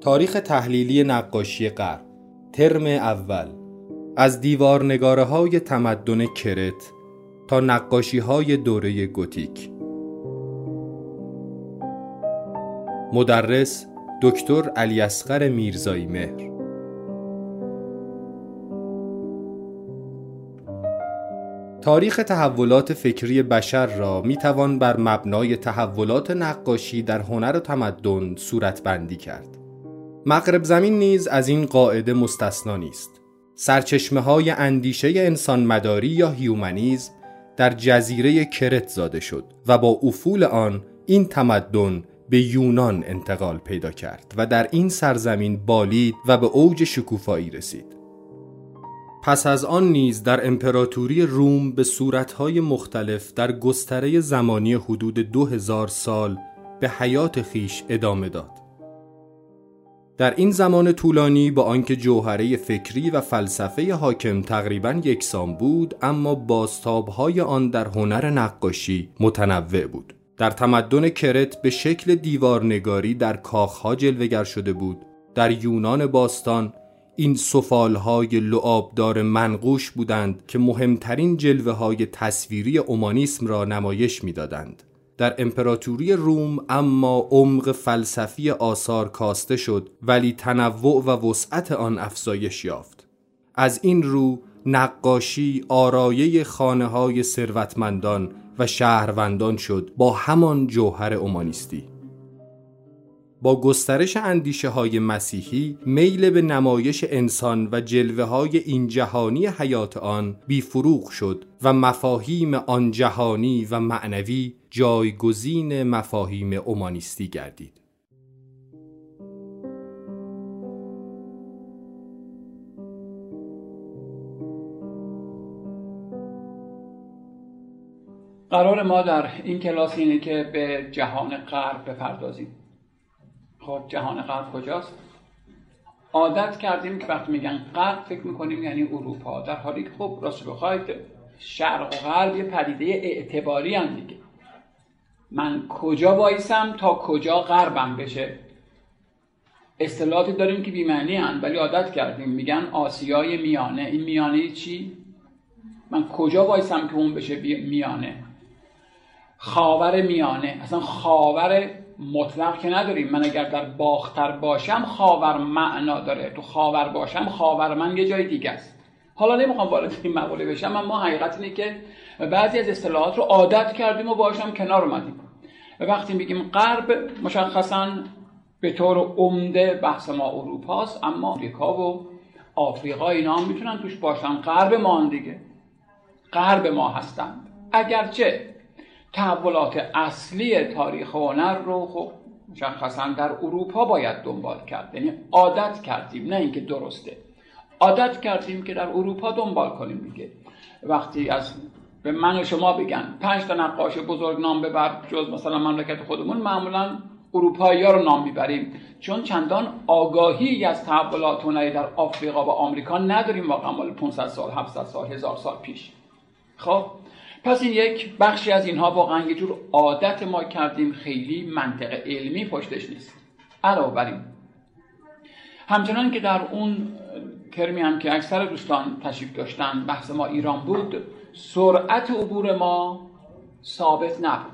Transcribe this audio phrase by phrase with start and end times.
[0.00, 2.00] تاریخ تحلیلی نقاشی غرب
[2.52, 3.48] ترم اول.
[4.16, 6.92] از دیوار های تمدن کرت
[7.48, 9.70] تا نقاشی های دوره گوتیک.
[13.12, 13.86] مدرس
[14.22, 16.53] دکتر علی اصغر میرزایی مهر.
[21.84, 28.36] تاریخ تحولات فکری بشر را می توان بر مبنای تحولات نقاشی در هنر و تمدن
[28.36, 29.58] صورت بندی کرد.
[30.26, 33.10] مغرب زمین نیز از این قاعده مستثنا نیست.
[33.54, 37.12] سرچشمه های اندیشه انسان مداری یا هیومنیزم
[37.56, 43.90] در جزیره کرت زاده شد و با افول آن این تمدن به یونان انتقال پیدا
[43.90, 48.03] کرد و در این سرزمین بالید و به اوج شکوفایی رسید.
[49.24, 55.46] پس از آن نیز در امپراتوری روم به صورتهای مختلف در گستره زمانی حدود دو
[55.46, 56.38] هزار سال
[56.80, 58.50] به حیات خیش ادامه داد.
[60.16, 66.34] در این زمان طولانی با آنکه جوهره فکری و فلسفه حاکم تقریبا یکسان بود اما
[66.34, 70.14] بازتابهای آن در هنر نقاشی متنوع بود.
[70.36, 74.96] در تمدن کرت به شکل دیوارنگاری در کاخها جلوگر شده بود.
[75.34, 76.72] در یونان باستان
[77.16, 84.82] این سفالهای لعابدار منقوش بودند که مهمترین جلوه های تصویری اومانیسم را نمایش می‌دادند.
[85.16, 92.64] در امپراتوری روم اما عمق فلسفی آثار کاسته شد ولی تنوع و وسعت آن افزایش
[92.64, 93.06] یافت.
[93.54, 101.93] از این رو نقاشی آرایه خانه های ثروتمندان و شهروندان شد با همان جوهر اومانیستی.
[103.44, 109.96] با گسترش اندیشه های مسیحی میل به نمایش انسان و جلوه های این جهانی حیات
[109.96, 117.80] آن بیفروغ شد و مفاهیم آن جهانی و معنوی جایگزین مفاهیم اومانیستی گردید.
[128.50, 132.63] قرار ما در این کلاس اینه که به جهان غرب بپردازیم
[133.66, 134.92] خب جهان غرب کجاست؟
[136.12, 139.40] عادت کردیم که وقتی میگن غرب فکر می‌کنیم یعنی اروپا.
[139.40, 140.82] در حالی که خب راست بخواید
[141.38, 144.16] شرق و غرب یه پدیده اعتباری هم دیگه.
[145.30, 148.38] من کجا وایسم تا کجا غربم بشه؟
[149.80, 152.28] اصطلاحاتی داریم که بیمعنی هن ولی عادت کردیم.
[152.28, 153.82] میگن آسیای میانه.
[153.82, 154.92] این میانه چی؟
[155.90, 158.16] من کجا وایسم که اون بشه میانه؟
[159.38, 160.58] خاور میانه.
[160.62, 163.10] اصلا خاور مطلق که نداریم.
[163.10, 166.30] من اگر در باختر باشم خاور معنا داره.
[166.30, 168.80] تو خاور باشم خاور من یه جای دیگه است.
[169.14, 171.76] حالا نمی‌خوام وارد این مقوله بشم اما حقیقت اینه که
[172.30, 175.20] بعضی از اصطلاحات رو عادت کردیم و باشم کنار اومدیم.
[175.80, 177.88] وقتی میگیم غرب مشخصا
[178.60, 182.06] به طور عمده بحث ما اروپاست اما آمریکا و
[182.54, 184.34] آفریقا اینا هم می‌تونن توش باشن.
[184.34, 185.40] غرب ما دیگه.
[186.32, 187.48] غرب ما هستند.
[187.72, 188.53] اگرچه
[189.14, 192.10] تحولات اصلی تاریخ هنر رو خب
[192.48, 194.94] مشخصا در اروپا باید دنبال کرد.
[194.94, 197.16] یعنی عادت کردیم نه اینکه درسته.
[197.80, 200.30] عادت کردیم که در اروپا دنبال کنیم دیگه.
[200.82, 201.54] وقتی از
[202.02, 206.36] به من و شما بگن پنج تا نقاش بزرگ نام ببر جز مثلا مملکت خودمون
[206.36, 206.98] معمولا
[207.34, 208.72] اروپایی ها رو نام می‌بریم.
[209.00, 214.50] چون چندان آگاهی از تحولات هنری در آفریقا و آمریکا نداریم واقعا مال 500 سال
[214.50, 215.92] 700 سال 1000 سال پیش.
[216.56, 216.84] خب؟
[217.44, 222.44] پس این یک بخشی از اینها واقعا یه جور عادت ما کردیم خیلی منطق علمی
[222.44, 223.14] پشتش نیست.
[223.64, 224.20] علاوه بر این.
[225.68, 226.98] همچنان که در اون
[227.52, 230.96] کرمی هم که اکثر دوستان تشریف داشتن بحث ما ایران بود
[231.32, 233.10] سرعت عبور ما
[233.64, 234.52] ثابت نبود.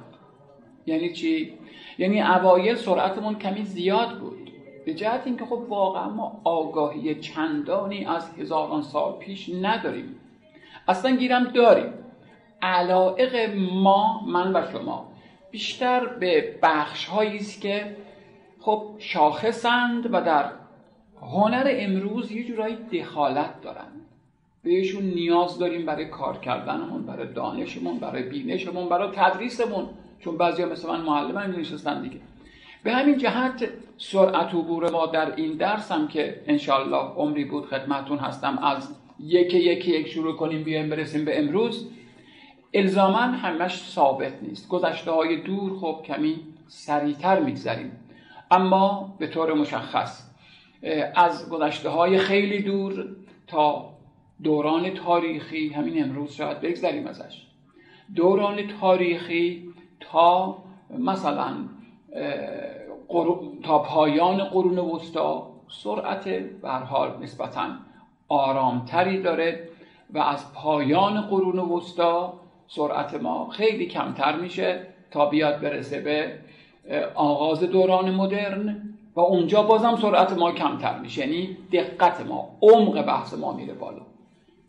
[0.87, 1.55] یعنی چی؟
[1.99, 4.51] یعنی اوایل سرعتمون کمی زیاد بود.
[4.87, 10.17] به جهت اینکه خب واقعا ما آگاهی چندانی از هزاران سال پیش نداریم.
[10.89, 11.93] اصلا گیرم داریم.
[12.63, 15.13] علائق ما من و شما
[15.51, 17.97] بیشتر به بخش هایی است که
[18.61, 20.53] خب شاخصند و در
[21.23, 23.87] هنر امروز یه جورایی دخالت دارن
[24.65, 29.89] بهشون نیاز داریم برای کار کردنمون برای دانشمون برای بینشمون برای تدریسمون.
[30.21, 32.17] چون بعضی مثل من معلم هم نشستن دیگه.
[32.83, 33.69] به همین جهت
[33.99, 39.91] سرعت عبور ما در این درس که انشالله عمری بود خدمتون هستم از یکی یکی
[39.91, 41.91] یک شروع کنیم بیایم برسیم به امروز.
[42.75, 44.69] الزاما همش ثابت نیست.
[44.69, 46.37] گذشته های دور خب کمی
[46.69, 47.93] سریعتر میگذریم.
[48.51, 50.31] اما به طور مشخص
[51.15, 53.07] از گذشته های خیلی دور
[53.47, 53.91] تا
[54.43, 57.47] دوران تاریخی همین امروز شاید بگذریم ازش.
[58.17, 60.59] دوران تاریخی تا
[60.99, 61.57] مثلا
[63.63, 66.29] تا پایان قرون وسطا سرعت
[66.65, 67.67] حال نسبتا
[68.29, 69.69] آرامتری داره
[70.11, 72.40] و از پایان قرون وسطا
[72.73, 76.39] سرعت ما خیلی کمتر میشه تا بیاد برسه به
[77.15, 78.83] آغاز دوران مدرن
[79.15, 81.21] و اونجا بازم سرعت ما کمتر میشه.
[81.21, 84.03] یعنی دقت ما عمق بحث ما میره بالا.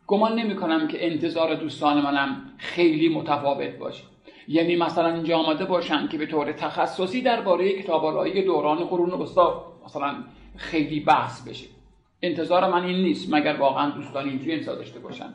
[0.07, 4.03] گمان نمی کنم که انتظار دوستان منم خیلی متفاوت باشه.
[4.47, 10.15] یعنی مثلا اینجا آمده باشن که به طور تخصصی درباره کتابارایی دوران قرون وسطا مثلا
[10.57, 11.67] خیلی بحث بشه.
[12.21, 15.33] انتظار من این نیست مگر واقعا دوستان اینجوری انتظار داشته باشن.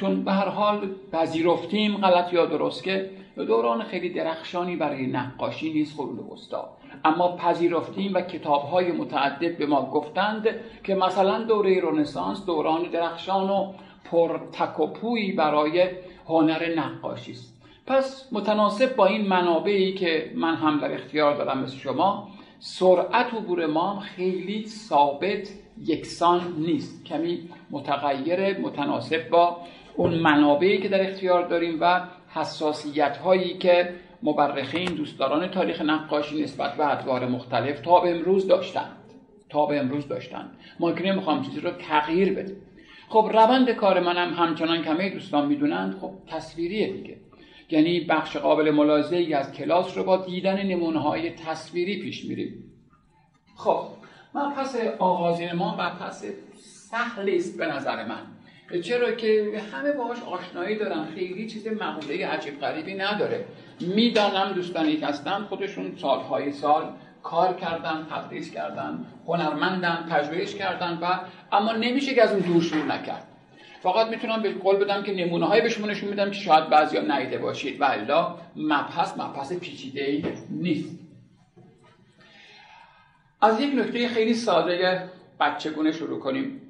[0.00, 5.96] چون به هر حال پذیرفتیم غلط یا درست که دوران خیلی درخشانی برای نقاشی نیست
[5.96, 6.68] قرون وسطا
[7.04, 10.46] اما پذیرفتیم و کتاب های متعدد به ما گفتند
[10.84, 13.72] که مثلا دوره رنسانس دوران درخشان و
[14.04, 15.88] پر تک و پویی برای
[16.28, 17.54] هنر نقاشی است.
[17.86, 22.28] پس متناسب با این منابعی که من هم در اختیار دارم مثل شما
[22.58, 25.48] سرعت عبور ما خیلی ثابت
[25.86, 27.04] یکسان نیست.
[27.04, 29.56] کمی متغیر متناسب با
[29.96, 36.74] اون منابعی که در اختیار داریم و حساسیت هایی که مبرخین دوستداران تاریخ نقاشی نسبت
[36.74, 38.96] به ادوار مختلف تا به امروز داشتند.
[39.48, 40.50] تا به امروز داشتند.
[40.80, 42.56] ما که نمی‌خوام چیزی رو تغییر بدیم.
[43.08, 45.98] خب روند کار منم همچنان کمه دوستان می‌دونند.
[46.00, 47.16] خب تصویریه دیگه.
[47.70, 52.64] یعنی بخش قابل ملاحظه از کلاس رو با دیدن نمونه های تصویری پیش میریم.
[53.56, 53.84] خب
[54.34, 56.24] پس آغازین ما پس
[56.90, 58.20] سهلی است به نظر من.
[58.82, 63.44] چرا که همه باهاش آشنایی دارن خیلی چیز مقوله عجیب غریبی نداره.
[63.80, 66.92] می‌دانم دوستانی که هستن خودشون سالهای سال
[67.22, 71.20] کار کردن تدریس کردن هنرمندن پژوهش کردن و
[71.52, 73.24] اما نمیشه که از اون دور شروع نکرد.
[73.82, 77.18] فقط می‌تونم به قول بدم که نمونه های به شما نشون میدم که شاید بعضیا
[77.18, 77.80] نیده باشید.
[77.80, 81.07] و الا مبحث مبحث پیچیده نیست.
[83.40, 86.60] از یک نکته خیلی ساده بچگونه شروع کنیم.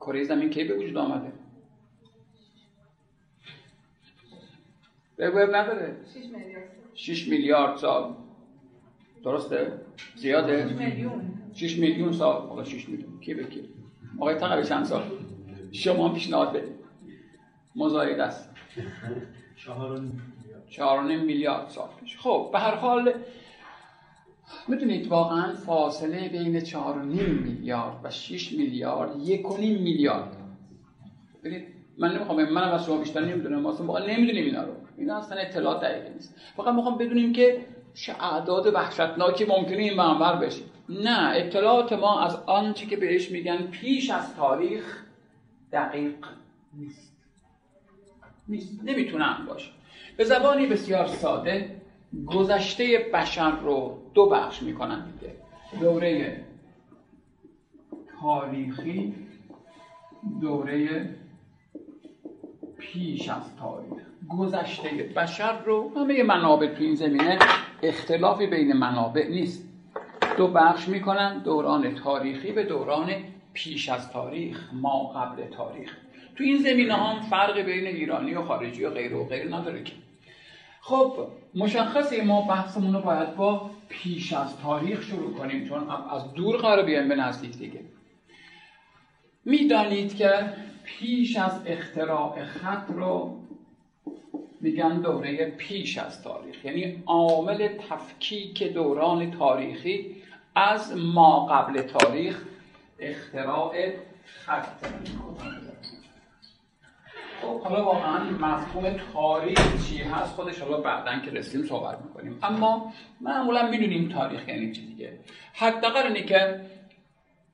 [0.00, 1.32] کره زمین کی به وجود آمده؟
[5.18, 5.96] وب نداره.
[6.94, 7.76] 6 میلیارد.
[7.76, 8.14] سال.
[9.24, 9.72] درسته؟
[10.16, 11.42] زیاده؟ 6 میلیون.
[11.54, 12.48] 6 میلیون سال.
[12.48, 13.20] حالا 6 میلیون.
[13.20, 13.68] کی به کی؟
[14.18, 15.02] آقای تقریبا چند سال؟
[15.72, 16.78] شما پیشنهاد بدید.
[17.76, 18.50] مزاید است.
[20.70, 22.18] چهار میلیارد سال پیش.
[22.18, 23.12] خب به هر حال
[24.68, 30.36] می‌دونید واقعا فاصله بین چهار میلیارد و 6 میلیارد یک و نیم میلیارد.
[31.44, 31.68] ببینید
[31.98, 34.72] من نمی‌خوام منم از شما بیشتر نمی‌دونم ما واقعا نمی‌دونیم اینا رو.
[34.98, 36.34] اینا اصلا اطلاعات دقیقی نیست.
[36.56, 37.64] فقط می‌خوام بدونیم که
[37.94, 40.62] چه اعداد وحشتناکی ممکنه این منور بشه.
[40.88, 45.02] نه اطلاعات ما از آنچه که بهش میگن پیش از تاریخ
[45.72, 46.14] دقیق
[46.74, 47.16] نیست.
[48.48, 48.84] نیست.
[48.84, 49.70] نمی‌تونن باشه.
[50.16, 51.77] به زبانی بسیار ساده
[52.26, 55.34] گذشته بشر رو دو بخش می‌کنن دیگه.
[55.80, 56.44] دوره
[58.20, 59.14] تاریخی
[60.40, 61.08] دوره
[62.78, 64.02] پیش از تاریخ.
[64.38, 67.38] گذشته بشر رو همه منابع تو این زمینه
[67.82, 69.68] اختلافی بین منابع نیست.
[70.36, 73.10] دو بخش می‌کنن دوران تاریخی به دوران
[73.52, 75.96] پیش از تاریخ ما قبل تاریخ.
[76.36, 79.92] تو این زمینه هم فرق بین ایرانی و خارجی و غیر و غیر نداره که.
[80.88, 86.56] خب مشخصه ما بحثمون رو باید با پیش از تاریخ شروع کنیم چون از دور
[86.56, 87.80] قرار بیایم به نزدیک دیگه.
[89.44, 90.52] می‌دانید که
[90.84, 93.36] پیش از اختراع خط رو
[94.60, 100.16] میگن دوره پیش از تاریخ یعنی عامل تفکیک دوران تاریخی
[100.54, 102.42] از ما قبل تاریخ
[102.98, 103.74] اختراع
[104.24, 104.86] خط.
[107.42, 112.38] خب حالا واقعا مفهوم تاریخ چی هست خودش حالا بعدا که رسیم صحبت می‌کنیم.
[112.42, 115.18] اما معمولا می‌دونیم تاریخ یعنی چی دیگه.
[115.52, 116.60] حداقل اینه که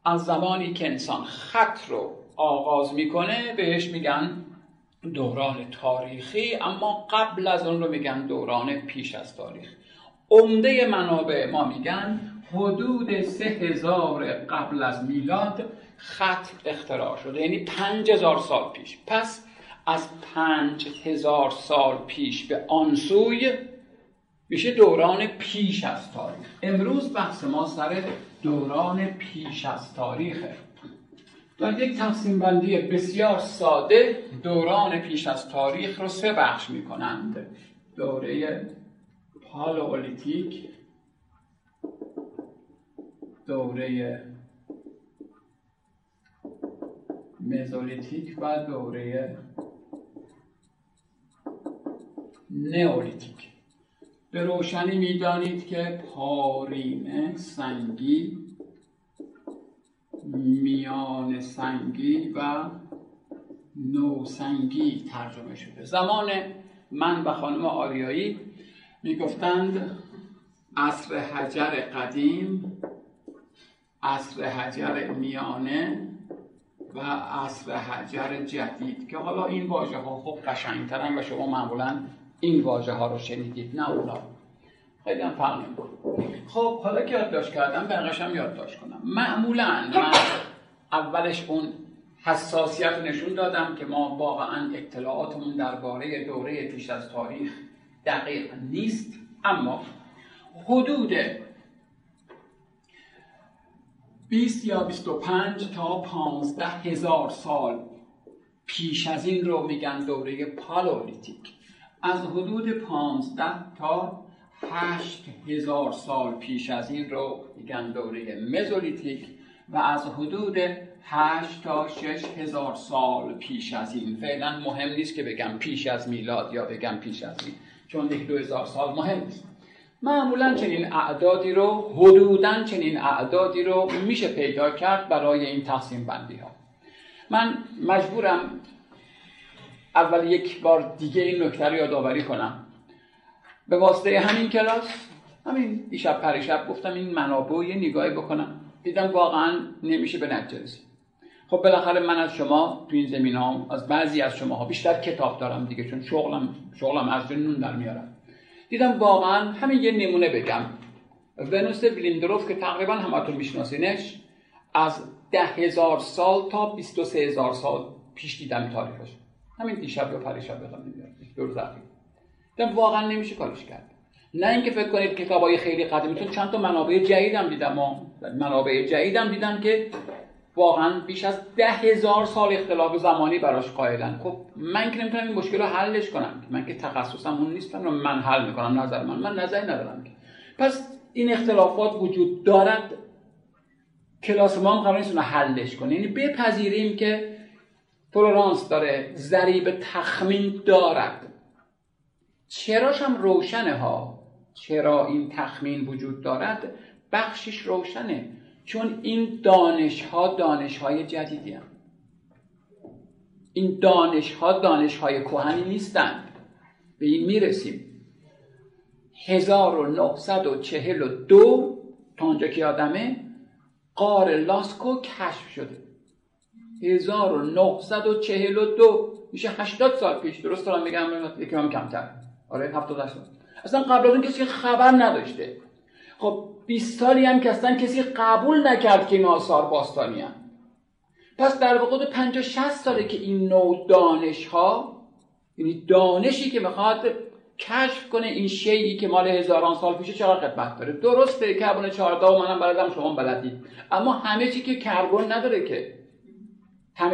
[0.05, 4.45] از زمانی که انسان خط رو آغاز می‌کنه بهش میگن
[5.15, 9.69] دوران تاریخی اما قبل از اون رو میگن دوران پیش از تاریخ.
[10.31, 12.21] عمده منابع ما میگن
[12.53, 15.65] حدود سه هزار قبل از میلاد
[15.97, 18.99] خط اختراع شده یعنی پنج هزار سال پیش.
[19.07, 19.45] پس
[19.87, 23.53] از پنج هزار سال پیش به آن سوی
[24.49, 26.47] میشه دوران پیش از تاریخ.
[26.63, 28.05] امروز بحث ما سر
[28.43, 30.57] دوران پیش از تاریخه
[31.59, 37.47] در یک تقسیم بندی بسیار ساده دوران پیش از تاریخ رو سه بخش می کنند
[37.97, 38.67] دوره
[39.43, 40.69] پالئولیتیک
[43.47, 44.23] دوره
[47.41, 49.37] مزولیتیک و دوره
[52.55, 53.49] نئولیتیک
[54.31, 58.39] به روشنی می‌دانید که پارینه سنگی
[60.63, 62.65] میان سنگی و
[63.77, 65.85] نوسنگی ترجمه شده.
[65.85, 66.31] زمان
[66.91, 68.41] من و خانم آریایی
[69.03, 69.99] می‌گفتند
[70.77, 72.73] عصر حجر قدیم
[74.03, 76.09] عصر حجر میانه
[76.95, 79.09] و عصر حجر جدید.
[79.09, 82.05] که حالا این واژه ها خب قشنگترن و شما معمولا
[82.45, 84.19] این واژه ها رو شنیدید نه اونا.
[85.05, 85.65] خیلی هم فرق
[86.49, 89.01] خب حالا که یادداشت کردم بقیش هم یادداشت کنم.
[89.05, 90.13] معمولا من
[90.93, 91.73] اولش اون
[92.23, 97.53] حساسیت نشون دادم که ما واقعا اطلاعاتمون درباره دوره پیش از تاریخ
[98.07, 99.83] دقیق نیست اما
[100.65, 101.13] حدود
[104.29, 107.81] 20 یا 25 تا 15 هزار سال
[108.67, 111.54] پیش از این رو میگن دوره پالولیتیک.
[112.05, 113.45] از حدود 15
[113.79, 114.25] تا
[114.71, 119.27] 8 هزار سال پیش از این رو میگن دوره مزولیتیک
[119.69, 120.59] و از حدود
[121.05, 124.17] 8 تا 6 هزار سال پیش از این.
[124.17, 127.55] فعلا مهم نیست که بگم پیش از میلاد یا بگم پیش از این
[127.89, 129.45] چون یک دو هزار سال مهم نیست.
[130.03, 136.37] معمولا چنین اعدادی رو حدودا چنین اعدادی رو میشه پیدا کرد برای این تقسیم بندی
[136.37, 136.51] ها
[137.31, 138.61] من مجبورم
[139.95, 142.67] اول یک بار دیگه این نکته رو یادآوری کنم.
[143.69, 145.09] به واسطه همین کلاس
[145.47, 148.61] همین دیشب پریشب گفتم این منابع یه نگاهی بکنم.
[148.83, 150.65] دیدم واقعا نمیشه به نتیجه
[151.49, 155.01] خب بالاخره من از شما تو این زمین ها از بعضی از شما ها بیشتر
[155.01, 158.17] کتاب دارم دیگه چون شغلم شغلم از نون در میارم.
[158.69, 160.65] دیدم واقعا همین یه نمونه بگم.
[161.39, 164.21] ونوس بلیندروف که تقریبا همتون میشناسینش
[164.75, 169.11] از ده هزار سال تا 23 هزار سال پیش دیدم تاریخش.
[169.59, 171.81] همین دیشب یا پریشب یادم نمیاد دور زرفی
[172.57, 173.91] دیدم واقعا نمیشه کارش کرد.
[174.35, 177.73] نه اینکه فکر کنید کتاب های خیلی قدیمیتون چند تا منابع جدیدم دیدم.
[177.73, 178.07] ما
[178.39, 179.91] منابع جدیدم دیدم که
[180.57, 184.19] واقعا بیش از ده هزار سال اختلاف زمانی براش قائلن.
[184.19, 186.47] خب من که نمی‌تونم این مشکل رو حلش کنم.
[186.51, 189.17] من که تخصصم اون نیستم من حل می‌کنم نظر من.
[189.17, 190.05] من نظری ندارم
[190.59, 192.91] پس این اختلافات وجود دارد.
[194.23, 195.95] کلاس ما هم قرار نیست حلش کنه.
[195.95, 197.34] یعنی بپذیریم که
[198.15, 201.33] تولرانس داره ضریب تخمین دارد.
[202.49, 204.19] چراش هم روشنه ها.
[204.55, 206.75] چرا این تخمین وجود دارد؟
[207.13, 208.29] بخشش روشنه
[208.65, 211.63] چون این دانش ها دانش های جدیدی هم.
[213.53, 216.29] این دانش ها دانش های کوهنی نیستند.
[216.99, 217.81] به این می‌رسیم.
[219.27, 221.79] 1942
[222.17, 223.17] تا آنجا که آدمه
[223.95, 225.84] قار لاسکو کشف شده.
[226.91, 230.41] 1942 میشه 80 سال پیش.
[230.41, 231.07] درست دارم میگم
[231.39, 232.09] یکی هم کمتر.
[232.51, 233.23] آره 70 سال
[233.65, 235.57] اصلا قبل از اون کسی خبر نداشته.
[236.19, 240.35] خب 20 سالی هم که اصلا کسی قبول نکرد که این آثار باستانی هم.
[241.39, 245.01] پس در واقع 50 60 ساله که این نوع دانش ها
[245.59, 247.15] یعنی دانشی که می‌خواد
[247.59, 252.27] کشف کنه این شیعی که مال هزاران سال پیشه چقدر خدمت داره؟ درسته کربن 14
[252.27, 253.53] و منم بلدم شما بلدید.
[253.93, 256.04] اما همه چی که کربن نداره که.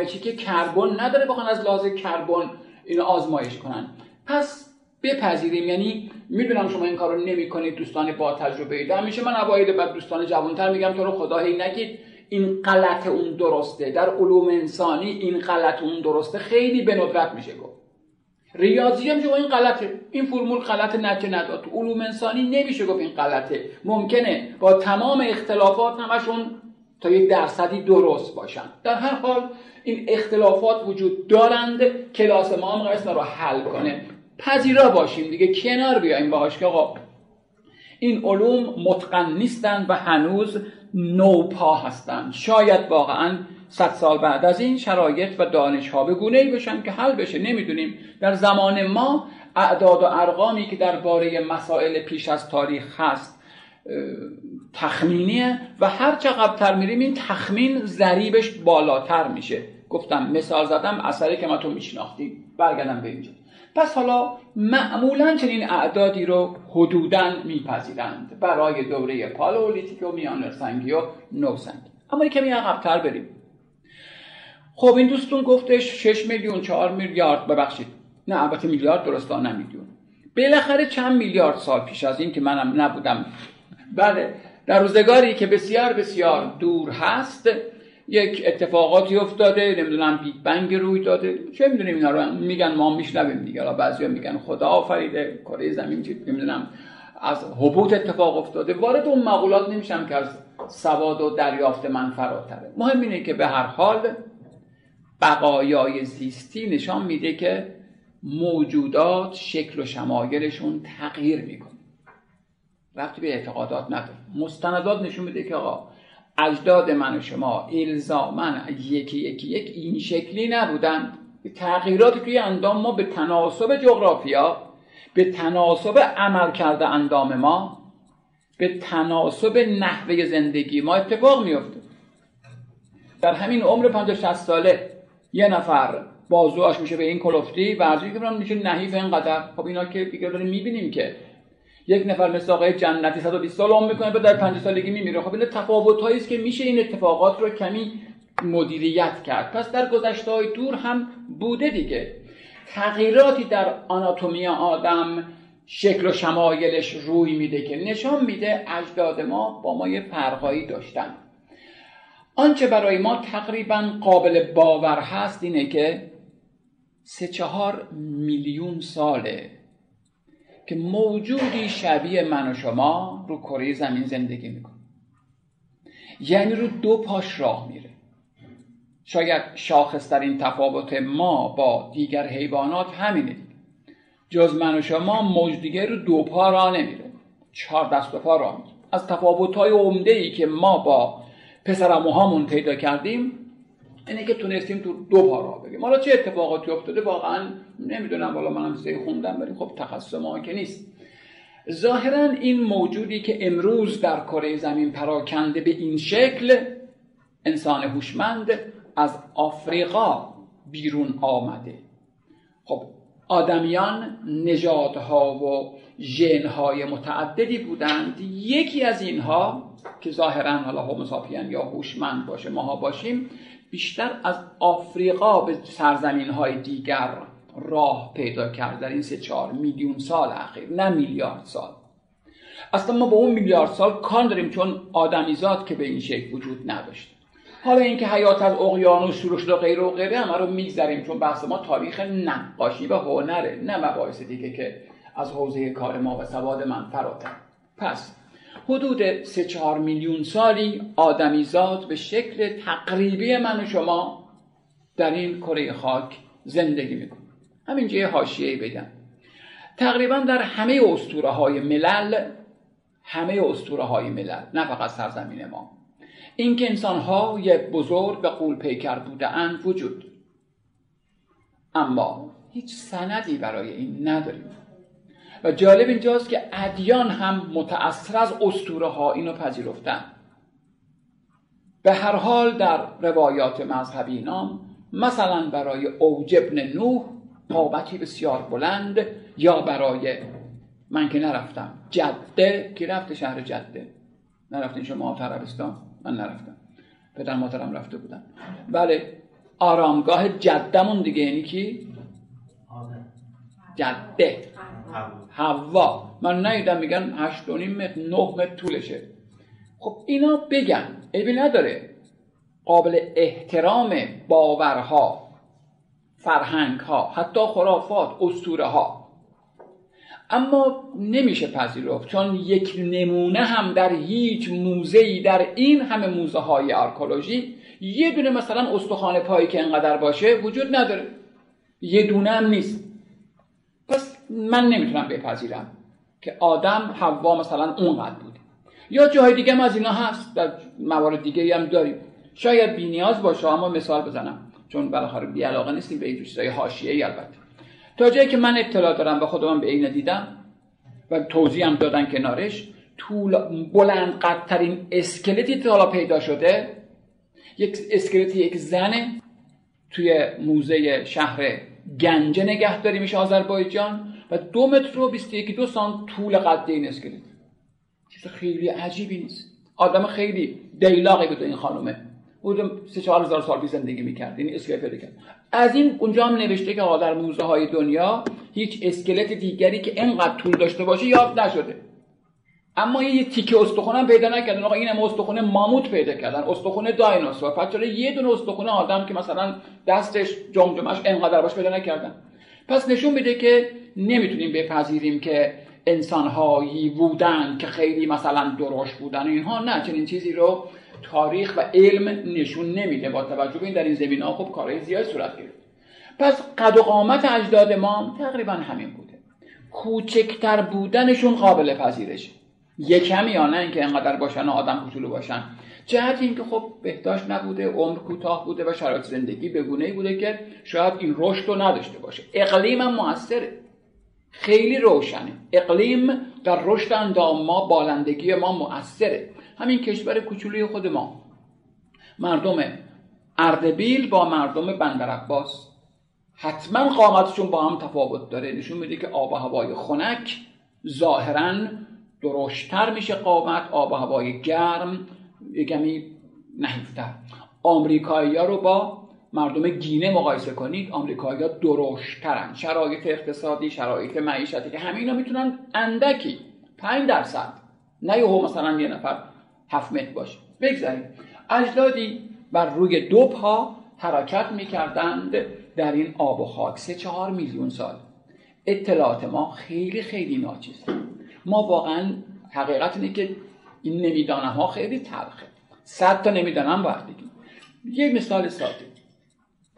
[0.06, 2.50] چی که کربن نداره بخوان از لحاظ کربن
[2.84, 3.86] اینو آزمایش کنن.
[4.26, 4.70] پس
[5.02, 5.68] بپذیریم.
[5.68, 10.26] یعنی می‌دونم شما این کارو نمی‌کنید دوستان با تجربه اید همیشه من اوایل بعد دوستان
[10.26, 13.90] جوانتر میگم تو رو خدا هی نگید این غلط اون درسته.
[13.90, 16.38] در علوم انسانی این غلط اون درسته.
[16.38, 17.80] خیلی به ندرت میشه گفت.
[18.54, 20.00] ریاضی هم شما این غلطه.
[20.10, 21.64] این فرمول غلط نتیجه نداد.
[21.64, 23.64] تو علوم انسانی نمیشه گفت این غلطه.
[23.84, 26.50] ممکنه با تمام اختلافات همشون
[27.00, 28.64] تا یک درصدی درست باشن.
[28.84, 29.42] در هر حال
[29.84, 31.80] این اختلافات وجود دارند.
[32.14, 34.00] کلاس ما هم رو حل کنه.
[34.38, 35.54] پذیرا باشیم دیگه.
[35.54, 37.00] کنار بیایم باهاش که آقا
[37.98, 40.60] این علوم متقن نیستند و هنوز
[40.94, 46.38] نوپا هستند شاید واقعا صد سال بعد از این شرایط و دانش ها به گونه
[46.38, 47.38] ای بشن که حل بشه.
[47.38, 47.94] نمی‌دونیم.
[48.20, 53.40] در زمان ما اعداد و ارقامی که درباره مسائل پیش از تاریخ هست
[54.72, 59.62] تخمینیه و هر چقدر تر میریم این تخمین ضریبش بالاتر میشه.
[59.88, 62.44] گفتم مثال زدم اثری که ما تو میشناختیم.
[62.58, 63.30] برگردم به اینجا.
[63.74, 68.40] پس حالا معمولا چنین اعدادی رو حدودا میپذیرند.
[68.40, 71.90] برای دوره پالولیتیک و میان سنگی و نوسنگی.
[72.12, 73.28] اما کمی عقبتر بریم.
[74.74, 77.46] خب این دوستون گفتش 6 میلیون 4 میلیارد.
[77.46, 77.86] ببخشید.
[78.28, 79.86] نه البته میلیارد درسته نه میلیون.
[80.36, 83.26] بالاخره چند میلیارد سال پیش از این که منم نبودم.
[83.96, 84.34] بله.
[84.70, 87.50] در روزگاری که بسیار بسیار دور هست
[88.08, 91.38] یک اتفاقاتی افتاده نمی‌دونم بیگ بنگ روی داده.
[91.52, 93.62] چه می‌دونیم اینا رو؟ میگن ما میشنویم دیگه.
[93.62, 96.70] حالا بعضیا میگن خدا آفریده کره زمین چی؟ نمی‌دونم.
[97.20, 98.74] از حبوط اتفاق افتاده.
[98.74, 100.28] وارد اون مقولات نمیشم که از
[100.68, 102.72] سواد و دریافت من فراتره.
[102.76, 104.08] مهم اینه که به هر حال
[105.22, 107.66] بقایای زیستی نشان میده که
[108.22, 111.69] موجودات شکل و شمایلشون تغییر می‌کنه.
[112.94, 115.88] وقتی به اعتقادات نداره مستندات نشون میده که آقا
[116.38, 121.12] اجداد من و شما الزامن یکی یکی یک این شکلی نبودن.
[121.56, 124.56] تغییراتی توی اندام ما به تناسب جغرافیا
[125.14, 127.78] به تناسب عمل کرده اندام ما
[128.58, 131.80] به تناسب نحوه زندگی ما اتفاق میفته
[133.22, 134.90] در همین عمر 50 60 ساله
[135.32, 139.42] یه نفر بازوهاش میشه به این کلفتی ورزشی که میشه نحیف اینقدر.
[139.56, 141.16] خب اینا که دیگه داریم می‌بینیم که
[141.86, 145.20] یک نفر مثل آقای جنتی 120 سال عمر می‌کنه و در 50 سالگی میمیره.
[145.20, 147.92] خب این تفاوت است که میشه این اتفاقات رو کمی
[148.42, 149.52] مدیریت کرد.
[149.52, 151.08] پس در گذشته های دور هم
[151.40, 152.16] بوده دیگه.
[152.66, 155.24] تغییراتی در آناتومی آدم
[155.66, 161.14] شکل و شمایلش روی میده که نشان میده اجداد ما با ما یه فرقایی داشتن.
[162.36, 166.10] آنچه برای ما تقریبا قابل باور هست اینه که
[167.04, 169.50] سه چهار میلیون ساله.
[170.70, 174.74] که موجودی شبیه من و شما رو کره زمین زندگی می‌کنه.
[176.20, 177.90] یعنی رو دو پاش راه میره.
[179.04, 183.36] شاید شاخصترین تفاوت ما با دیگر حیوانات همینه
[184.28, 187.12] جز من و شما موج دیگه رو دو پا راه نمیره
[187.52, 191.22] چهار دست و پا راه میره از تفاوت های عمده ای که ما با
[191.64, 193.32] پسرموهامون پیدا کردیم
[194.10, 197.48] اینه که تونستیم تو دو پا راه بگیم حالا چه اتفاقاتی افتاده؟ واقعا
[197.78, 198.34] نمی‌دونم.
[198.34, 200.92] والا منم سه خوندم ولی خب تخصص ما که نیست.
[201.70, 206.56] ظاهرا این موجودی که امروز در کره زمین پراکنده به این شکل
[207.44, 208.58] انسان هوشمند
[208.96, 210.34] از آفریقا
[210.70, 211.74] بیرون آمده.
[212.64, 212.82] خب
[213.28, 218.20] آدمیان نژادها و ژنهای متعددی بودند.
[218.20, 219.70] یکی از اینها
[220.00, 223.30] که ظاهرا حالا هوموساپین یا هوشمند باشه ماها باشیم
[223.70, 227.08] بیشتر از آفریقا به سرزمین های دیگر
[227.56, 231.70] راه پیدا کرد در این سه چهار میلیون سال اخیر نه میلیارد سال.
[232.72, 236.70] اصلا ما با اون میلیارد سال کار داریم چون آدمیزاد که به این شکل وجود
[236.70, 237.16] نداشت
[237.64, 241.18] حالا اینکه حیات از اقیانوس شروع شده و غیره و غیره همه رو میگذریم چون
[241.18, 244.82] بحث ما تاریخ نقاشی و هنره نه مباحث دیگه که
[245.16, 247.30] از حوزه کار ما و سواد من فراتر.
[247.76, 248.16] پس
[248.70, 254.28] حدود سه چهار میلیون سالی آدمیزاد به شکل تقریبی من و شما
[254.96, 257.20] در این کره خاک زندگی می‌کنه
[257.66, 258.86] همینجا یه حاشیه بگم.
[259.76, 262.30] تقریبا در همه اسطوره های ملل
[263.04, 265.70] همه اسطوره های ملل نه فقط سرزمین ما
[266.36, 270.04] اینکه انسان ها یک بزرگ و قول پیکر بودن وجود
[271.74, 274.59] اما هیچ سندی برای این نداریم.
[275.44, 280.04] و جالب اینجاست که ادیان هم متأثر از اسطوره ها اینو پذیرفتن.
[281.82, 284.60] به هر حال در روایات مذهبی نام
[284.92, 287.02] مثلا برای اوج ابن نوح
[287.48, 290.18] قامتی بسیار بلند یا برای
[290.90, 293.86] من که نرفتم جده که رفته؟ شهر جده.
[294.50, 296.56] نرفتین شما عربستان؟ من نرفتم.
[297.16, 298.22] پدر مادرم رفته بودن.
[298.68, 299.16] بله
[299.58, 301.88] آرامگاه جدمون دیگه یعنی کی؟
[303.76, 304.49] جده.
[305.30, 309.02] هوا من نیدم میگن هشت و نیم متر نه متر طولشه.
[309.78, 311.90] خب اینا بگن عیبی نداره.
[312.64, 313.94] قابل احترام
[314.28, 315.30] باورها
[316.16, 319.08] فرهنگ ها حتی خرافات اسطوره ها
[320.30, 326.72] اما نمیشه پذیرفت چون یک نمونه هم در هیچ موزه در این همه موزه های
[326.72, 331.06] آرکولوژی یه دونه مثلا استخوان پایی که انقدر باشه وجود نداره.
[331.80, 332.89] یه دونه هم نیست.
[334.30, 335.66] من نمی‌تونم بپذیرم
[336.20, 338.38] که آدم حوا مثلا اونقدر بود.
[338.90, 341.94] یا جاهای دیگه هم از اینا هست در موارد دیگه هم داریم.
[342.34, 344.38] شاید بی نیاز باشه اما مثال بزنم.
[344.68, 347.34] چون بالاخره بی علاقه نیستیم به این چیزای حاشیه‌ای البته.
[347.96, 350.36] تا جایی که من اطلاع دارم به خودم به این دیدم
[351.10, 353.36] و توضیح هم دادن کنارش طول
[353.72, 356.68] بلند قدترین اسکلتی که حالا پیدا شده
[357.58, 358.92] یک اسکلتی یک زن
[359.90, 361.60] توی موزه شهر
[362.00, 364.09] گنجه نگهداری میشه آذربایجان.
[364.30, 367.22] و دو متر و بیست یکی دو سان طول قد این اسکلت
[368.10, 369.50] چیز خیلی عجیبی نیست.
[369.76, 371.96] آدم خیلی دیلاقی بود این خانومه.
[372.42, 374.38] بودم سه چهار هزار سال زندگی می‌کرد.
[374.38, 375.12] این اسکلت پیدا کرد
[375.52, 380.36] از این اونجا هم نوشته که در موزه های دنیا هیچ اسکلت دیگری که انقدر
[380.36, 381.76] طول داشته باشه یاد نشده.
[382.76, 384.62] اما یه تیکه استخونه پیدا نکردن.
[384.62, 386.42] آقا اینم استخونه ماموت پیدا کردن.
[386.42, 387.70] استخونه دایناسور.
[387.72, 389.54] چرا یه دونه استخونه آدم که مثلا
[389.86, 392.14] دستش جمجمش انقدر باش پیدا نکردن؟
[392.68, 395.54] پس نشون میده که نمی‌تونیم بپذیریم که
[395.86, 400.64] انسانهایی بودن که خیلی مثلا درشت بودن اینها نه چنین چیزی رو
[401.02, 403.10] تاریخ و علم نشون نمیده.
[403.10, 405.60] با توجه به این در این زمین ها خب کارهای زیاد صورت گرفت.
[406.18, 409.18] پس قد و قامت اجداد ما تقریبا همین بوده.
[409.70, 412.30] کوچکتر بودنشون قابل پذیرش.
[412.78, 415.42] یه کمی یا نه اینکه انقدر باشن و آدم کوچولو باشن.
[415.86, 420.38] جهت اینکه خب بهداشت نبوده عمر کوتاه بوده و شرایط زندگی به ای بوده که
[420.64, 422.22] شاید این رشد رو نداشته باشه.
[422.34, 423.52] اقلیم هم موثره.
[424.30, 425.32] خیلی روشنه.
[425.52, 426.10] اقلیم
[426.44, 429.30] در رشد اندام ما بالندگی ما مؤثره.
[429.58, 431.22] همین کشور کوچولوی خود ما.
[432.18, 432.78] مردم
[433.38, 435.68] اردبیل با مردم بندر عباس
[436.34, 438.52] حتما قامتشون با هم تفاوت داره.
[438.52, 440.36] نشون میده که آب و هوای خنک
[440.88, 441.54] ظاهرا
[442.22, 445.06] درشتر میشه قامت آب و هوای گرم
[445.52, 446.04] یکمی
[446.58, 447.14] نحیفتر
[447.62, 448.99] آمریکایی ها رو با
[449.32, 452.54] مردم گینه مقایسه کنید آمریکایی ها درشترن.
[452.54, 456.38] شرایط اقتصادی شرایط معیشتی که همه اینا می‌تونن اندکی
[456.78, 457.52] 5 درصد.
[458.02, 459.18] نه یهو مثلا یه نفر
[459.70, 460.38] هفت متر باشه.
[460.60, 461.04] بگذاریم.
[461.50, 462.20] اجدادی
[462.52, 465.36] بر روی دو پا حرکت می‌کردند
[465.76, 466.78] در این آب و خاک.
[466.78, 467.94] سه چهار میلیون سال.
[468.66, 470.84] اطلاعات ما خیلی خیلی ناچیزه
[471.46, 472.12] ما واقعا
[472.50, 473.36] حقیقت اینه که
[473.82, 475.46] این نمیدانه ها خیلی تلخه.
[475.84, 477.30] صد تا نمی‌دانم باید بگیم
[477.92, 478.89] یه مثال ساده.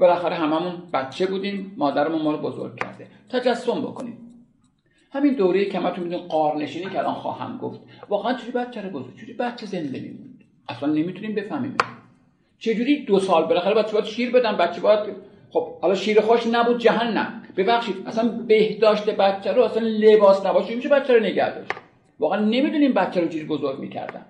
[0.03, 3.07] بالاخره هممون بچه بودیم مادرمون ما رو بزرگ کرده.
[3.29, 4.19] تجسم بکنیم.
[5.13, 7.81] همین دوره که همتون می‌دونید قارنشینی که الان خواهم گفت.
[8.09, 11.77] واقعا چجوری بچه رو بزرگ چجوری بچه زنده میموند اصلا نمی‌تونیم بفهمیم.
[12.59, 15.01] چجوری دو سال بالاخره بچه باید شیر بدن بچه باید
[15.51, 17.43] خب حالا شیر خوش نبود جهنم.
[17.57, 21.73] ببخشید اصلا بهداشت بچه رو اصلا لباس نباشه میشه بچه رو نگه داشت؟
[22.19, 24.27] واقعا نمی‌دونیم بچه رو چیزی بزرگ می‌کردن.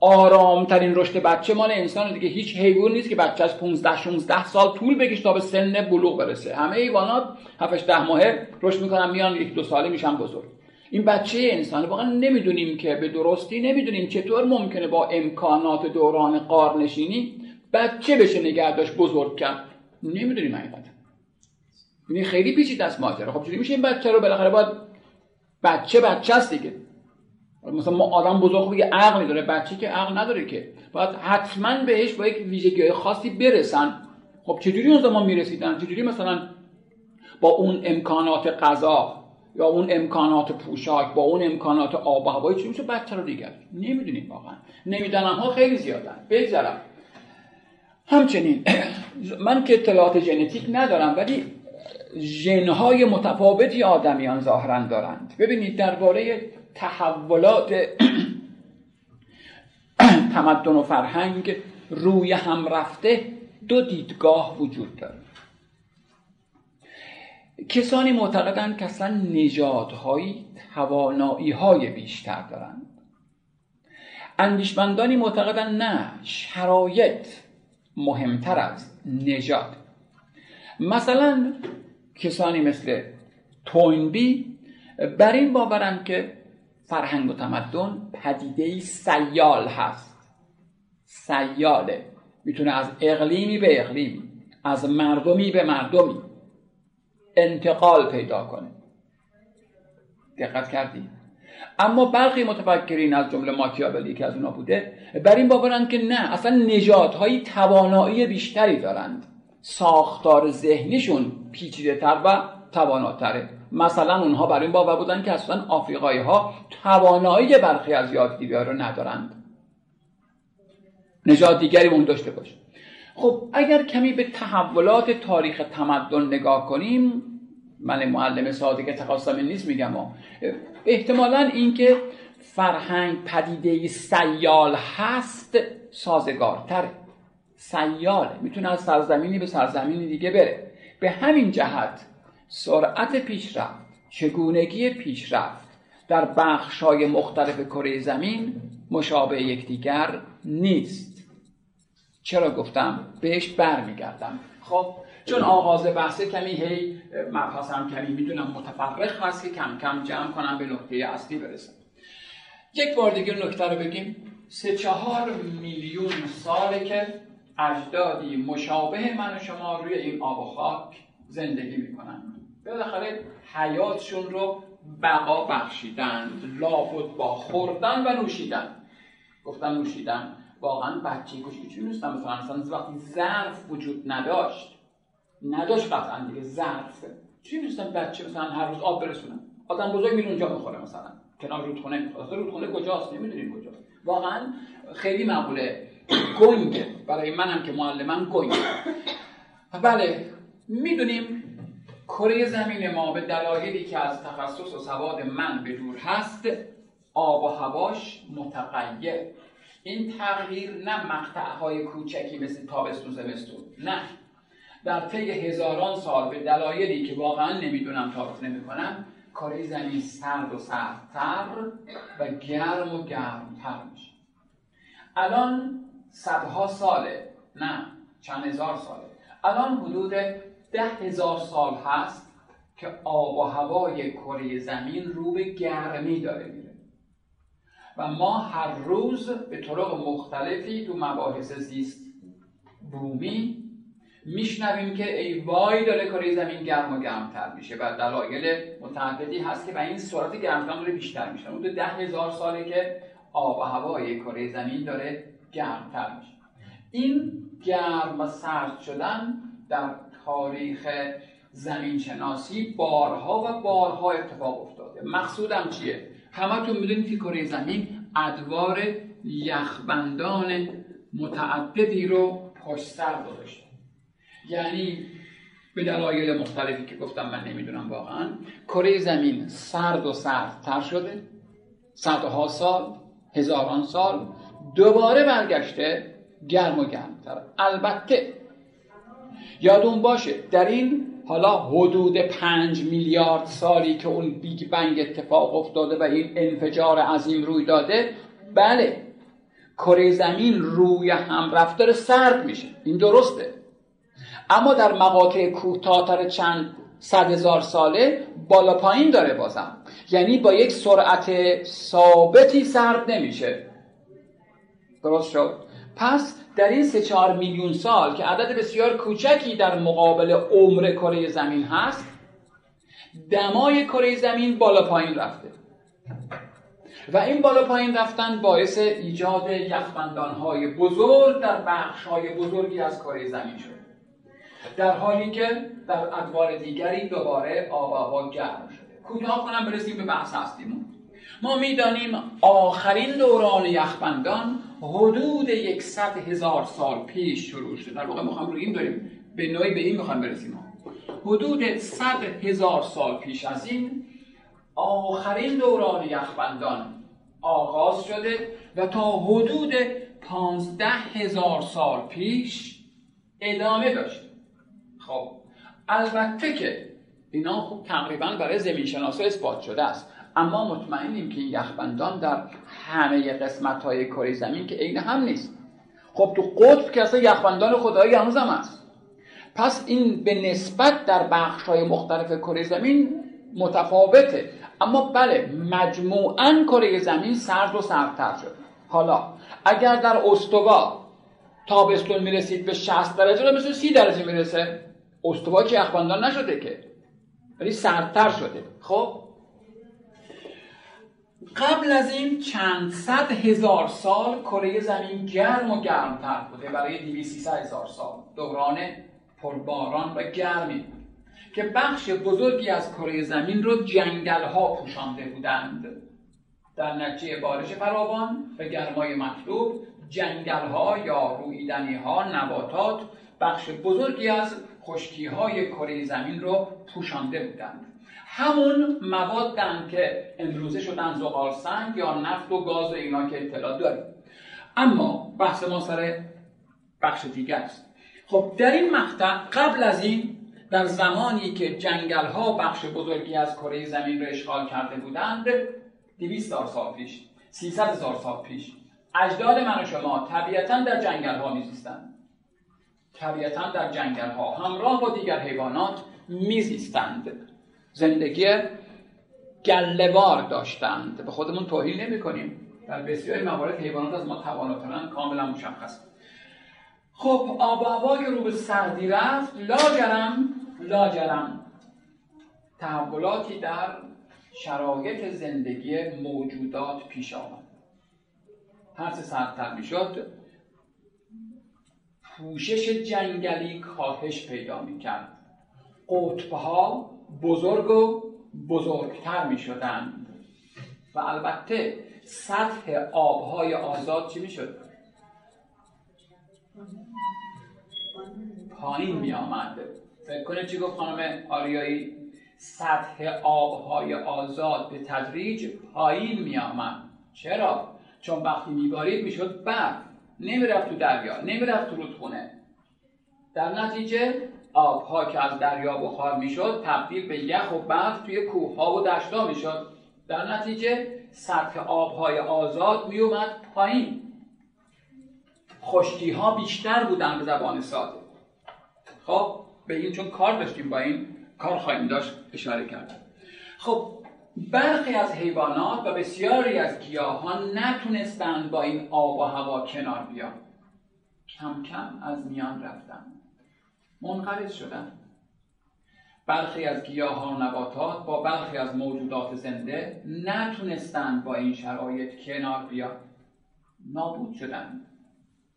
[0.00, 2.28] آرامترین رشد بچه مال انسان دیگه.
[2.28, 6.18] هیچ حیوان نیست که بچه از 15 16 سال طول بکشه تا به سن بلوغ
[6.18, 6.54] برسه.
[6.54, 7.28] همه حیوانات
[7.60, 10.44] 7 ده ماهه رشد می‌کنن میان یک دو ساله میشن بزرگ.
[10.90, 17.34] این بچه انسان واقعا نمی‌دونیم که به درستی نمی‌دونیم چطور ممکنه با امکانات دوران قارنشینی
[17.72, 19.64] بچه بشه نگه داشت بزرگ کرد.
[20.02, 20.90] نمی‌دونیم حقیقتا.
[22.10, 23.32] یعنی خیلی پیچیده است ماجرا.
[23.32, 24.68] خب چجوری میشه این بچه رو بالاخره باید
[25.62, 26.72] بچه بچه است دیگه.
[27.72, 30.68] مثلا ما آدم بزرگ بگه عقلی داره بچه که عقل نداره که.
[30.92, 34.02] باید حتما بهش با یک ویژگی خاصی برسن.
[34.44, 36.48] خب چجوری اون زمان می‌رسیدن؟ چجوری مثلا
[37.40, 39.24] با اون امکانات غذا
[39.56, 43.52] یا اون امکانات پوشاک با اون امکانات آب و هوایی چی میشه بچه رو دیگر
[43.72, 44.54] نمی‌دونیم واقعا.
[44.86, 46.26] نمی‌دانم ها خیلی زیادن.
[46.30, 46.80] بگذارم
[48.06, 48.64] همچنین
[49.46, 51.44] من که اطلاعات ژنتیک ندارم ولی
[52.18, 55.34] ژنهای متفاوتی آدمیان ظاهرا دارند.
[55.38, 56.40] ببینید درباره
[56.76, 57.74] تحولات
[60.34, 61.56] تمدن و فرهنگ
[61.90, 63.32] روی هم رفته
[63.68, 65.18] دو دیدگاه وجود داره.
[67.68, 72.86] کسانی معتقدند که اصلا نژادهایی توانایی های بیشتر دارند.
[74.38, 77.26] اندیشمندانی معتقدند نه شرایط
[77.96, 79.76] مهمتر از نژاد.
[80.80, 81.52] مثلا
[82.14, 83.02] کسانی مثل
[83.64, 84.56] توینبی
[85.18, 86.32] بر این باورند که
[86.86, 90.16] فرهنگ و تمدن پدیده سیال هست.
[91.04, 92.04] سیاله.
[92.44, 94.22] می‌تونه از اقلیمی به اقلیمی
[94.64, 96.20] از مردمی به مردمی
[97.36, 98.68] انتقال پیدا کنه.
[100.38, 101.08] دقت کردی
[101.78, 106.32] اما برخی متفکرین از جمله ماکیاولی که از اونا بوده بر این باورند که نه
[106.32, 109.26] اصلا نژادهایی توانایی بیشتری دارند.
[109.60, 113.48] ساختار ذهنیشون پیچیده تر و تواناتره.
[113.72, 118.72] مثلا اونها بر این باور بودن که اصلا آفریقایی ها توانایی برخی از یادگیری رو
[118.72, 119.44] ندارند.
[121.26, 122.54] نژاد دیگری اون داشته باشه.
[123.14, 127.22] خب اگر کمی به تحولات تاریخ تمدن نگاه کنیم
[127.80, 128.44] من معلم
[128.86, 129.92] که تخصصم نیست میگم
[130.86, 131.96] احتمالا اینکه
[132.40, 135.58] فرهنگ پدیده سیال هست
[135.90, 136.90] سازگارتره.
[137.56, 138.30] سیاله.
[138.42, 140.72] می‌تونه از سرزمینی به سرزمینی دیگه بره.
[141.00, 142.06] به همین جهت
[142.48, 145.66] سرعت پیشرفت چگونگی پیشرفت
[146.08, 151.28] در بخشهای مختلف کره زمین مشابه یکدیگر نیست.
[152.22, 154.38] چرا گفتم؟ بهش برمیگردم.
[154.60, 160.32] خب چون آغاز بحثه کمی هی مبحثم کمی می‌دونم متفرق هست که کم کم جمع
[160.32, 161.72] کنم به نقطه اصلی برسم.
[162.74, 164.16] یک بار دیگه نکته رو بگیم.
[164.48, 167.20] سه چهار میلیون ساله که
[167.58, 170.96] اجدادی مشابه من و شما روی این آب و خاک
[171.28, 172.35] زندگی می‌کنن.
[172.72, 173.24] بالاخره
[173.54, 174.62] حیاتشون رو
[175.02, 178.76] بقا بخشیدند لابد با خوردن و نوشیدن.
[179.44, 180.36] گفتن نوشیدن.
[180.60, 184.78] واقعا بچه کشی چی نیستم مثلا اصلا وقتی ظرف وجود نداشت
[185.42, 187.04] نداشت قطعا دیگه ظرف.
[187.42, 191.12] چی میستن بچه مثلا هر روز آب برسونن آدم بزرگ میره اونجا می‌خوره مثلا.
[191.40, 192.36] کنار رودخونه می‌خوره.
[192.36, 193.78] رودخونه کجاست؟ نمی‌دونیم کجاست.
[194.04, 194.40] واقعا
[194.94, 195.90] خیلی معقوله.
[196.40, 198.56] گنگه برای منم که معلمم گنگه
[199.82, 200.30] بله.
[200.68, 201.35] می‌دونیم
[202.08, 206.48] کره زمین ما به دلایلی که از تخصص و سواد من به دور هست
[207.14, 209.26] آب و هواش متغیر.
[209.82, 214.02] این تغییر نه مقطعهای کوچکی مثل تابستون زمستون نه.
[214.84, 220.58] در طی هزاران سال به دلایلی که واقعا نمی‌دونم تعریف نمی‌کنم کره زمین سرد و
[220.58, 221.46] سردتر
[222.18, 224.10] و گرم و گرمتر میشه.
[225.16, 227.86] الان صدها ساله نه
[228.20, 229.06] چند هزار ساله.
[229.44, 230.14] الان حدود
[230.72, 232.32] ده هزار سال هست
[232.76, 236.74] که آب و هوای کره زمین رو به گرمی داره میره.
[237.98, 242.06] و ما هر روز به طرق مختلفی تو مباحث زیست
[242.90, 243.66] بومی
[244.26, 249.66] میشنویم که ای وای داره کره زمین گرم و گرمتر میشه و دلایل متعددی هست
[249.66, 251.50] که و این سرعت گرم داره بیشتر میشه.
[251.50, 253.02] اون ده هزار ساله که
[253.32, 256.32] آب و هوای کره زمین داره گرمتر میشه.
[256.90, 257.32] این
[257.64, 259.34] گرم و سرد شدن
[259.68, 259.94] در
[260.26, 260.88] تاریخ
[261.52, 265.00] زمین شناسی بارها و بارها اتفاق افتاده.
[265.04, 268.82] مقصودم چیه؟ همتون می‌دونید که کره زمین ادوار
[269.24, 270.68] یخبندان
[271.12, 273.66] متعددی رو پشت سر گذاشته.
[274.50, 275.06] یعنی
[275.74, 278.28] به دلایل مختلفی که گفتم من نمی‌دونم واقعا.
[278.68, 281.22] کره زمین سرد و سردتر شده.
[281.94, 282.94] صدها سال
[283.36, 284.26] هزاران سال
[284.74, 286.14] دوباره برگشته
[286.48, 287.42] گرم و گرمتر.
[287.58, 288.32] البته
[289.60, 295.98] یادون باشه در این حالا حدود پنج میلیارد سالی که اون بیگ بنگ اتفاق افتاده
[295.98, 298.10] و این انفجار عظیم روی داده
[298.54, 299.06] بله
[299.78, 303.54] کره زمین روی هم رفتار سرد میشه این درسته.
[304.50, 309.76] اما در مقاطع کوتاهتر چند صد هزار ساله بالا پایین داره بازم.
[310.10, 313.66] یعنی با یک سرعت ثابتی سرد نمیشه.
[315.02, 315.65] درست شد؟
[315.96, 321.28] پس در این سه چهار میلیون سال که عدد بسیار کوچکی در مقابل عمر کره
[321.28, 322.08] زمین هست
[323.30, 325.48] دمای کره زمین بالا پایین رفته.
[327.12, 329.50] و این بالا پایین رفتن باعث ایجاد
[330.40, 331.62] های بزرگ در
[332.10, 333.76] های بزرگی از کره زمین شد.
[334.76, 338.96] در حالی که در ادوار دیگری دوباره آب هوا گرم شده.
[339.04, 340.84] کوتاه کنم برسیم به بحث هستیمون
[341.42, 347.94] ما می‌دانیم آخرین دوران یخبندان حدود یکصد هزار سال پیش شروع شده.
[347.94, 349.10] در واقع می‌خوام روی این داریم.
[349.36, 350.58] به نوعی به این می‌خوام برسیم
[351.24, 354.04] حدود صد هزار سال پیش از این
[354.74, 356.94] آخرین دوران یخبندان
[357.42, 359.72] آغاز شده و تا حدود
[360.20, 362.80] پانزده هزار سال پیش
[363.40, 364.20] ادامه داشت.
[364.98, 365.30] خب
[365.88, 366.88] البته که
[367.30, 370.12] اینا خوب تقریبا برای زمین شناسا اثبات شده است.
[370.36, 372.42] اما مطمئنیم که این یخبندان در
[372.86, 375.54] همه قسمت های کره زمین که عین هم نیست.
[376.14, 378.82] خب تو قطب که اصلا یخبندان خدایی هنوز هم هست.
[379.54, 383.24] پس این به نسبت در بخش های مختلف کره زمین
[383.56, 384.50] متفاوته.
[384.80, 388.54] اما بله مجموعا کره زمین سرد و سردتر شد
[388.88, 389.32] حالا
[389.64, 391.06] اگر در استوا
[391.68, 394.80] تابستون می‌رسید به 60 درجه رو مثل 30 درجه می‌رسه.
[395.24, 396.84] استوا که یخبندان نشده که
[397.60, 398.62] ولی سردتر شده.
[398.80, 399.25] خب؟
[401.56, 406.68] قبل از این چند صد هزار سال کره زمین گرم و گرمتر بوده.
[406.68, 408.78] برای 200 هزار سال دوران
[409.42, 410.84] پرباران و گرمی
[411.54, 415.86] که بخش بزرگی از کره زمین رو جنگل ها پوشانده بودند.
[416.76, 423.00] در نتیجه بارش فراوان و گرمای مطلوب جنگل ها یا رویدنی ها نباتات
[423.40, 427.95] بخش بزرگی از خشکی های کره زمین رو پوشانده بودند.
[428.38, 433.78] همون موادن که امروزه شدن زغال سنگ یا نفت و گاز و اینا که اطلاع
[433.78, 434.04] داریم.
[434.76, 436.24] اما بحث ما سر
[437.02, 437.86] بخش دیگر است.
[438.26, 440.36] خب در این مقطع قبل از این
[440.70, 445.44] در زمانی که جنگل ها بخش بزرگی از کره زمین را اشغال کرده بودند
[446.18, 447.20] 200 سال پیش
[447.50, 448.72] 300 هزار سال پیش
[449.14, 452.14] اجداد من و شما طبیعتا در جنگل ها میزیستند.
[453.14, 457.46] طبیعتا در جنگل ها همراه با دیگر حیوانات میزیستند.
[457.96, 458.46] زندگی
[459.64, 461.24] گلهوار داشتند.
[461.24, 465.08] به خودمون توهین نمی کنیم در بسیاری موارد حیوانات از ما تواناترن.
[465.08, 466.00] کاملا مشخص.
[467.12, 469.56] خب آب هوا که رو به سردی رفت.
[469.56, 471.66] لاجرم لاجرم.
[472.78, 473.96] تحولاتی در
[474.64, 477.64] شرایط زندگی موجودات پیش آمد.
[478.96, 480.26] هرچه سردتر می‌شد
[482.22, 485.28] پوشش جنگلی کاهش پیدا می‌کرد.
[486.08, 488.22] قطبها بزرگ و
[488.68, 490.26] بزرگتر می شدند
[491.14, 494.78] و البته سطح آبهای آزاد چی می شد؟
[498.78, 499.78] پایین می آمد
[500.26, 502.16] فکر کنه چی گفت خانم آریایی؟
[502.58, 507.02] سطح آبهای آزاد به تدریج پایین می آمد
[507.34, 510.02] چرا؟ چون وقتی میبارید می‌شد برف
[510.40, 512.50] نمی‌رفت تو دریا نمی‌رفت تو رودخونه.
[513.54, 518.94] در نتیجه آبها که از دریا بخار می‌شد تبدیل به یخ و برف توی کوهها
[518.94, 519.86] و دشتا می‌شد.
[520.28, 524.22] در نتیجه سطح آبهای آزاد میومد پایین.
[525.82, 528.18] خشکی ها بیشتر بودن به زبان ساده.
[529.26, 533.20] خب به این چون کار داشتیم با این کار خواهیم داشت اشاره کرد.
[533.78, 534.12] خب
[534.56, 540.52] برخی از حیوانات و بسیاری از گیاهان نتونستند با این آب و هوا کنار بیان.
[541.48, 543.35] کم کم از میان رفتند.
[544.20, 545.12] منقرض شدن.
[546.46, 552.86] برخی از گیاه و نباتات با برخی از موجودات زنده نتونستند با این شرایط کنار
[552.86, 553.16] بیان.
[554.12, 555.06] نابود شدند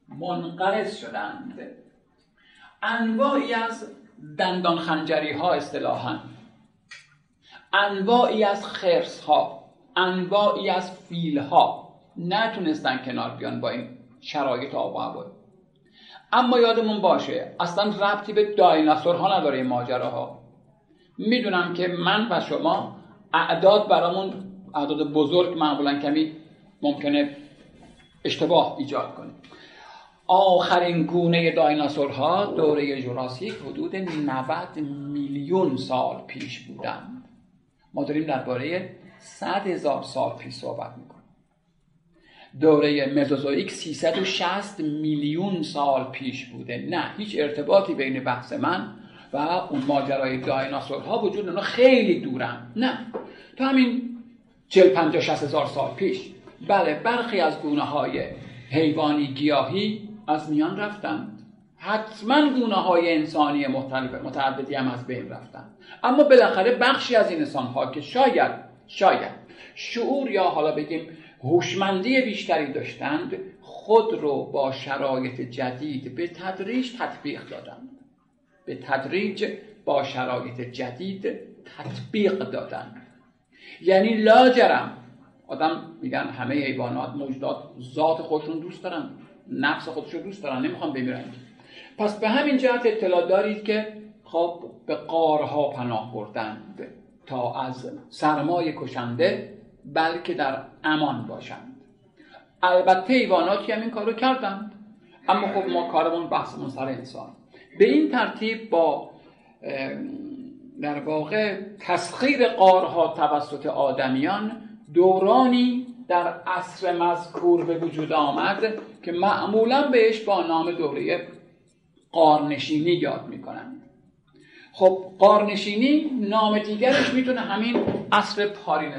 [0.08, 1.60] منقرض شدند
[2.84, 3.95] انواعی از
[4.38, 6.19] دندان خنجری ها اصطلاحا.
[7.73, 9.63] انواعی از خرس ها
[9.95, 15.38] انواعی از فیل ها نتونستن کنار بیان با این شرایط آب و هوا
[16.34, 20.39] اما یادمون باشه اصلا ربطی به دایناسورها نداره این ماجراها.
[21.18, 22.96] می‌دونم که من و شما
[23.34, 24.34] اعداد برامون
[24.76, 26.32] اعداد بزرگ معمولا کمی
[26.82, 27.38] ممکنه
[28.26, 29.30] اشتباه ایجاد کنه
[30.28, 34.78] آخرین گونه دایناسورها دوره جوراسیک حدود 90
[35.13, 37.26] میلیون سال پیش بودند.
[37.94, 41.09] ما داریم درباره 100 هزار سال پیش صحبت می‌کنیم.
[42.62, 46.85] دوره مزوزویک 360 میلیون سال پیش بوده.
[46.89, 48.88] نه هیچ ارتباطی بین بحث من
[49.33, 52.71] و اون ماجرای دایناسورها وجود اونا خیلی دورن.
[52.75, 52.97] نه.
[53.57, 54.01] تو همین
[54.69, 56.21] 40 50 60 هزار سال پیش.
[56.67, 58.23] بله برخی از گونه های
[58.69, 61.39] حیوانی گیاهی از میان رفتند.
[61.77, 63.67] حتما گونه های انسانی
[64.23, 65.69] متعددی هم از بین رفتند.
[66.03, 68.51] اما بالاخره بخشی از این انسان ها که شاید
[68.88, 69.31] شاید
[69.75, 71.07] شعور یا حالا بگیم
[71.43, 77.89] هوشمندی بیشتری داشتند خود رو با شرایط جدید به تدریج تطبیق دادند.
[78.65, 79.45] به تدریج
[79.86, 81.39] با شرایط جدید
[81.78, 83.08] تطبیق دادند.
[83.82, 84.97] یعنی لاجرم.
[85.47, 89.10] آدم میگن همه حیوانات موجودات ذات خودشون دوست دارن
[89.52, 91.23] نفس خودشون دوست دارن نمی‌خوان بمیرن.
[91.97, 96.88] پس به همین جهت اطلاع دارید که خب به قارها پناه بردند
[97.25, 101.76] تا از سرمای کشنده بلکه در امان باشند.
[102.63, 104.72] البته ایواناتی هم این کارو کردند.
[105.30, 107.30] اما خب ما کارمون بحثمون سر انسان.
[107.80, 109.10] به این ترتیب با
[110.82, 114.62] در واقع تسخیر قارها توسط آدمیان
[114.94, 121.28] دورانی در عصر مذکور به وجود آمد که معمولا بهش با نام دوره
[122.12, 123.79] قارنشینی یاد می‌کنند
[124.80, 127.76] خب قارنشینی نام دیگرش می‌تونه همین
[128.12, 128.92] عصر پارین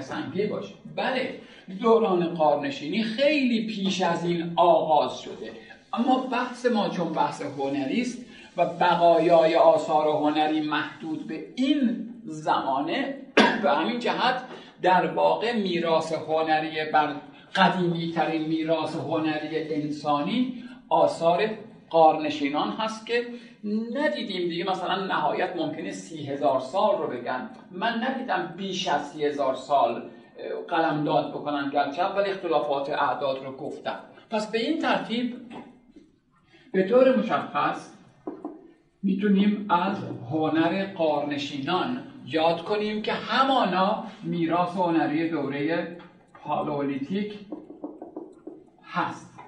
[0.50, 0.74] باشه.
[0.96, 1.34] بله
[1.80, 5.52] دوران قارنشینی خیلی پیش از این آغاز شده.
[5.92, 8.18] اما بحث ما چون بحث هنری است
[8.56, 13.14] و بقایای آثار هنری محدود به این زمانه
[13.62, 14.42] به همین جهت
[14.82, 17.14] در واقع میراث هنری بر
[17.54, 21.48] قدیمی ترین میراث هنری انسانی آثار
[21.90, 23.26] قارنشینان هست که
[23.64, 24.70] ندیدیم دیگه.
[24.70, 27.50] مثلا نهایت ممکنه سی هزار سال رو بگن.
[27.70, 30.02] من ندیدم بیش از سی هزار سال
[30.68, 33.98] قلمداد بکنن گرچه ولی اختلافات اعداد رو گفتم
[34.30, 35.36] پس به این ترتیب
[36.72, 37.92] به طور مشخص
[39.02, 39.96] می‌تونیم از
[40.30, 45.96] هنر قارنشینان یاد کنیم که همانا میراث هنری دوره
[46.34, 47.38] پالولیتیک
[48.84, 49.38] هست.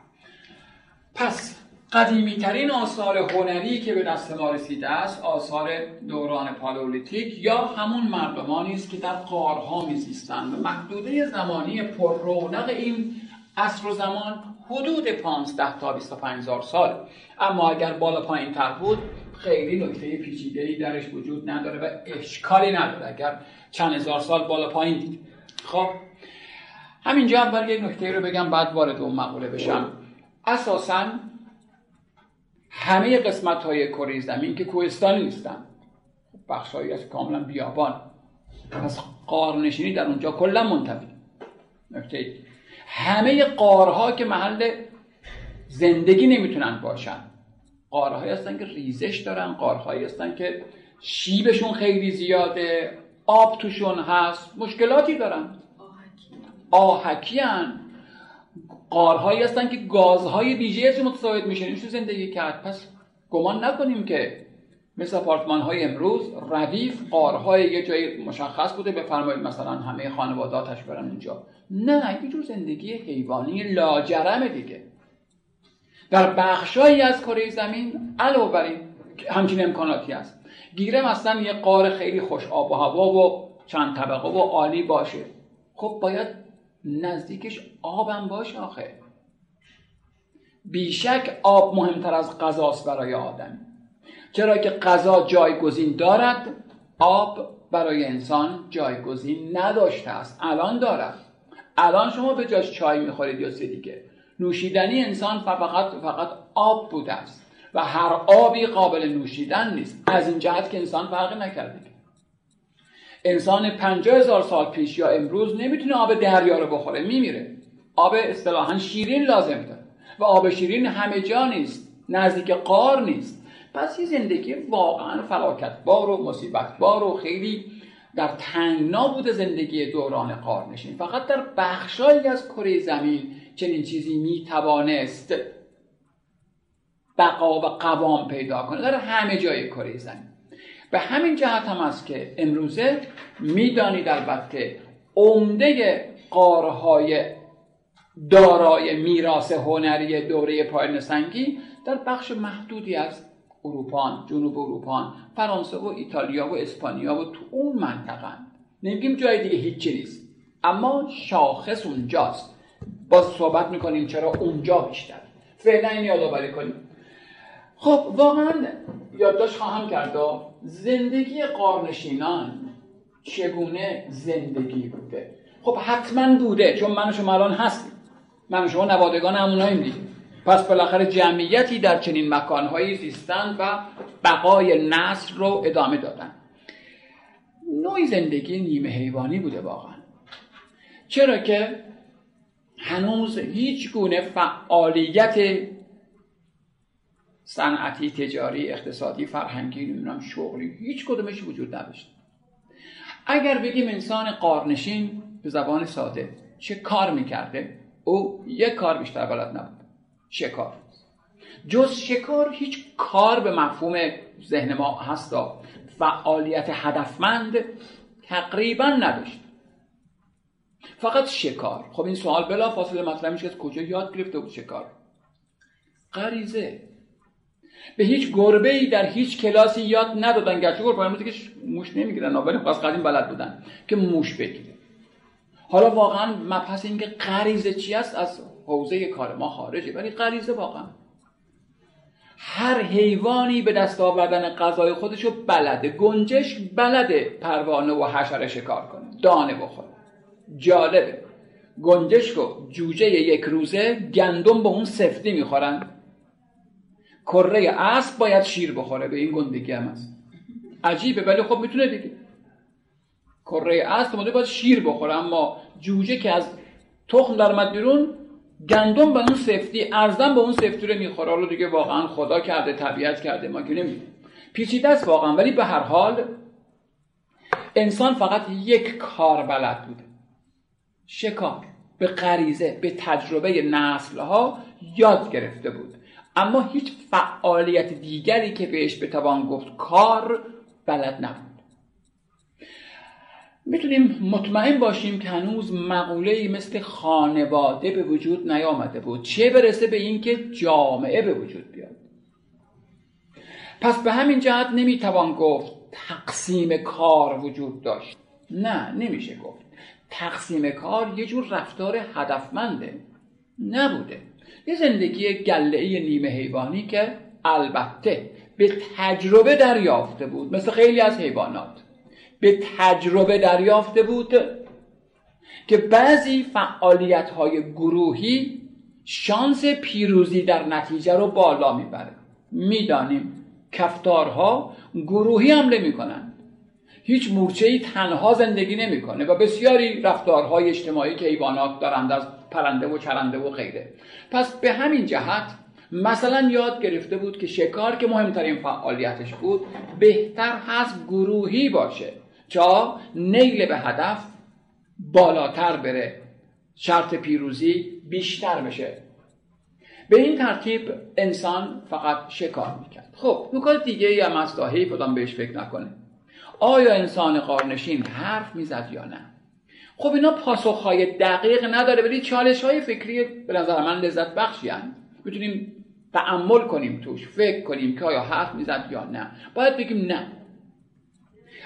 [1.14, 1.61] پس
[1.92, 5.70] قدیمی ترین آثار هنری که به دست ما رسیده است آثار
[6.08, 10.54] دوران پالولیتیک یا همون مردمانی است که در قارها میزیستند.
[10.54, 13.14] و محدوده زمانی پر رونق این
[13.56, 17.06] عصر و زمان حدود 15 تا 25 هزار سال
[17.40, 18.98] اما اگر بالا پایین تر بود
[19.38, 23.38] خیلی نکته پیچیده‌ای درش وجود نداره و اشکالی نداره اگر
[23.70, 25.20] چند هزار سال بالا پایین دید.
[25.64, 25.88] خب
[27.04, 29.92] همینجا اول یک نکته رو بگم بعد وارد اون مقوله بشم.
[30.46, 31.04] اساساً
[32.74, 35.56] همه قسمت های کره زمین که کوهستانی نیستن.
[36.48, 38.00] بخشهایی از کاملا بیابان.
[38.70, 41.06] پس قارنشینی در اونجا کلا منتفی.
[41.90, 42.36] نکته
[42.86, 44.70] همه قارها که محل
[45.68, 47.16] زندگی نمی‌تونن باشن.
[47.90, 50.64] قارهایی هستن که ریزش دارن قارهایی هستن که
[51.00, 55.54] شیبشون خیلی زیاده آب توشون هست مشکلاتی دارن.
[56.70, 57.38] آهکی.
[57.38, 57.81] هن
[58.90, 62.88] قارهایی هستن که گازهای ویژه از متساویت میشه نمیشه زندگی کرد؟ پس
[63.30, 64.46] گمان نکنیم که
[64.96, 68.92] مثل آپارتمان های امروز ردیف قارهای یه جایی مشخص بوده.
[68.92, 71.42] بفرمایید مثلا همه خانواداتش برن اونجا.
[71.70, 74.82] نه یه جور زندگی حیوانی لاجرم دیگه.
[76.10, 78.80] در بخشایی از کره زمین علاوه بر این
[79.28, 80.40] همچین امکاناتی هست.
[80.76, 85.24] گیره مثلا یه قار خیلی خوش آب و هوا و چند طبقه و عالی باشه.
[85.74, 86.41] خب باید
[86.84, 88.94] نزدیکش آبم باشه آخه.
[90.64, 93.58] بیشک آب مهمتر از غذاست برای آدم.
[94.32, 96.46] چرا که غذا جایگزین دارد
[96.98, 101.18] آب برای انسان جایگزین نداشته است الان دارد.
[101.76, 104.04] الان شما به جاش چای می‌خورید یا سه دیگه.
[104.40, 110.02] نوشیدنی انسان فقط فقط آب بوده است و هر آبی قابل نوشیدن نیست.
[110.06, 111.91] از این جهت که انسان فرقی نکرده.
[113.24, 117.56] انسان پنجاه هزار سال پیش یا امروز نمی‌تونه آب دریا رو بخوره میمیره.
[117.96, 119.82] آب اصطلاحا شیرین لازم داره
[120.18, 123.46] و آب شیرین همه جا نیست نزدیک قار نیست.
[123.74, 127.64] پس این زندگی واقعا فلاکت بار و مصیبت بار و خیلی
[128.16, 130.96] در تنگنا بوده زندگی دوران قارنشین.
[130.96, 135.34] فقط در بخشایی از کره زمین چنین چیزی می‌توانست
[137.18, 138.80] بقا و قوام پیدا کنه.
[138.82, 140.31] در همه جای کره زمین.
[140.92, 143.00] به همین جهت هم است که امروزه
[143.40, 144.80] می‌دانید البته
[145.16, 147.24] عمده قارهای
[148.30, 153.24] دارای میراث هنری دوره پایان سنگی در بخش محدودی از
[153.64, 158.32] اروپا جنوب اروپا فرانسه و ایتالیا و اسپانیا و تو اون منطقه
[158.82, 160.28] نمیگیم جای دیگه هیچی نیست.
[160.64, 162.54] اما شاخص اونجاست.
[163.10, 165.20] باز صحبت می‌کنیم چرا اونجا بیشتر.
[165.56, 166.74] فعلا این یادآوری کنیم.
[167.76, 168.52] خب واقعا
[169.18, 170.16] یادداشت خواهم کرد
[170.64, 172.60] زندگی قارنشینان
[173.22, 175.30] چگونه زندگی بوده؟
[175.62, 177.92] خب حتما بوده چون من و شما الان هستیم.
[178.50, 179.96] من و شما نوادگان هموناییم دیگه.
[180.46, 183.78] پس بالاخره جمعیتی در چنین مکانهایی زیستن و
[184.24, 186.30] بقای نسل رو ادامه دادن.
[187.82, 189.94] نوعی زندگی نیمه حیوانی بوده واقعا.
[191.08, 191.84] چرا که
[192.78, 195.38] هنوز هیچ گونه فعالیت
[197.54, 202.10] صنعتی تجاری اقتصادی فرهنگی نمی‌دونم شغلی هیچ کدومش وجود نداشت.
[203.26, 209.56] اگر بگیم انسان قارنشین به زبان ساده چه کار می‌کرده؟ او یک کار بیشتر بلد
[209.56, 209.80] نبود
[210.30, 210.72] شکار.
[211.68, 214.10] جز شکار هیچ کار به مفهوم
[214.42, 215.62] ذهن ما هستا
[215.98, 217.56] فعالیت هدفمند
[218.22, 219.40] تقریبا نداشت.
[220.98, 221.84] فقط شکار.
[221.92, 224.86] خب این سوال بلا فاصله مطرح میشه از کجا یاد گرفته بود شکار؟
[226.12, 226.91] غریزه.
[227.96, 230.60] به هیچ گربه ای در هیچ کلاسی یاد ندادن.
[230.60, 231.32] گرچه گربه که
[231.66, 232.36] موش نمی‌گیرن.
[232.36, 234.74] ولی از قدیم بلد بودن که موش بگیره
[235.68, 240.84] حالا واقعا مبحث اینکه غریزه چی است از حوزه کار ما خارجه ولی غریزه واقعا.
[242.38, 245.88] هر حیوانی به دست آوردن غذای خودشو بلده.
[245.88, 249.20] گنجش بلده پروانه و حشره شکار کنه.
[249.22, 249.88] دانه بخوره.
[250.56, 251.18] جالبه.
[251.82, 255.90] گنجشک و جوجه یک روزه گندم به اون سفتی می‌خورن.
[257.26, 260.16] کره اسب باید شیر بخوره به این گندگی هم هست.
[260.84, 262.10] عجیبه ولی خب می‌تونه دیگه.
[263.46, 266.48] کره اسب ماده باید شیر بخوره اما جوجه که از
[267.08, 268.08] تخم در بیرون
[268.68, 271.30] گندم به اون سفتی ارزن به اون سفتی رو می‌خوره.
[271.30, 274.14] حالا دیگه واقعا خدا کرده طبیعت کرده ما که نمی‌دونیم.
[274.52, 276.24] پیچیده است واقعا ولی به هر حال
[277.76, 280.04] انسان فقط یک کار بلد بوده.
[281.06, 281.64] شکار
[281.98, 284.58] به غریزه به تجربه نسلها
[284.96, 285.94] یاد گرفته بود.
[286.36, 290.46] اما هیچ فعالیت دیگری که بهش بتوان گفت کار
[290.86, 291.52] بلد نبود.
[293.66, 299.22] می‌تونیم مطمئن باشیم که هنوز مقوله مثل خانواده به وجود نیامده بود.
[299.22, 301.96] چه برسه به اینکه جامعه به وجود بیاد؟
[303.80, 308.16] پس به همین جهت نمی‌توان گفت تقسیم کار وجود داشت.
[308.50, 309.62] نه نمیشه گفت.
[310.10, 313.00] تقسیم کار یه جور رفتار هدفمنده.
[313.68, 314.31] نبوده.
[314.66, 317.12] یه زندگی گله نیمه حیوانی که
[317.44, 321.82] البته به تجربه دریافته بود مثل خیلی از حیوانات.
[322.40, 324.34] به تجربه دریافته بود
[325.66, 328.60] که بعضی فعالیت های گروهی
[329.04, 332.12] شانس پیروزی در نتیجه رو بالا می‌بره.
[332.52, 336.32] می‌دانیم کفتارها گروهی حمله می‌کنن.
[337.02, 342.86] هیچ مورچه ای تنها زندگی نمی‌کنه و بسیاری رفتارهای اجتماعی که حیوانات دارند از پرنده
[342.86, 343.92] و چرنده و غیره.
[344.30, 345.54] پس به همین جهت
[345.92, 349.60] مثلا یاد گرفته بود که شکار که مهمترین فعالیتش بود
[349.98, 352.12] بهتر هست گروهی باشه
[352.50, 354.24] تا نیل به هدف
[354.98, 356.22] بالاتر بره.
[356.74, 358.96] شرط پیروزی بیشتر بشه.
[360.08, 363.14] به این ترتیب انسان فقط شکار می‌کرد.
[363.16, 364.70] خب نکات دیگه ای از تا
[365.14, 365.86] بهش فکر نکنه.
[366.60, 369.31] آیا انسان قارنشین حرف می‌زد یا نه؟
[370.02, 374.70] خب اینا پاسخهای دقیق نداره ولی چالش های فکری به نظر من لذت بخشی
[375.24, 379.30] می‌تونیم تعمل کنیم توش فکر کنیم که آیا حرف می‌زد یا نه.
[379.54, 380.26] باید بگیم نه.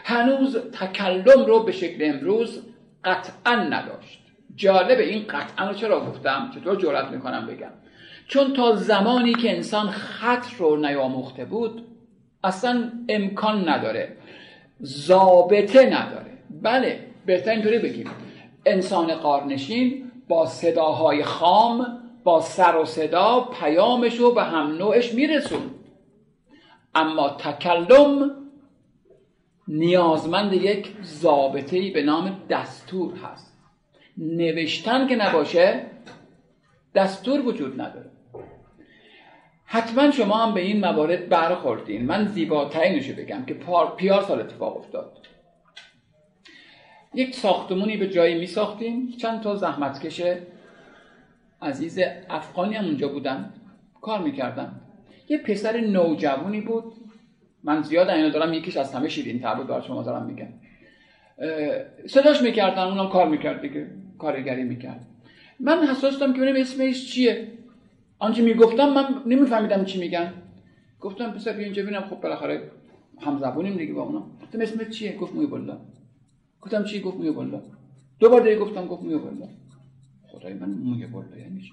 [0.05, 2.63] هنوز تکلم رو به شکل امروز
[3.05, 4.23] قطعا نداشت.
[4.57, 7.73] جالب این قطعا رو چرا گفتم؟ چطور جرات می‌کنم بگم؟
[8.29, 11.87] چون تا زمانی که انسان خط رو نیاموخته بود
[12.45, 14.17] اصلا امکان نداره.
[14.83, 16.31] ضابطه نداره.
[16.63, 18.11] بله بهتر اینطوری بگیم.
[18.67, 25.71] انسان قارنشین با صداهای خام با سر و صدا پیامش رو به هم نوعش میرسون
[26.95, 28.31] اما تکلم
[29.69, 33.57] نیازمند یک ضابطه به نام دستور هست.
[34.19, 35.87] نوشتن که نباشه
[36.95, 38.11] دستور وجود نداره.
[39.65, 42.07] حتما شما هم به این موارد برخوردین.
[42.07, 43.55] من زیباترینشو بگم که
[43.97, 45.19] پیار سال اتفاق افتاد.
[47.17, 50.23] یک ساختمونی به جایی می ساختیم چند تا زحمتکش
[51.63, 52.01] عزیز
[52.31, 53.53] افغانی هم اونجا بودن.
[54.01, 54.81] کار می‌کردن.
[55.29, 56.85] یه پسر نوجوانی بود.
[57.65, 60.49] من زیاد اینا دارم یکیش از همه شیرین تر بود شما دارم میگم.
[62.07, 63.87] صداش می‌کردن اونم کار می‌کرد دیگه
[64.19, 65.07] کارگری می‌کرد.
[65.61, 67.49] من حساس دارم که ببینم اسمش چیه.
[68.19, 70.33] آنچه می‌گفتم من نمیفهمیدم چی میگن.
[71.01, 72.01] گفتم پسر بیا اینجا ببینم.
[72.01, 72.71] خب بالاخره
[73.21, 74.27] هم زبونیم دیگه با اونا.
[74.43, 75.79] گفتم اسمت چیه؟ گفت موی بلا
[76.67, 77.63] گفتم چی گفت موی بلا
[78.19, 79.49] دوبار دیگه گفتم گفت موی بلا
[80.23, 81.73] خدای من موی بلا یعنی چی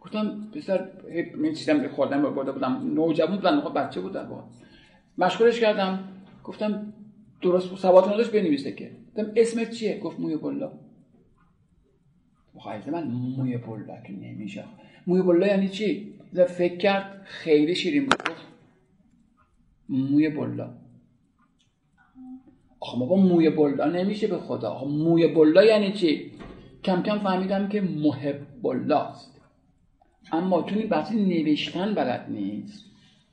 [0.00, 0.88] گفتم پسر
[1.36, 4.42] من چیزم خوردم برده بودم نوجوان بودم بچه بود در واقع
[5.18, 6.08] مشغولش کردم
[6.44, 6.92] گفتم
[7.42, 10.72] درست سواد نداشت بنویسه که گفتم اسمت چیه گفت موی بلا
[12.54, 14.64] مخایزه من موی بلا که نمیشه
[15.06, 16.14] موی بلا یعنی چی
[16.44, 18.46] فکر کرد خیلی شیرین بود گفت
[19.88, 20.81] موی بلا
[22.82, 24.70] آخه با موی بلا نمیشه به خدا.
[24.70, 26.32] آخه موی بلا یعنی چی؟
[26.84, 29.40] کم کم فهمیدم که محب است
[30.32, 32.84] اما تو این بحثی نوشتن بلد نیست.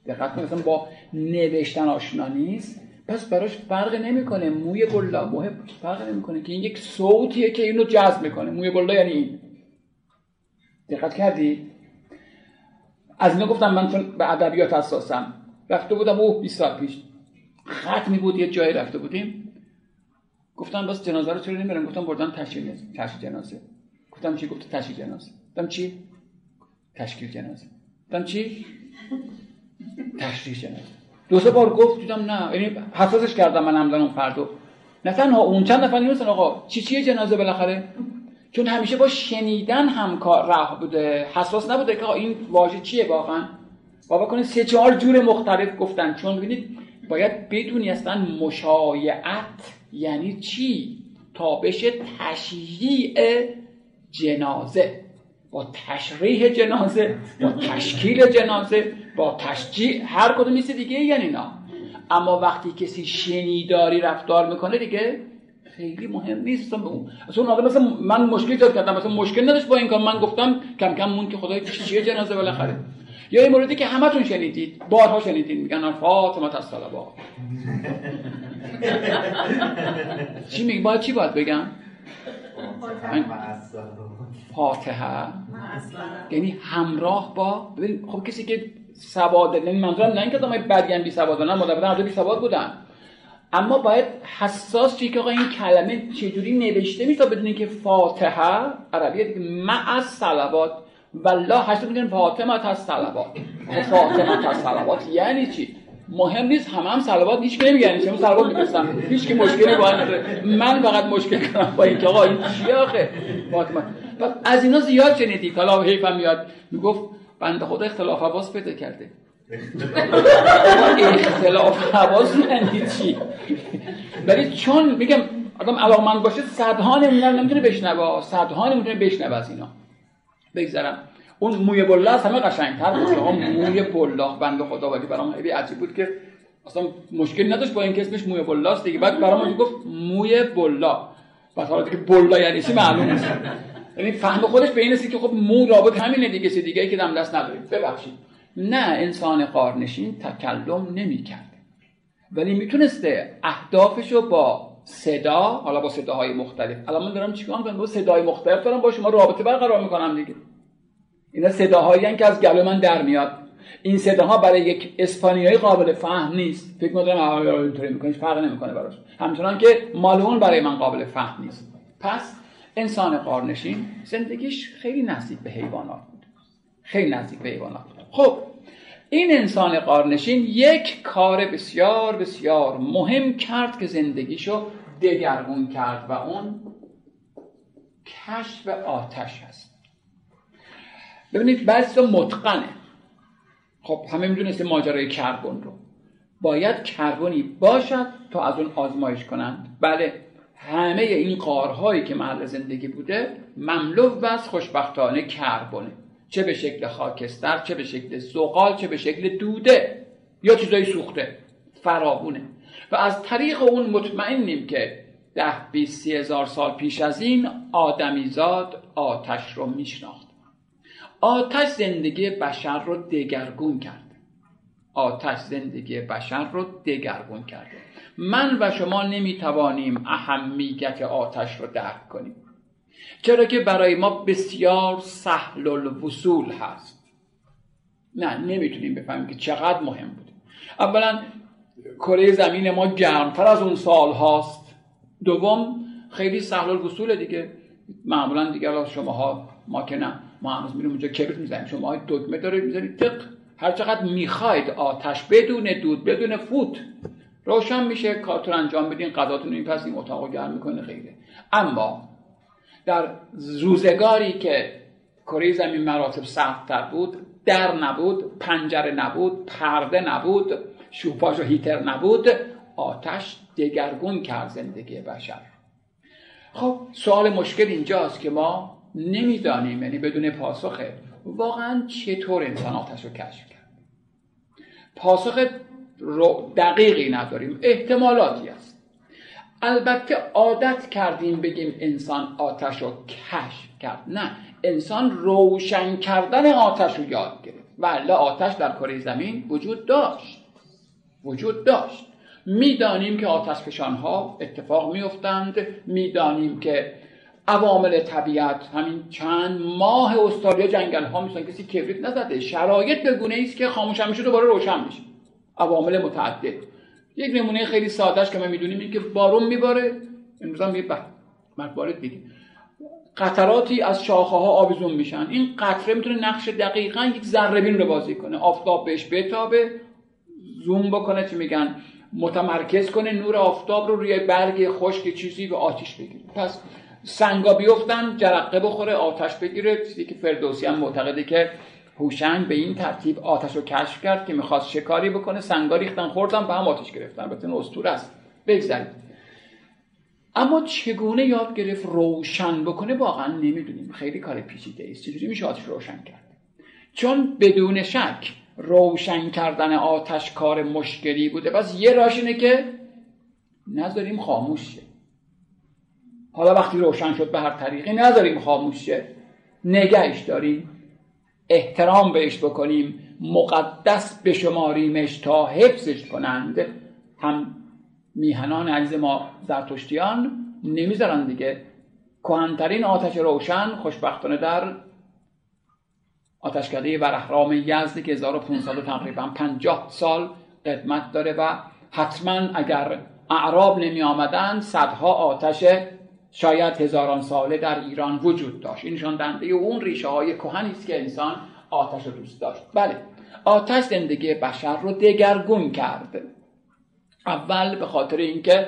[0.05, 2.81] دقت کنید با نوشتن آشنا نیست.
[3.07, 4.49] پس براش فرق نمی‌کنه.
[4.49, 8.51] موی بلا محب فرق نمی‌کنه که این یک صوتیه که اینو جذب می‌کنه.
[8.51, 9.39] موی بلا یعنی این.
[10.89, 11.71] دقت کردی؟
[13.19, 15.33] از اینا گفتم من چون به ادبیات حساسم.
[15.69, 17.03] رفته بودم اوه 20 سال پیش.
[17.69, 19.53] ختمی بود یه جایی رفته بودیم.
[20.55, 23.61] گفتم بس جنازه رو چرا نمیرم گفتم بردن تشکیل تشکیل جنازه.
[24.11, 25.31] گفتم چی؟ گفت تشکیل جنازه.
[25.49, 25.93] گفتم چی؟
[26.95, 27.65] تشکیل جنازه.
[28.07, 28.65] گفتم چی؟
[30.19, 30.83] تشریح جنازه.
[31.29, 32.55] دو سه بار گفت دیدم نه.
[32.55, 34.49] یعنی حساسش کردم من همزن اون فردو
[35.05, 36.67] نه تنها اون چند نفر نیستن آقا.
[36.67, 37.83] چی چیه جنازه بالاخره؟
[38.51, 41.27] چون همیشه با شنیدن همکار راه بوده.
[41.33, 43.47] حساس نبوده که این واژه چیه واقعا؟
[44.07, 46.13] با بکنید سه چهار جور مختلف گفتن.
[46.13, 46.77] چون ببینید
[47.09, 50.97] باید بدونی اصلا مشایعت یعنی چی؟
[51.33, 51.85] تابش
[52.19, 53.19] تشییع
[54.11, 54.99] جنازه.
[55.51, 61.45] با تشریح جنازه با تشکیل جنازه با تشجیع هر کدوم نیست دیگه یعنی نه
[62.11, 65.19] اما وقتی کسی شنیداری رفتار می‌کنه دیگه
[65.63, 66.75] خیلی مهم نیست.
[66.75, 68.97] به اون اصلا آدم مثلا من مشکل ایجاد کردم.
[68.97, 69.99] مثلا مشکل نداشت با این کار.
[69.99, 72.75] من گفتم کم کم مون که خدای چیه جنازه بالاخره.
[73.31, 77.07] یا این موردی که همتون شنیدید بارها شنیدید میگن فاطمه الصلوات
[80.51, 81.67] چی میگی؟ باید چی باید بگم؟
[84.55, 85.27] فاتحه.
[86.29, 87.75] یعنی همراه با
[88.11, 92.11] خب کسی که سواد یعنی منظورم نه اینکه آدمای بدگن بی سواد نه مدبر بی
[92.11, 92.73] سواد بودن.
[93.53, 94.05] اما باید
[94.39, 99.39] حساس چی که آقا این کلمه چجوری نوشته میشه تا بدونین که فاتحه عربیه دیگه
[99.39, 100.71] مع از صلوات
[101.13, 103.25] والله هشت میگن فاطمه از صلوات.
[103.89, 105.07] فاطمه از صلوات.
[105.11, 105.75] یعنی چی؟
[106.09, 107.99] مهم نیست همه هم صلوات هیچ نمیگن.
[107.99, 109.91] چه صلوات میفرستم هیچ کی مشکلی با
[110.45, 113.09] من فقط مشکل کنم با اینکه آقا این چیه آخه؟
[113.51, 113.83] فاطمه
[114.45, 115.49] از اینا زیاد شنیدی.
[115.51, 116.45] کلا حیفم میاد.
[116.71, 116.99] می‌گفت
[117.39, 119.11] بنده خدا اختلاف حواس پیدا کرده.
[121.19, 123.17] اختلاف حواس یعنی چی؟
[124.27, 125.19] ولی چون میگم
[125.59, 129.67] آدم علاقمند باشه صدها نمونه نمی‌تونه بشنوه صدها نمی‌تونه بشنوه از اینا.
[130.55, 130.97] بگذارم
[131.39, 133.09] اون موی بلا از همه قشنگتر بود.
[133.39, 136.07] موی بلا بنده خدا ولی برام خیلی عجیب بود که
[136.67, 138.99] اصلا مشکلی نداشت با اینکه اسمش موی بلاست دیگه.
[138.99, 141.07] بعد برام گفت موی بلا
[141.55, 143.27] بعد حالا دیگه بلا یعنی چی معلوم نیست.
[143.97, 146.97] یعنی فهم خودش به این که خب مو رابط همینه دیگه سی دیگه ای که
[146.97, 147.61] دم دست نداریم.
[147.71, 148.13] ببخشید.
[148.57, 151.45] نه انسان قارنشین تکلم نمی‌کرد.
[152.31, 156.89] ولی می‌تونسته اهدافشو با صدا حالا با صداهای مختلف.
[156.89, 160.35] الان من دارم چیکار می‌کنم؟ با صدای مختلف دارم با شما رابطه برقرار می‌کنم دیگه.
[161.33, 163.31] اینا صداهایی که از گلو من در میاد.
[163.81, 166.79] این صداها برای یک اسپانیایی قابل فهم نیست.
[166.79, 168.93] فکر می‌کنم اینطوری می‌کنه فرق نمی‌کنه براش.
[169.19, 171.73] همچنان که مالون برای من قابل فهم نیست.
[171.99, 172.35] پس
[172.75, 176.25] انسان قارنشین زندگیش خیلی نزدیک به حیوانات بود.
[176.81, 178.37] خیلی نزدیک به حیوانات خب
[179.09, 184.65] این انسان قارنشین یک کار بسیار بسیار مهم کرد که زندگیشو
[185.01, 186.61] دگرگون کرد و اون
[188.05, 189.79] کشف آتش هست
[191.33, 192.69] ببینید بعضی متقنه.
[193.81, 195.73] خب همه می‌دونست ماجرای کربن رو.
[196.41, 199.77] باید کربنی باشد تا از اون آزمایش کنند.
[199.81, 200.13] بله
[200.55, 205.91] همه این قارهایی که محل زندگی بوده مملو و از خوشبختانه کربونه
[206.29, 210.05] چه به شکل خاکستر چه به شکل زغال چه به شکل دوده
[210.43, 211.37] یا چیزای سوخته.
[211.83, 212.48] فرابونه
[212.91, 218.83] و از طریق اون مطمئنیم که ده بیست سی هزار سال پیش از این آدمیزاد
[218.95, 220.27] آتش رو میشناخت.
[221.21, 224.03] آتش زندگی بشر رو دگرگون کرد.
[224.93, 227.77] آتش زندگی بشر رو دگرگون کرده
[228.17, 232.35] من و شما نمی‌توانیم اهمیت آتش رو درک کنیم.
[233.21, 237.03] چرا که برای ما بسیار سهل الوصول هست.
[238.15, 240.31] نه نمی‌تونیم بفهمیم که چقدر مهم بوده
[240.79, 241.19] اولا
[241.99, 244.75] کره زمین ما گرمتر از اون سال هاست.
[245.23, 247.49] دوم خیلی سهل الوصول دیگه.
[248.05, 251.65] معمولا دیگه شماها ما که نه ما هنوز میریم اونجا کبریت می‌زنیم.
[251.65, 252.97] شما دکمه دارید می‌زنید.
[252.97, 253.21] تق
[253.57, 256.77] هر چقدر می‌خواید آتش بدون دود بدون فوت.
[257.45, 261.09] روشن میشه کارتون انجام بدین قضاتون این پس این اتاق گرم می‌کنه خیلی
[261.53, 262.09] اما
[262.85, 263.07] در
[263.61, 264.81] روزگاری که
[265.27, 270.53] کره زمین مراتب سختتر بود در نبود پنجره نبود پرده نبود
[270.91, 272.29] شوپاش و هیتر نبود
[272.75, 275.41] آتش دگرگون کرد زندگی بشر.
[276.53, 280.93] خب سوال مشکل اینجاست که ما نمی‌دانیم یعنی بدون پاسخه
[281.25, 283.69] واقعا چطور انسان آتش رو کشف کرد.
[284.95, 285.39] پاسخ
[286.55, 288.77] دقیقی نداریم احتمالاتی است.
[289.61, 294.03] البته عادت کردیم بگیم انسان آتش رو کشف کرد.
[294.07, 294.31] نه
[294.63, 297.69] انسان روشن کردن آتش رو یاد گرفت.
[297.77, 300.38] ولی آتش در کره زمین وجود داشت.
[301.23, 302.05] وجود داشت.
[302.45, 305.67] می‌دانیم که آتش ها اتفاق میافتند.
[305.87, 306.93] می‌دانیم که
[307.47, 312.39] عوامل طبیعت همین چند ماه استرالیا جنگل ها میشن کسی کبریت نزده.
[312.39, 315.01] شرایط به گونه است که خاموش میشه دوباره روشن میشه.
[315.57, 316.53] عوامل متعدد.
[317.15, 320.01] یک نمونه خیلی سادهش که ما می‌دونیم این که بارون میباره.
[320.41, 320.85] امروز هم یه
[321.75, 322.17] بارد دیگه.
[323.17, 325.27] قطراتی از شاخه ها آویزون میشن.
[325.29, 328.37] این قطره می‌تونه نقش دقیقا یک ذره بین رو بازی کنه.
[328.37, 329.71] آفتاب بهش بتابه.
[330.65, 331.75] زوم بکنه چی میگن
[332.13, 336.23] متمرکز کنه نور آفتاب رو روی برگ خشک چیزی به آتیش بگیره.
[336.35, 336.59] پس
[337.03, 339.77] سنگا بیفتن جرقه بخوره آتش بگیره.
[339.77, 341.49] چیزی که فردوسی هم معتقده که
[341.99, 345.41] هوشنگ به این ترتیب آتش رو کشف کرد که می‌خواست شکاری بکنه.
[345.41, 347.21] سنگا ریختن خوردن به هم آتش گرفتن.
[347.23, 348.11] البته این است.
[348.47, 348.87] بگذارید.
[350.35, 353.91] اما چگونه یاد گرفت روشن بکنه؟ واقعا نمی‌دونیم.
[353.91, 355.03] خیلی کار پیچیده است.
[355.03, 356.23] چجوری میشه آتش روشن کرد؟
[356.93, 361.49] چون بدون شک روشن کردن آتش کار مشکلی بوده.
[361.49, 362.65] پس یه راش اینه که
[363.67, 364.81] نذاریم خاموش شه.
[366.31, 369.07] حالا وقتی روشن شد به هر طریقی نذاریم خاموش شه.
[369.65, 370.69] نگهش داریم.
[371.49, 373.17] احترام بهش بکنیم.
[373.21, 376.65] مقدس بشماریمش تا حفظش کنند.
[377.17, 377.55] هم
[378.15, 381.61] میهنان عزیز ما زرتشتیان نمی‌ذارن دیگه.
[382.23, 384.75] کهنترین آتش روشن خوشبختانه در
[386.41, 390.29] آتشکده برحرام یزدی که 1500 تقریبا 50 سال
[390.65, 391.49] قدمت داره و
[391.91, 395.63] حتما اگر اعراب نمی آمدن صدها آتش
[396.31, 398.85] شاید هزاران ساله در ایران وجود داشت.
[398.85, 401.35] این نشان دهنده اون ریشه های کهنی است که انسان
[401.69, 402.61] آتش رو دوست داشت.
[402.73, 402.97] بله
[403.45, 406.21] آتش زندگی بشر رو دگرگون کرد.
[407.27, 408.67] اول به خاطر اینکه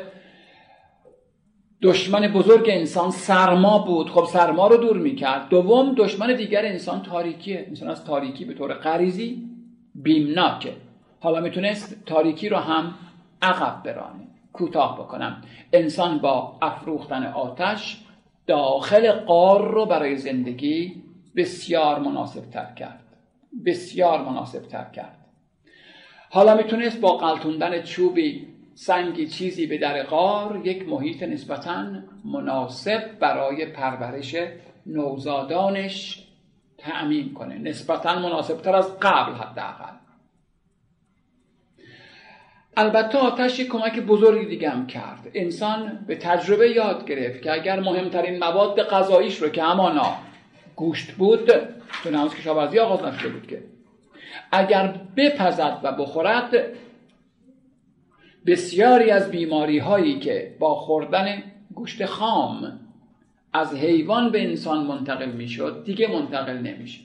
[1.83, 4.09] دشمن بزرگ انسان سرما بود.
[4.09, 5.49] خب سرما رو دور می‌کرد.
[5.49, 7.65] دوم دشمن دیگر انسان تاریکیه.
[7.67, 9.49] انسان از تاریکی به طور غریزی
[9.95, 10.73] بیمناکه.
[11.19, 12.93] حالا می‌تونست تاریکی رو هم
[13.41, 14.27] عقب برانه.
[14.53, 15.41] کوتاه بکنم.
[15.73, 17.97] انسان با افروختن آتش
[18.47, 21.03] داخل قار رو برای زندگی
[21.35, 23.03] بسیار مناسب تر کرد.
[23.65, 25.17] بسیار مناسب تر کرد.
[26.29, 31.85] حالا می‌تونست با قلتوندن چوبی سنگی چیزی به در غار یک محیط نسبتا
[32.25, 34.35] مناسب برای پرورش
[34.85, 36.27] نوزادانش
[36.77, 37.57] تأمین کنه.
[37.57, 39.93] نسبتا مناسب تر از قبل حداقل.
[42.77, 45.31] البته آتش یک کمک بزرگی دیگه هم کرد.
[45.33, 50.15] انسان به تجربه یاد گرفت که اگر مهمترین مواد غذاییش رو که همانا
[50.75, 51.45] گوشت بود
[52.03, 53.63] تو که کشاورزی آغاز نشده بود که.
[54.51, 56.53] اگر بپزد و بخورد
[58.45, 61.43] بسیاری از بیماری هایی که با خوردن
[61.75, 62.79] گوشت خام
[63.53, 66.99] از حیوان به انسان منتقل می‌شد دیگه منتقل نمیشه.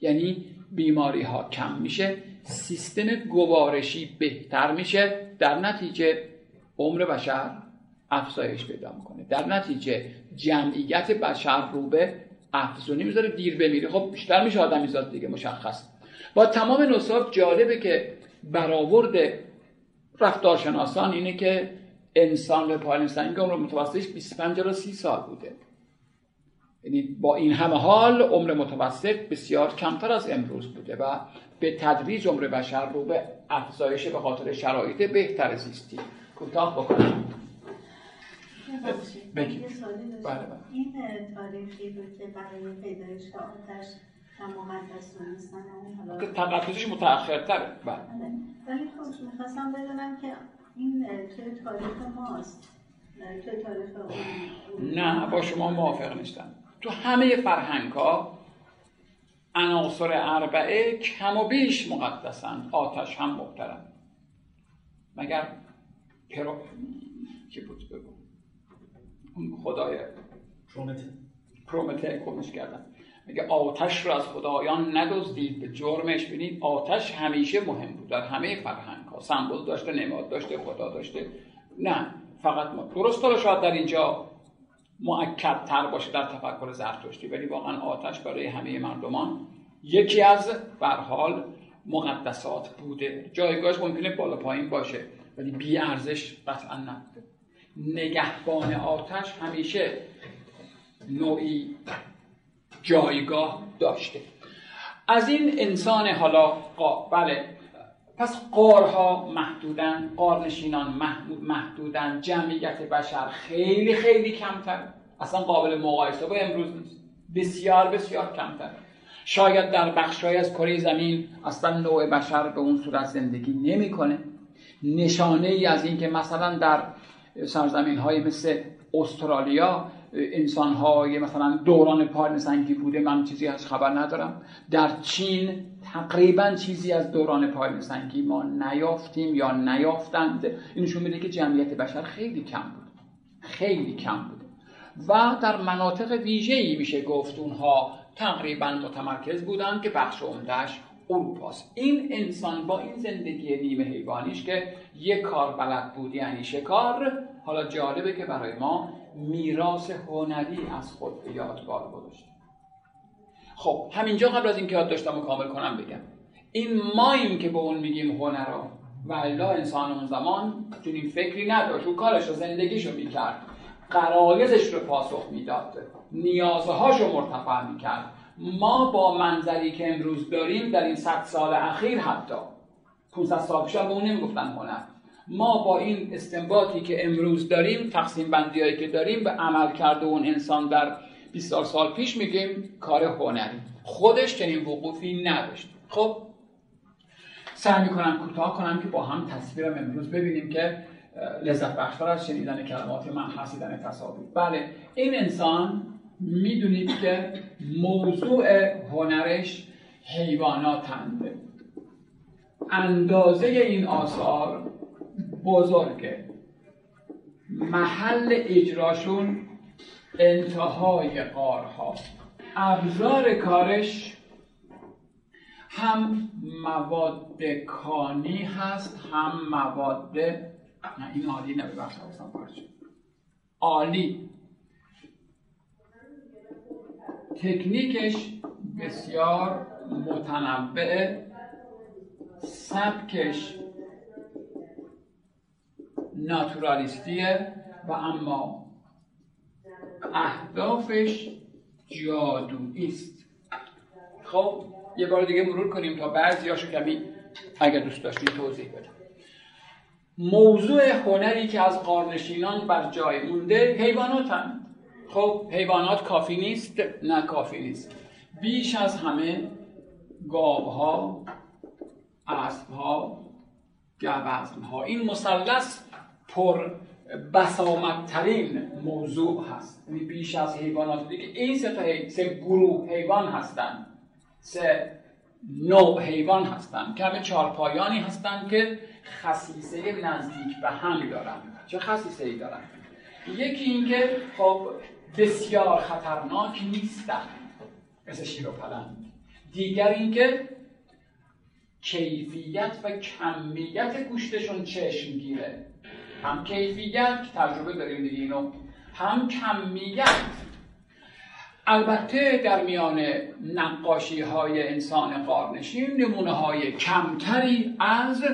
[0.00, 6.18] یعنی بیماری ها کم میشه سیستم گوارشی بهتر میشه در نتیجه
[6.78, 7.50] عمر بشر
[8.10, 9.26] افزایش پیدا می‌کنه.
[9.28, 10.06] در نتیجه
[10.36, 12.14] جمعیت بشر رو به
[12.52, 13.88] افزونی می‌ذاره دیر بمیره.
[13.88, 15.88] خب بیشتر میشه آدمی زاد دیگه مشخص.
[16.34, 18.12] با تمام نصاب جالبه که
[18.44, 19.45] برآورد
[20.20, 21.70] رفتارشناسان اینه که
[22.14, 25.52] انسان به پایین سنگ عمر متوسطش 25 تا 30 سال بوده.
[26.84, 31.20] یعنی با این همه حال عمر متوسط بسیار کمتر از امروز بوده و
[31.60, 35.98] به تدریج عمر بشر رو به افزایش به خاطر شرایط بهتر زیستی
[36.36, 37.24] کوتاه بکنم.
[39.36, 39.64] بگید
[40.24, 40.58] بله بله.
[40.72, 40.94] این
[41.34, 43.86] تاریخی بود که برای پیدایش آتش
[46.20, 47.76] که تقدسش متأخرتره.
[47.84, 48.00] بله.
[48.68, 50.32] ولی خب می‌خواستم بدونم که
[50.76, 51.06] این
[51.36, 52.72] توی تاریخ ماست.
[53.44, 53.90] توی تاریخ
[54.80, 56.54] نه با شما موافق نیستم.
[56.80, 58.38] تو همه فرهنگ ها
[59.54, 62.68] عناصر اربعه کم و بیش مقدسن.
[62.72, 63.92] آتش هم محترم.
[65.16, 65.48] مگر
[66.30, 66.56] پرو
[67.50, 68.10] کی بود؟ بگو.
[69.34, 69.98] اون خدای.
[70.74, 71.02] پرومته
[71.66, 72.86] پرومته کمش کردن
[73.26, 76.58] میگه آتش رو از خدایان ندزدید به جرمش بینید.
[76.62, 81.26] آتش همیشه مهم بود در همه فرهنگ ها سمبل داشته نماد داشته خدا داشته.
[81.78, 82.82] نه فقط ما.
[82.94, 84.30] درست داره شاید در اینجا
[85.00, 89.46] معکد تر باشه در تفکر زرتشتی ولی واقعا آتش برای همه مردمان
[89.84, 90.50] یکی از
[90.80, 91.44] برحال
[91.86, 93.30] مقدسات بوده.
[93.32, 95.04] جایگاهش ممکنه بالا پایین باشه
[95.38, 97.24] ولی بی ارزش قطعا نبوده.
[97.76, 99.98] نگهبان آتش همیشه
[101.08, 101.76] نوعی
[102.82, 104.20] جایگاه داشته.
[105.08, 106.46] از این انسان حالا
[106.76, 107.08] قا...
[107.08, 107.44] بله.
[108.18, 111.00] پس قارها محدودن قارنشینان
[111.42, 112.20] محدودن.
[112.20, 114.82] جمعیت بشر خیلی خیلی کمتر.
[115.20, 116.96] اصلا قابل مقایسه با امروز نیست.
[117.34, 118.70] بسیار بسیار کمتر.
[119.24, 124.18] شاید در بخشهایی از کره زمین اصلا نوع بشر به اون صورت زندگی نمی‌کنه.
[124.82, 126.82] نشانه ای از اینکه مثلا در
[127.46, 128.62] سرزمین های مثل
[128.94, 134.42] استرالیا انسان های مثلا دوران پایین سنگی بوده من چیزی از خبر ندارم.
[134.70, 135.48] در چین
[135.92, 140.46] تقریبا چیزی از دوران پایین سنگی ما نیافتیم یا نیافتند.
[140.74, 143.00] این نشون میده که جمعیت بشر خیلی کم بود.
[143.40, 144.40] خیلی کم بود.
[145.08, 150.80] و در مناطق ویژه‌ای میشه گفت اونها تقریبا متمرکز بودن که بخش عمدهش
[151.10, 151.72] اروپاست.
[151.74, 157.12] این انسان با این زندگی نیمه حیوانیش که یک کار بلد بود یعنی شکار
[157.46, 162.28] حالا جالبه که برای ما میراث هنری از خود به یادگار گذاشته.
[163.56, 166.00] خب همینجا قبل از اینکه یاد داشتم و کامل کنم بگم.
[166.52, 168.68] این ماییم که به اون میگیم هنرا
[169.06, 173.42] و الا انسان اون زمان چنین فکری نداشت و کارش رو زندگیشو می‌کرد.
[173.90, 175.78] قرایزش رو پاسخ می‌داد.
[176.12, 178.04] نیازهاش رو مرتفع می‌کرد.
[178.38, 182.34] ما با منظری که امروز داریم در این صد سال اخیر حتی.
[183.12, 184.95] 500 سال پیش به اون نمی‌گفتن هنر.
[185.28, 190.26] ما با این استنباطی که امروز داریم تقسیم بندی که داریم به عمل کرده اون
[190.26, 190.96] انسان در
[191.32, 193.58] 20 سال پیش میگیم کار هنری.
[193.82, 195.68] خودش چنین وقوفی نداشت.
[195.88, 196.16] خب
[197.54, 200.78] سعی می‌کنم کوتاه کنم که با هم تصویرم امروز ببینیم که
[201.42, 204.26] لذت بخشتر از شنیدن کلمات من حسیدن تصاویر.
[204.34, 205.86] بله این انسان
[206.20, 207.32] می‌دونید که
[207.80, 208.46] موضوع
[208.90, 209.68] هنرش
[210.04, 211.30] حیواناتند
[212.70, 214.70] اندازه این آثار
[215.46, 216.30] بزرگه
[217.50, 219.48] محل اجراشون
[220.18, 221.94] انتهای قارها.
[222.56, 224.16] ابزار کارش
[225.68, 226.30] هم
[226.62, 231.94] مواد کانی هست هم مواد نه این عالی نه ببخش
[233.60, 234.30] عالی.
[237.30, 238.40] تکنیکش
[238.80, 241.26] بسیار متنوع
[242.38, 243.65] سبکش
[246.16, 247.52] ناتورالیستیه
[247.88, 248.66] و اما
[250.14, 251.28] اهدافش
[251.86, 253.24] جادویی است
[254.24, 254.64] خب
[254.96, 257.02] یه بار دیگه مرور کنیم تا بعضی هاشو کمی
[257.60, 258.90] اگر دوست داشتید توضیح بدم.
[260.18, 264.66] موضوع هنری که از قارنشینان بر جای مونده حیوانات هم.
[265.08, 267.94] خب حیوانات کافی نیست نه کافی نیست.
[268.40, 269.50] بیش از همه
[270.28, 271.24] گاوها
[272.28, 273.26] اسبها
[274.70, 275.85] ها این مثلث
[276.36, 276.70] پر
[277.34, 279.84] بسامدترین موضوع هست.
[279.88, 281.08] یعنی بیش از حیوانات.
[281.08, 283.86] دیگه این سه, سه گروه حیوان هستند.
[284.40, 284.98] سه
[285.62, 286.96] نوع حیوان هستند.
[286.96, 291.36] که همه چارپایانی هستند که خصیصه نزدیک به هم دارن.
[291.66, 292.60] چه خصیصه ای دارن؟
[293.36, 294.68] یکی اینکه خب
[295.18, 297.28] بسیار خطرناک نیستن.
[298.06, 298.96] مثل شیر و پلنگ.
[299.52, 300.48] دیگر اینکه
[301.80, 305.66] کیفیت و کمیت گوشتشون چشم گیره.
[306.22, 308.50] هم کیفیت تجربه داریم دیگه اینو.
[308.94, 310.24] هم کمیت
[311.66, 313.00] البته در میان
[313.54, 318.24] نقاشی های انسان قارنشین نمونه های کمتری از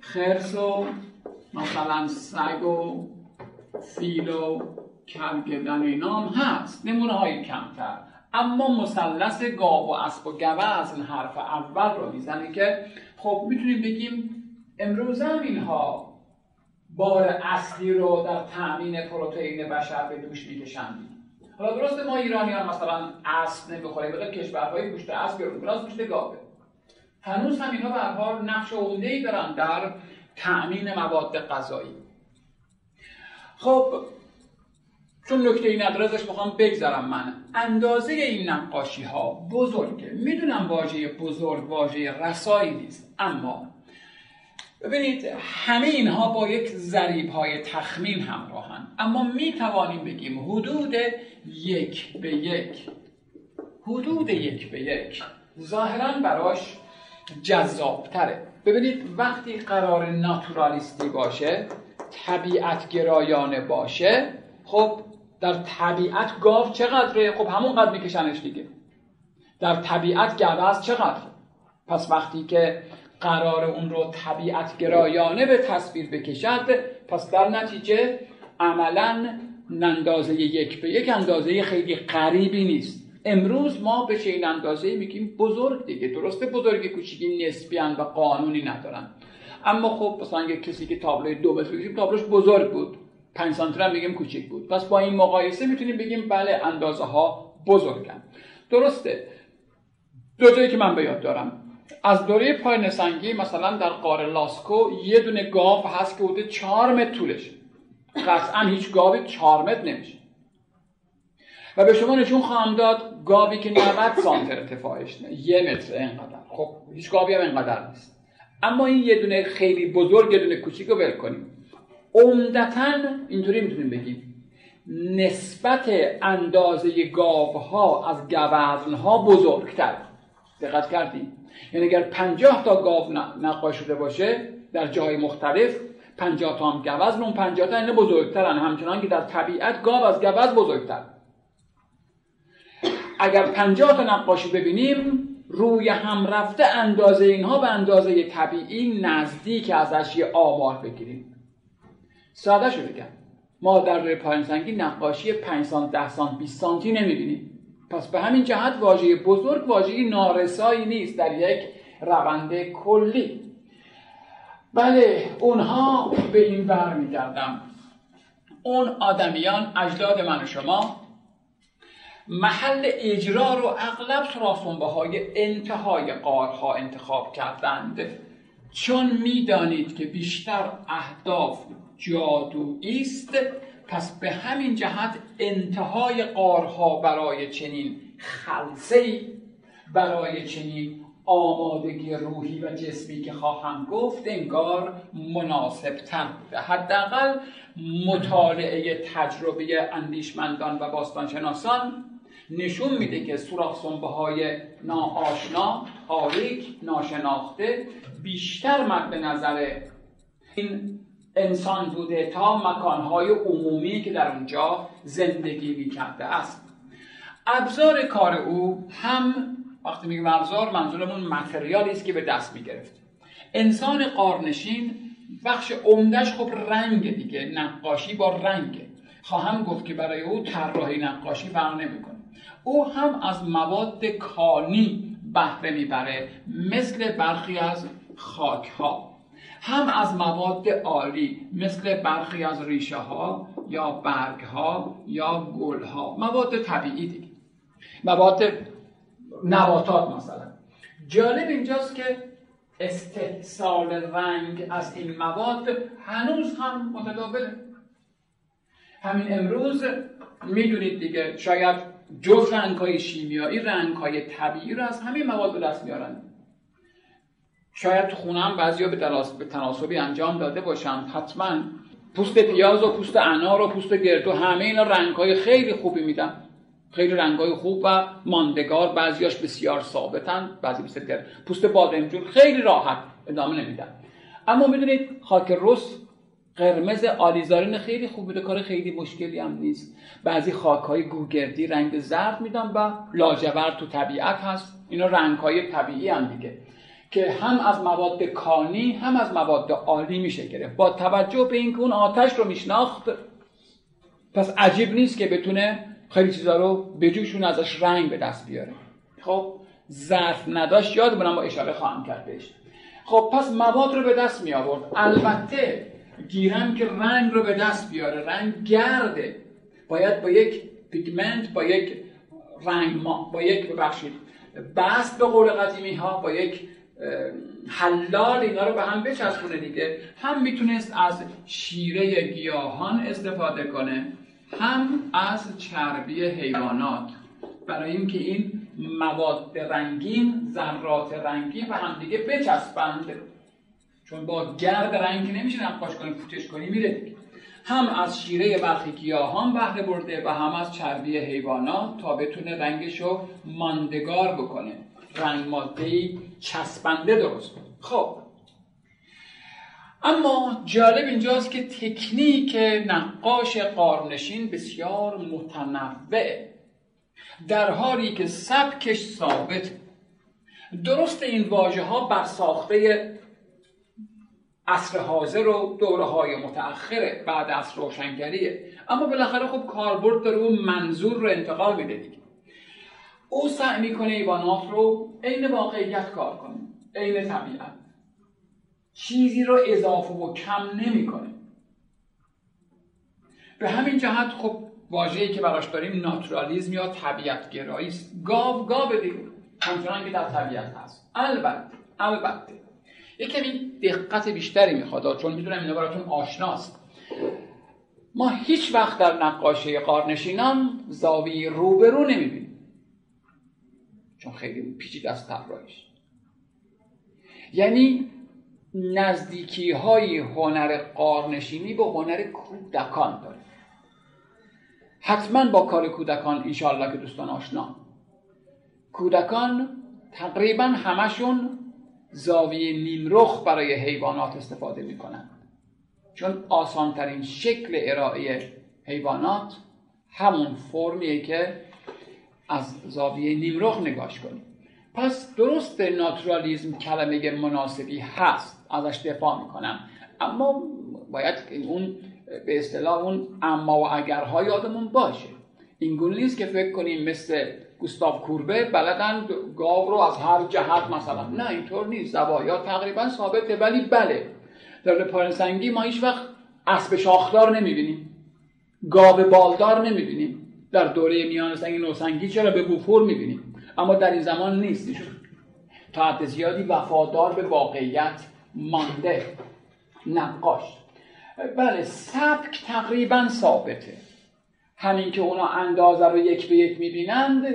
[0.00, 0.86] خرس و
[1.54, 3.08] مثلا سگ و
[3.96, 4.62] فیل و
[5.08, 6.86] کلگدن اینام هست.
[6.86, 7.98] نمونه های کمتر.
[8.34, 12.86] اما مثلث گاو و اسب و گوزن حرف اول رو می‌زنه که
[13.16, 14.44] خب می‌تونیم بگیم
[14.78, 16.11] امروز هم اینها
[16.96, 21.08] بار اصلی رو در تامین پروتئین بشر به دوش می‌کشند.
[21.58, 26.36] حالا درسته ما ایرانیان مثلا اسب نمی‌خوریم بقیه کشورهای گوشت اسب گرون از گوشت گاوه
[27.22, 29.94] هنوز هم اینها به حال نقش عمده ای دارن در
[30.36, 31.96] تأمین مواد غذایی.
[33.56, 34.04] خب
[35.28, 37.34] چون نکته ای نداره ازش می‌خوام بگذارم من.
[37.54, 40.10] اندازه این نقاشی ها بزرگه.
[40.10, 43.66] می‌دونم واژه بزرگ واژه رسایی نیست اما
[44.84, 48.86] ببینید همه اینها با یک ذریب های تخمین همراهن.
[48.98, 50.94] اما می توانیم بگیم حدود
[51.46, 52.90] یک به یک.
[53.82, 55.22] حدود یک به یک.
[55.60, 56.76] ظاهرا براش
[57.42, 58.46] جذابتره.
[58.66, 61.66] ببینید وقتی قرار ناتورالیستی باشه
[62.26, 64.28] طبیعت گرایانه باشه
[64.64, 65.00] خب
[65.40, 68.64] در طبیعت گاو چقدره؟ خب همون قدر میکشنش دیگه.
[69.60, 71.22] در طبیعت گوز چقدر
[71.88, 72.82] پس وقتی که
[73.22, 76.66] قرار اون رو طبیعت گرایانه به تصویر بکشد
[77.08, 78.18] پس در نتیجه
[78.60, 79.38] عملا
[79.82, 83.02] اندازه یک به یک اندازه خیلی قریبی نیست.
[83.24, 86.08] امروز ما به این اندازه میگیم بزرگ دیگه.
[86.08, 89.10] درسته بزرگ کوچیکی نسبی و قانونی ندارن.
[89.64, 92.96] اما خب مثلا کسی که تابلوی دو متر بکشیم تابلوش بزرگ بود.
[93.34, 94.68] 5 سانتی هم میگیم کوچیک بود.
[94.68, 98.22] پس با این مقایسه می‌تونیم بگیم بله اندازه ها بزرگن.
[98.70, 99.28] درسته.
[100.38, 101.61] دو جایی که من به یاد دارم.
[102.04, 106.94] از دوره پای سنگی مثلا در قاره لاسکو یه دونه گاو هست که بوده 4
[106.94, 107.50] متر طولش
[108.26, 110.18] قطعا هیچ گاوی 4 متر نمیشه.
[111.76, 113.80] و به شما نشون خواهم داد گاوی که 90
[114.24, 116.36] سانتر ارتفاعش نه یه متر اینقدر.
[116.48, 118.16] خب هیچ گاوی هم اینقدر نیست.
[118.62, 121.66] اما این یه دونه خیلی بزرگ یه دونه کوچیک رو ول کنیم.
[122.14, 122.92] عمدتا
[123.28, 124.44] اینطوری می‌تونیم بگیم.
[125.16, 125.90] نسبت
[126.22, 129.94] اندازه گاوها از گوزنها بزرگتر.
[130.60, 131.41] دقت کردیم
[131.72, 135.76] یعنی اگر پنجاه تا گاو نقاش شده باشه در جای مختلف
[136.16, 138.58] پنجاه تا هم گوزن اون پنجاه تا اینه بزرگترن.
[138.58, 141.02] همچنان که در طبیعت گاو از گوز بزرگتر.
[143.20, 150.16] اگر پنجاه تا نقاشی ببینیم روی هم رفته اندازه اینها به اندازه طبیعی نزدیک ازش
[150.16, 151.34] یه آمار بگیریم.
[152.32, 153.06] ساده شو بگم.
[153.62, 157.51] ما در روی پایین سنگی نقاشی 5 سانت 10 سانت 20 سانتی نمی‌بینیم.
[157.92, 161.68] پس به همین جهت واژه بزرگ واژه نارسایی نیست در یک
[162.00, 163.40] روند کلی.
[164.74, 167.60] بله اونها به این بر میگردم.
[168.62, 170.96] اون آدمیان اجداد من و شما
[172.28, 178.18] محل اجرا رو اغلب سراسنبه های انتهای قارها انتخاب کردند.
[178.72, 181.58] چون می‌دانید که بیشتر اهداف
[181.96, 183.38] جادویی است
[183.92, 189.20] پس به همین جهت انتهای قارها برای چنین خلصه
[189.94, 195.02] برای چنین آمادگی روحی و جسمی که خواهم گفت انگار
[195.34, 196.58] مناسب تر بوده.
[196.58, 197.38] حداقل
[198.06, 202.04] مطالعه تجربه اندیشمندان و باستانشناسان
[202.50, 207.86] نشون میده که سوراخ سنبه های ناآشنا تاریک ناشناخته
[208.22, 209.80] بیشتر مد نظر
[210.54, 211.01] این
[211.36, 216.68] انسان بوده تا مکانهای عمومی که در اونجا زندگی می‌کرده است.
[217.46, 223.00] ابزار کار او هم وقتی میگم ابزار منظورمون متریالی است که به دست می‌گرفت.
[223.54, 224.94] انسان قارنشین
[225.44, 228.86] بخش عمدهش خب رنگ دیگه نقاشی با رنگ.
[229.22, 232.14] خواهم گفت که برای او طراحی نقاشی فرق نمی‌کنه.
[232.64, 236.28] او هم از مواد کانی بهره می‌بره
[236.70, 239.11] مثل برخی از خاک ها
[239.64, 246.16] هم از مواد عالی مثل برخی از ریشه ها یا برگ ها یا گل ها
[246.16, 247.28] مواد طبیعی دیگه.
[248.04, 248.42] مواد
[249.44, 250.52] نباتات مثلا.
[251.08, 252.16] جالب اینجاست که
[252.80, 255.68] استحصال رنگ از این مواد
[256.06, 257.54] هنوز هم متداوله.
[259.02, 259.84] همین امروز
[260.44, 261.76] می‌دونید دیگه شاید
[262.20, 266.22] جز رنگ های شیمیایی رنگ های طبیعی رو از همین مواد دست میارن
[267.74, 268.96] شاید تو خونم بعضیا به,
[269.38, 271.62] به تناسبی انجام داده باشم حتما
[272.14, 276.42] پوست پیاز و پوست انار و پوست گردو همه اینا رنگ های خیلی خوبی میدن.
[276.90, 278.94] خیلی رنگ های خوب و ماندگار.
[278.94, 283.88] بعضیاش بسیار ثابتن بعضی مثل پوست بادمجون خیلی راحت ادامه نمیدن.
[284.48, 285.98] اما می‌دونید خاک رس
[286.56, 289.96] قرمز آلیزارین خیلی خوب بوده کار خیلی مشکلی هم نیست.
[290.24, 294.86] بعضی خاک های گوگردی رنگ زرد میدن و لاجورد تو طبیعت هست.
[294.88, 296.58] اینا رنگ های طبیعی هم دیگه.
[297.12, 300.76] که هم از مواد کانی هم از مواد عالی میشه گرفت.
[300.76, 303.10] با توجه به اینکه اون آتش رو میشناخت
[304.34, 308.72] پس عجیب نیست که بتونه خیلی چیزا رو به جوشون ازش رنگ به دست بیاره.
[309.20, 309.54] خب
[309.92, 310.96] ظرف نداشت.
[310.96, 312.50] یاد با اشاره خواهم کرد بهش.
[313.04, 315.86] خب پس مواد رو به دست می آورد البته
[316.28, 318.26] گیرم که رنگ رو به دست بیاره.
[318.26, 319.36] رنگ گرده.
[319.88, 321.96] باید با یک پیگمنت با یک
[322.64, 324.12] رنگ ما با یک ببخشید
[324.76, 326.68] بست به قول قدیمی ها با یک
[327.68, 329.98] حلال اینا رو به هم بچسبونه دیگه.
[330.22, 334.12] هم می‌تونست از شیره گیاهان استفاده کنه
[334.60, 337.10] هم از چربی حیوانات.
[337.66, 343.06] برای اینکه این مواد رنگین ذرات رنگی و هم دیگه بچسبند.
[344.04, 347.12] چون با گرد رنگی نمیشه نقاش کنی فوتش کنی میره
[347.64, 353.28] هم از شیره برخی گیاهان بهره برده و هم از چربی حیوانات تا بتونه رنگشو
[353.44, 354.72] ماندگار بکنه.
[355.16, 356.10] رنگ ماده
[356.42, 358.22] چسبنده درست خب.
[360.02, 366.46] اما جالب اینجاست که تکنیک نقاش قارنشین بسیار متنوع.
[367.48, 369.70] در حالی که سبکش ثابت.
[370.84, 373.18] درست این واژه ها بر ساخته
[374.66, 377.24] عصر حاضر و دوره های متأخره.
[377.26, 378.64] بعد از روشنگریه.
[378.88, 382.21] اما بالاخره خب کاربرد داره اون منظور رو انتقال میده دیگه.
[383.34, 386.54] او سعی می‌کنه ایوانات رو عین واقعیت کار کنه
[386.94, 387.72] عین طبیعت.
[388.92, 391.34] چیزی رو اضافه و کم نمی‌کنه.
[393.58, 398.12] به همین جهت خب واژه‌ای که براش داریم ناتورالیزم یا طبیعت گرایی است.
[398.24, 399.14] گاو گاو دیگه
[400.04, 401.10] که در طبیعت هست.
[401.14, 402.52] البته البته.
[403.18, 406.80] یک کمی دقت بیشتری می‌خواد چون می‌دونم اینا براتون آشناست.
[408.14, 412.41] ما هیچ وقت در نقاشی قارنشینان زاویه روبرو نمی‌بینیم.
[414.22, 415.86] چون خیلی پیچیده است طراحیش.
[417.52, 418.10] یعنی
[418.74, 423.38] نزدیکی های هنر قارنشینی به هنر کودکان داره.
[425.00, 427.76] حتما با کار کودکان انشاءالله که دوستان آشنا.
[428.92, 431.58] کودکان تقریبا همشون
[432.10, 435.30] زاویه نیمرخ برای حیوانات استفاده می‌کنن.
[436.14, 438.52] چون آسانترین شکل ارائه
[438.84, 439.56] حیوانات
[440.08, 441.71] همون فرمیه که
[442.48, 444.42] از زاویه نیمرخ نگاش کنیم.
[444.94, 448.66] پس درست ناتورالیزم کلمه مناسبی هست.
[448.70, 449.80] ازش دفاع می‌کنم.
[450.20, 450.62] اما
[451.10, 451.34] باید
[451.68, 451.96] اون
[452.46, 455.28] به اصطلاح اون اما و اگرها یادمون باشه.
[455.78, 457.44] این نیست که فکر کنیم مثل
[457.78, 459.26] گوستاو کوربه بلدن
[459.56, 461.28] گاو رو از هر جهت مثلا.
[461.28, 462.12] نه اینطور نیست.
[462.12, 464.26] زوایا تقریبا ثابته ولی بله.
[464.84, 466.22] در پارنسنگی ما هیچ وقت
[466.66, 468.16] اسب شاخدار نمی‌بینیم.
[468.90, 470.41] گاو بالدار نمی‌بینیم.
[470.72, 474.88] در دوره میان سنگی نوسنگی چرا به بوفور می‌بینیم؟ اما در این زمان نیست.
[475.92, 478.20] تا حد زیادی وفادار به واقعیت
[478.54, 479.22] مانده.
[480.06, 480.62] نقاش.
[481.56, 483.96] بله سبک تقریبا ثابته.
[484.76, 487.46] همین که اونا اندازه رو یک به یک می‌بینند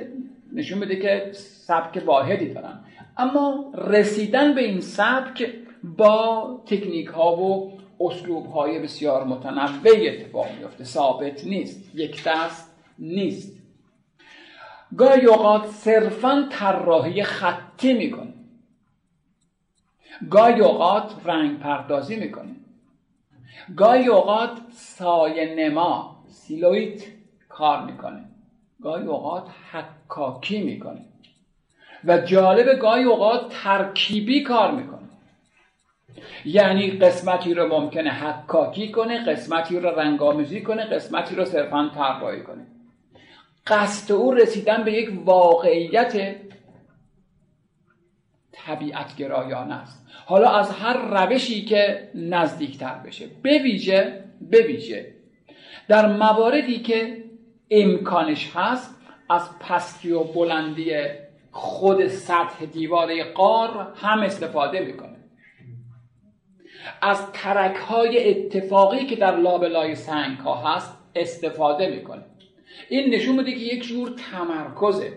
[0.53, 2.79] نشون بده که سبک واحدی دارن.
[3.17, 5.49] اما رسیدن به این سبک
[5.97, 11.95] با تکنیک ها و اسلوب های بسیار متنوعی اتفاق میفته ثابت نیست.
[11.95, 12.66] یک دست
[12.99, 13.57] نیست.
[14.97, 18.33] گاهی اوقات صرفا طراحی خطی می‌کنه
[20.29, 22.55] گاهی اوقات رنگ پردازی می‌کنه
[23.77, 27.03] گاهی اوقات سایه نما سیلویت
[27.49, 28.23] کار می‌کنه
[28.81, 31.01] گاهی اوقات حکاکی می‌کنه
[32.03, 34.97] و جالب گاهی اوقات ترکیبی کار می‌کنه
[36.45, 42.67] یعنی قسمتی رو ممکنه حکاکی کنه قسمتی رو رنگامیزی کنه قسمتی رو صرفا طراحی کنه.
[43.67, 46.35] قصد او رسیدن به یک واقعیت
[48.51, 50.05] طبیعت گرایانه است.
[50.25, 55.13] حالا از هر روشی که نزدیکتر بشه بویژه بویژه
[55.87, 57.23] در مواردی که
[57.71, 58.95] امکانش هست
[59.29, 60.91] از پستی و بلندی
[61.51, 65.17] خود سطح دیواره قار هم استفاده می‌کنه.
[67.01, 72.25] از ترک های اتفاقی که در لابلای سنگ ها هست استفاده می‌کنه.
[72.89, 75.13] این نشون میده که یک جور تمرکزه.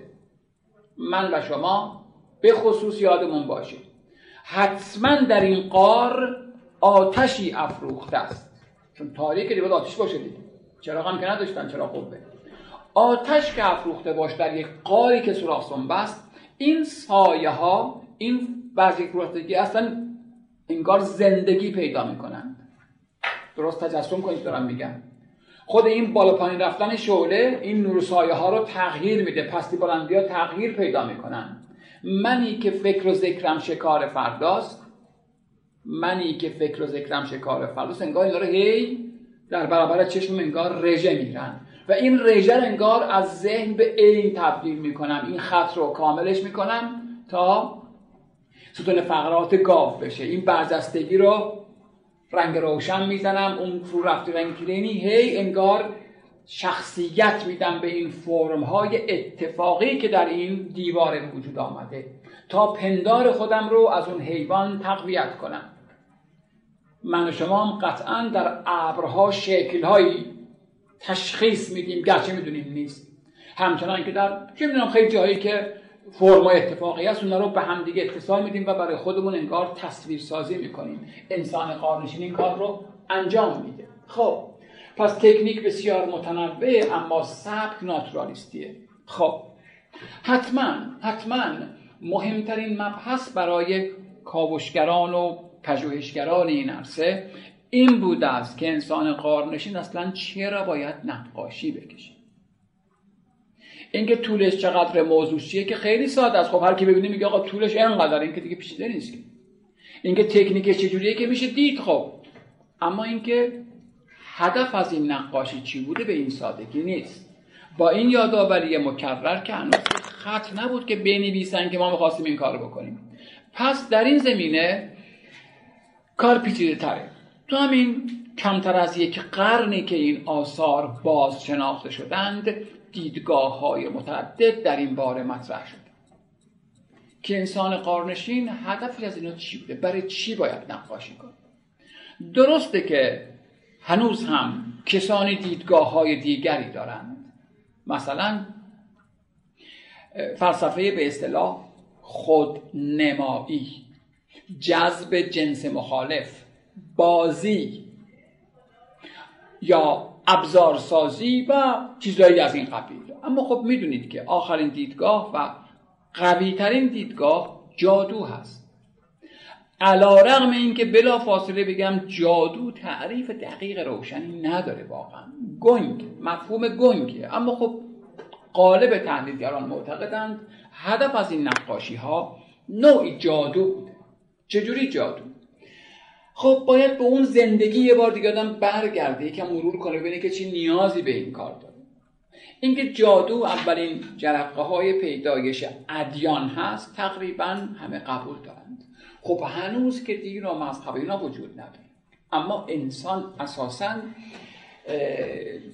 [0.98, 2.04] من و شما
[2.40, 3.76] به خصوص یادمون باشه.
[4.44, 6.36] حتما در این قار
[6.80, 8.50] آتشی افروخته است.
[8.94, 10.36] چون تاریک دیگه آتش باشه دیگه.
[10.80, 12.18] چرا هم که نداشتن چرا قبه
[12.94, 19.10] آتش که افروخته باش در یک قاری که سوراخ بست این سایه ها این ورزیک
[19.58, 20.06] اصلا
[20.68, 22.56] انگار زندگی پیدا می‌کنند.
[23.56, 25.02] درست تجسم کنید دارم میگم.
[25.70, 29.42] خود این بالا پایین رفتن شعله این نور سایه ها رو تغییر میده.
[29.42, 31.56] پستی بلندی ها تغییر پیدا می‌کنن.
[32.04, 34.86] منی که فکر و ذکرم شکار فرداست.
[35.84, 38.02] منی که فکر و ذکرم شکار فرداست.
[38.02, 38.98] انگار اینا رو هی
[39.50, 44.78] در برابر چشم انگار رژه میرن و این رژه انگار از ذهن به عین تبدیل
[44.78, 47.82] می‌کنم این خط رو کاملش می‌کنم تا
[48.72, 50.24] ستون فقرات گاو بشه.
[50.24, 51.64] این برجستگی رو
[52.32, 55.94] رنگ روشن می‌زنم اون فرو رفتی رنگ هی انگار
[56.46, 62.06] شخصیت میدم به این فرم های اتفاقی که در این دیوار وجود آمده.
[62.48, 65.62] تا پندار خودم رو از اون حیوان تقویت کنم.
[67.04, 70.24] من و شما هم قطعا در ابرها شکلهایی
[71.00, 73.12] تشخیص میدیم گرچه می‌دونیم نیست.
[73.56, 75.79] همچنان که در چه می‌دونم خیلی جایی که
[76.10, 80.20] فرما اتفاقی هست اونا رو به هم دیگه اتصال میدیم و برای خودمون انگار تصویر
[80.20, 81.06] سازی می‌کنیم.
[81.30, 83.88] انسان قارنشین این کار رو انجام میده.
[84.06, 84.44] خب
[84.96, 88.76] پس تکنیک بسیار متنوع اما سبک ناتورالیستیه
[89.06, 89.42] خب
[90.22, 91.44] حتما حتما
[92.00, 93.90] مهمترین مبحث برای
[94.24, 97.30] کاوشگران و پژوهشگران این عرصه
[97.70, 102.19] این بوده است که انسان قارنشین اصلا چرا باید نقاشی بکشه.
[103.92, 106.50] اینکه طولش چقدر موضوع چیه که خیلی ساده است.
[106.50, 109.18] خب هر کی ببینه میگه آقا طولش اینقدر این که دیگه پیچیده نیست که.
[110.02, 112.12] اینکه تکنیکش چجوریه که میشه دید خب.
[112.82, 113.52] اما اینکه
[114.36, 117.30] هدف از این نقاشی چی بوده به این سادگی نیست.
[117.78, 122.58] با این یادآوری مکرر که هنوز خط نبود که بنویسن که ما می‌خواستیم این کار
[122.58, 122.98] بکنیم.
[123.52, 124.92] پس در این زمینه
[126.16, 127.10] کار پیچیده تره.
[127.48, 132.54] تو همین کمتر از یک قرنی که این آثار باز شناخته شدند
[132.92, 135.90] دیدگاه های متعدد در این باره مطرح شد
[137.22, 141.30] که انسان قارنشین هدفی از اینا چی بوده؟ برای چی باید نقاشی کنه؟
[142.34, 143.28] درسته که
[143.80, 147.32] هنوز هم کسانی دیدگاه های دیگری دارند.
[147.86, 148.46] مثلا
[150.36, 151.64] فلسفه به اصطلاح
[152.00, 153.84] خودنمایی
[154.60, 156.44] جذب جنس مخالف
[156.96, 157.84] بازی
[159.62, 162.98] یا ابزارسازی و چیزهایی از این قبیل.
[163.24, 165.50] اما خب می‌دونید که آخرین دیدگاه و
[166.14, 168.70] قویترین دیدگاه جادو هست.
[169.80, 175.24] علا رغم این که بلا فاصله بگم جادو تعریف دقیق روشنی نداره واقعا.
[175.60, 177.36] گنگ مفهوم گنگه.
[177.36, 177.80] اما خب
[178.52, 180.40] قالب تحلیلگران معتقدند
[180.72, 182.36] هدف از این نقاشی ها
[182.68, 183.96] نوعی جادو بوده.
[184.48, 185.22] چجوری جادو؟
[186.40, 190.30] خب باید به اون زندگی یه بار دیگه آدم برگرده یکم مرور کنه ببینه که
[190.30, 191.74] چی نیازی به این کار داره.
[192.60, 197.44] اینکه جادو اولین جرقه های پیدایش ادیان هست تقریبا
[197.80, 198.84] همه قبول دارند.
[199.22, 201.90] خب هنوز که دین و مذهب اینا وجود نداره.
[202.32, 203.94] اما انسان اساسا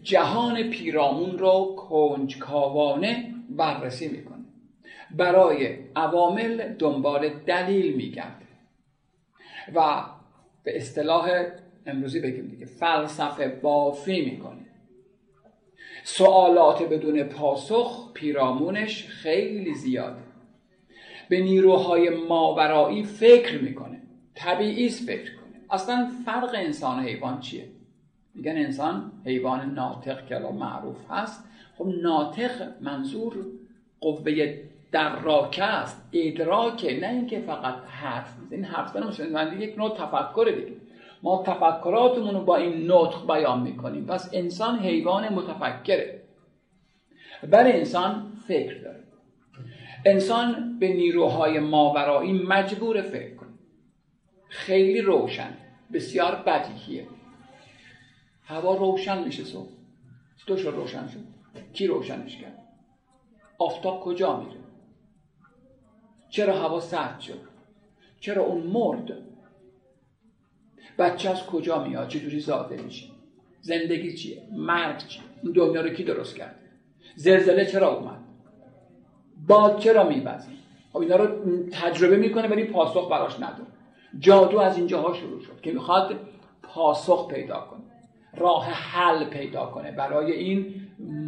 [0.02, 4.44] جهان پیرامون رو کنجکاوانه بررسی می‌کنه.
[5.10, 8.46] برای عوامل دنبال دلیل میگرده.
[9.74, 10.04] و
[10.66, 11.30] به اصطلاح
[11.86, 14.66] امروزی بگیم دیگه فلسفه بافی می‌کنه.
[16.04, 20.22] سوالات بدون پاسخ پیرامونش خیلی زیاده.
[21.28, 24.02] به نیروهای ماورایی فکر می‌کنه
[24.34, 25.60] طبیعی فکر کنه.
[25.70, 27.68] اصلا فرق انسان و حیوان چیه؟
[28.34, 31.44] میگن انسان حیوان ناطق که معروف هست.
[31.78, 33.46] خب ناطق منظور
[34.00, 34.58] قوه
[34.92, 40.76] دراکه است ادراکه نه اینکه فقط حرف این حرف زدن یک نوع تفکر دیگه.
[41.22, 44.06] ما تفکراتمون رو با این نطق بیان می‌کنیم.
[44.06, 46.22] پس انسان حیوان متفکره.
[47.50, 49.02] برای انسان فکر داره.
[50.04, 53.48] انسان به نیروهای ماورایی مجبور فکر کنه.
[54.48, 55.56] خیلی روشن.
[55.92, 57.06] بسیار بدیهیه.
[58.44, 59.68] هوا روشن میشه صبح.
[60.46, 61.20] دو روشن شد؟
[61.72, 62.58] کی روشنش کرد؟
[63.58, 64.65] آفتاب کجا میره؟
[66.30, 67.40] چرا هوا سرد شد؟
[68.20, 69.12] چرا اون مرد؟
[70.98, 73.06] بچه از کجا میاد؟ چجوری زاده میشه؟
[73.60, 76.58] زندگی چیه؟ مرگ چیه؟ این دنیا رو کی درست کرد؟
[77.16, 78.18] زلزله چرا اومد؟
[79.46, 80.48] باد چرا میبزه
[80.92, 81.28] خب اینا رو
[81.72, 83.66] تجربه می‌کنه ولی پاسخ براش نداره.
[84.18, 86.16] جادو از اینجاها شروع شد که می‌خواد
[86.62, 87.80] پاسخ پیدا کنه
[88.36, 90.74] راه حل پیدا کنه برای این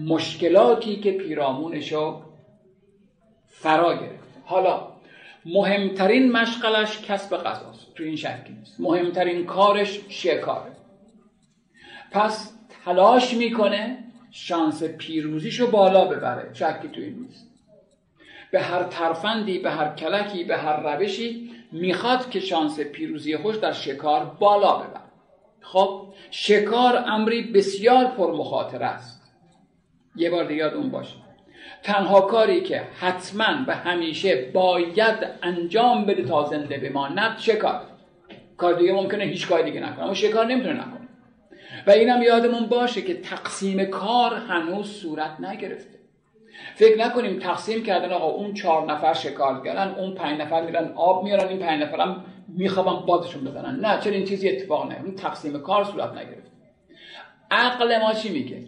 [0.06, 2.22] مشکلاتی که پیرامونش رو
[3.46, 4.88] فرا گرفته حالا
[5.44, 7.94] مهمترین مشغلش کسب غذاست.
[7.94, 8.80] تو این شکی نیست.
[8.80, 10.72] مهمترین کارش شکاره
[12.10, 12.52] پس
[12.84, 13.98] تلاش می‌کنه
[14.30, 16.54] شانس پیروزیشو بالا ببره.
[16.54, 17.46] شکی تو این نیست.
[18.50, 23.72] به هر ترفندی به هر کلکی به هر روشی می‌خواد که شانس پیروزی خوش در
[23.72, 25.02] شکار بالا ببره.
[25.60, 29.22] خب شکار امری بسیار پرمخاطره است.
[30.16, 31.27] یه بار دیگه یادون باشه.
[31.82, 37.80] تنها کاری که حتما و همیشه باید انجام بده تا زنده بماند شکار.
[38.56, 41.08] کار دیگه ممکنه هیچ کار دیگه نکنه اما شکار نمی‌تونه نکنه.
[41.86, 45.98] و اینم یادمون باشه که تقسیم کار هنوز صورت نگرفته.
[46.74, 51.24] فکر نکنیم تقسیم کردن آقا اون چهار نفر شکار کردن اون پنج نفر میرن آب
[51.24, 53.80] میارن این پنج نفر هم میخوابن بادشون بزنن.
[53.80, 56.50] نه چرا این چیزی اتفاق نه اون تقسیم کار صورت نگرفته.
[57.50, 58.62] عقل ما چی میگه؟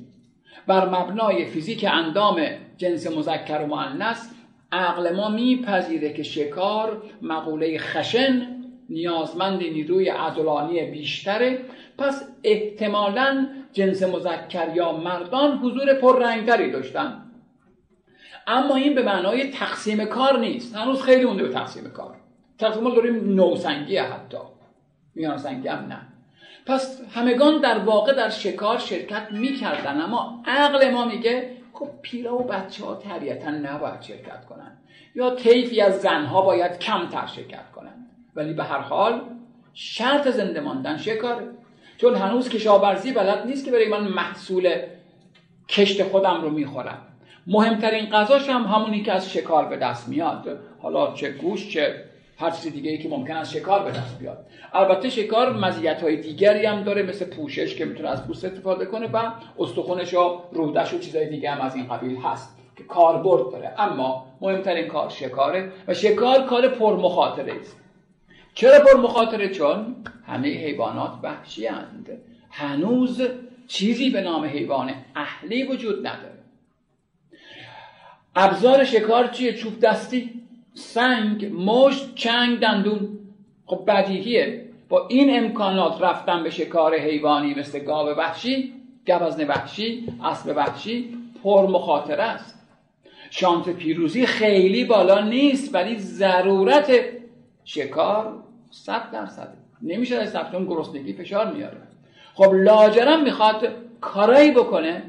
[0.67, 2.41] بر مبنای فیزیک اندام
[2.81, 4.29] جنس مذکر و مؤنث
[4.73, 8.47] عقل ما میپذیره که شکار مقوله خشن
[8.89, 11.59] نیازمند نیروی عضلانی بیشتره.
[11.99, 17.23] پس احتمالا جنس مذکر یا مردان حضور پررنگتری داشتن.
[18.47, 20.77] اما این به معنای تقسیم کار نیست.
[20.77, 22.15] هنوز خیلی مونده به تقسیم کار.
[22.59, 24.39] تقسیم داریم نوسنگی حتی.
[25.15, 26.01] میان سنگی هم نه.
[26.67, 30.01] پس همگان در واقع در شکار شرکت می‌کردن.
[30.01, 34.73] اما عقل ما میگه خب پیرا و بچه ها طبیعتا نباید شرکت کنن
[35.15, 39.21] یا طیفی از زنها باید کمتر شرکت کنن ولی به هر حال
[39.75, 41.49] شرط زنده ماندن شکاره
[41.99, 44.77] چون هنوز کشاورزی بلد نیست که برای من محصول
[45.69, 47.07] کشت خودم رو می‌خورم
[47.47, 50.59] مهمترین غذاش هم همونی که از شکار به دست میاد.
[50.83, 52.05] حالا چه گوش چه
[52.41, 54.47] هر چیز دیگه ای که ممکن است شکار به دست بیاد.
[54.73, 59.07] البته شکار مزیت های دیگری هم داره مثل پوشش که می‌تونه از پوست استفاده کنه
[59.07, 63.75] و استخونش و رودش و چیزهای دیگه هم از این قبیل هست که کاربرد داره.
[63.79, 67.77] اما مهمترین کار شکاره و شکار کار پرمخاطره است.
[68.55, 69.97] چرا پرمخاطره؟ چون
[70.27, 72.09] همه حیوانات وحشی هند.
[72.51, 73.23] هنوز
[73.69, 76.39] چیزی به نام حیوان اهلی وجود نداره.
[78.37, 80.40] ابزار شکار چیه؟ چوب دستی.
[80.81, 83.19] سنگ مشت چنگ دندون.
[83.67, 84.65] خب بدیهیه.
[84.89, 88.73] با این امکانات رفتن به شکار حیوانی مثل گاو وحشی
[89.07, 92.61] گوزن وحشی اسب وحشی پر مخاطره است.
[93.31, 96.93] شانس پیروزی خیلی بالا نیست ولی ضرورت
[97.65, 99.49] شکار صد درصد
[99.83, 101.77] نمیشه از سبتون گرسنگی فشار میاره
[102.35, 103.69] خب لاجرم می‌خواد
[104.01, 105.03] کارایی بکنه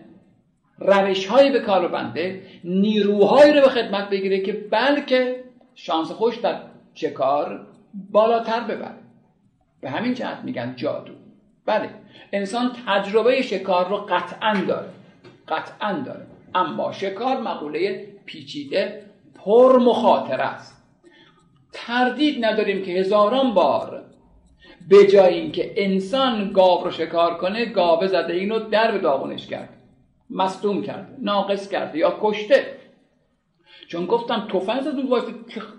[0.80, 5.43] روشهایی به کار بنده نیروهایی رو به خدمت بگیره که بلکه
[5.76, 6.61] شانس خوش در
[6.93, 7.68] شکار
[8.11, 8.95] بالاتر ببره.
[9.81, 11.14] به همین جهت میگن جادو.
[11.65, 11.89] بله
[12.34, 14.89] انسان تجربه شکار رو قطعا داره
[15.48, 16.27] قطعا داره.
[16.56, 20.84] اما شکار مقوله پیچیده پر مخاطره است.
[21.73, 24.03] تردید نداریم که هزاران بار
[24.89, 29.69] به جای اینکه انسان گاو رو شکار کنه گاوه زده اینو در به داغونش کرد.
[30.30, 32.65] مصدوم کرده ناقص کرده یا کشته.
[33.91, 35.31] چون گفتم تفنگ زد واسه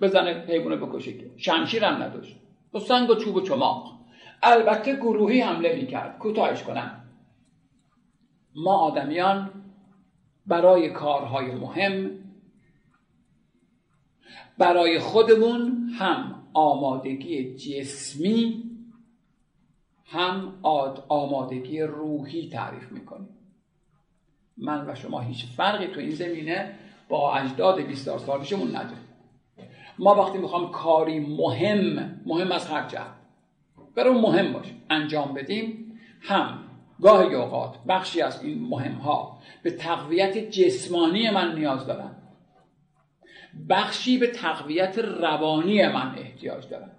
[0.02, 2.36] بزنه حیوانه بکشه که شمشیر هم نداشت.
[2.72, 4.01] با سنگ و چوب و چماق.
[4.43, 6.18] البته گروهی حمله می‌کرد.
[6.18, 7.05] کوتاهش کنم.
[8.55, 9.51] ما آدمیان
[10.47, 12.10] برای کارهای مهم
[14.59, 18.62] برای خودمون هم آمادگی جسمی
[20.06, 20.59] هم
[21.09, 23.28] آمادگی روحی تعریف می‌کنیم.
[24.56, 26.78] من و شما هیچ فرقی تو این زمینه
[27.12, 29.09] با اجداد 20 سال پیشمون نداریم.
[29.98, 33.12] ما وقتی می‌خوام کاری مهم مهم از هر جهت
[33.94, 34.72] برای مهم باشه.
[34.90, 35.98] انجام بدیم.
[36.20, 36.59] هم
[37.02, 42.16] گاهی اوقات بخشی از این مهم ها به تقویت جسمانی من نیاز دارن.
[43.68, 46.90] بخشی به تقویت روانی من احتیاج دارن.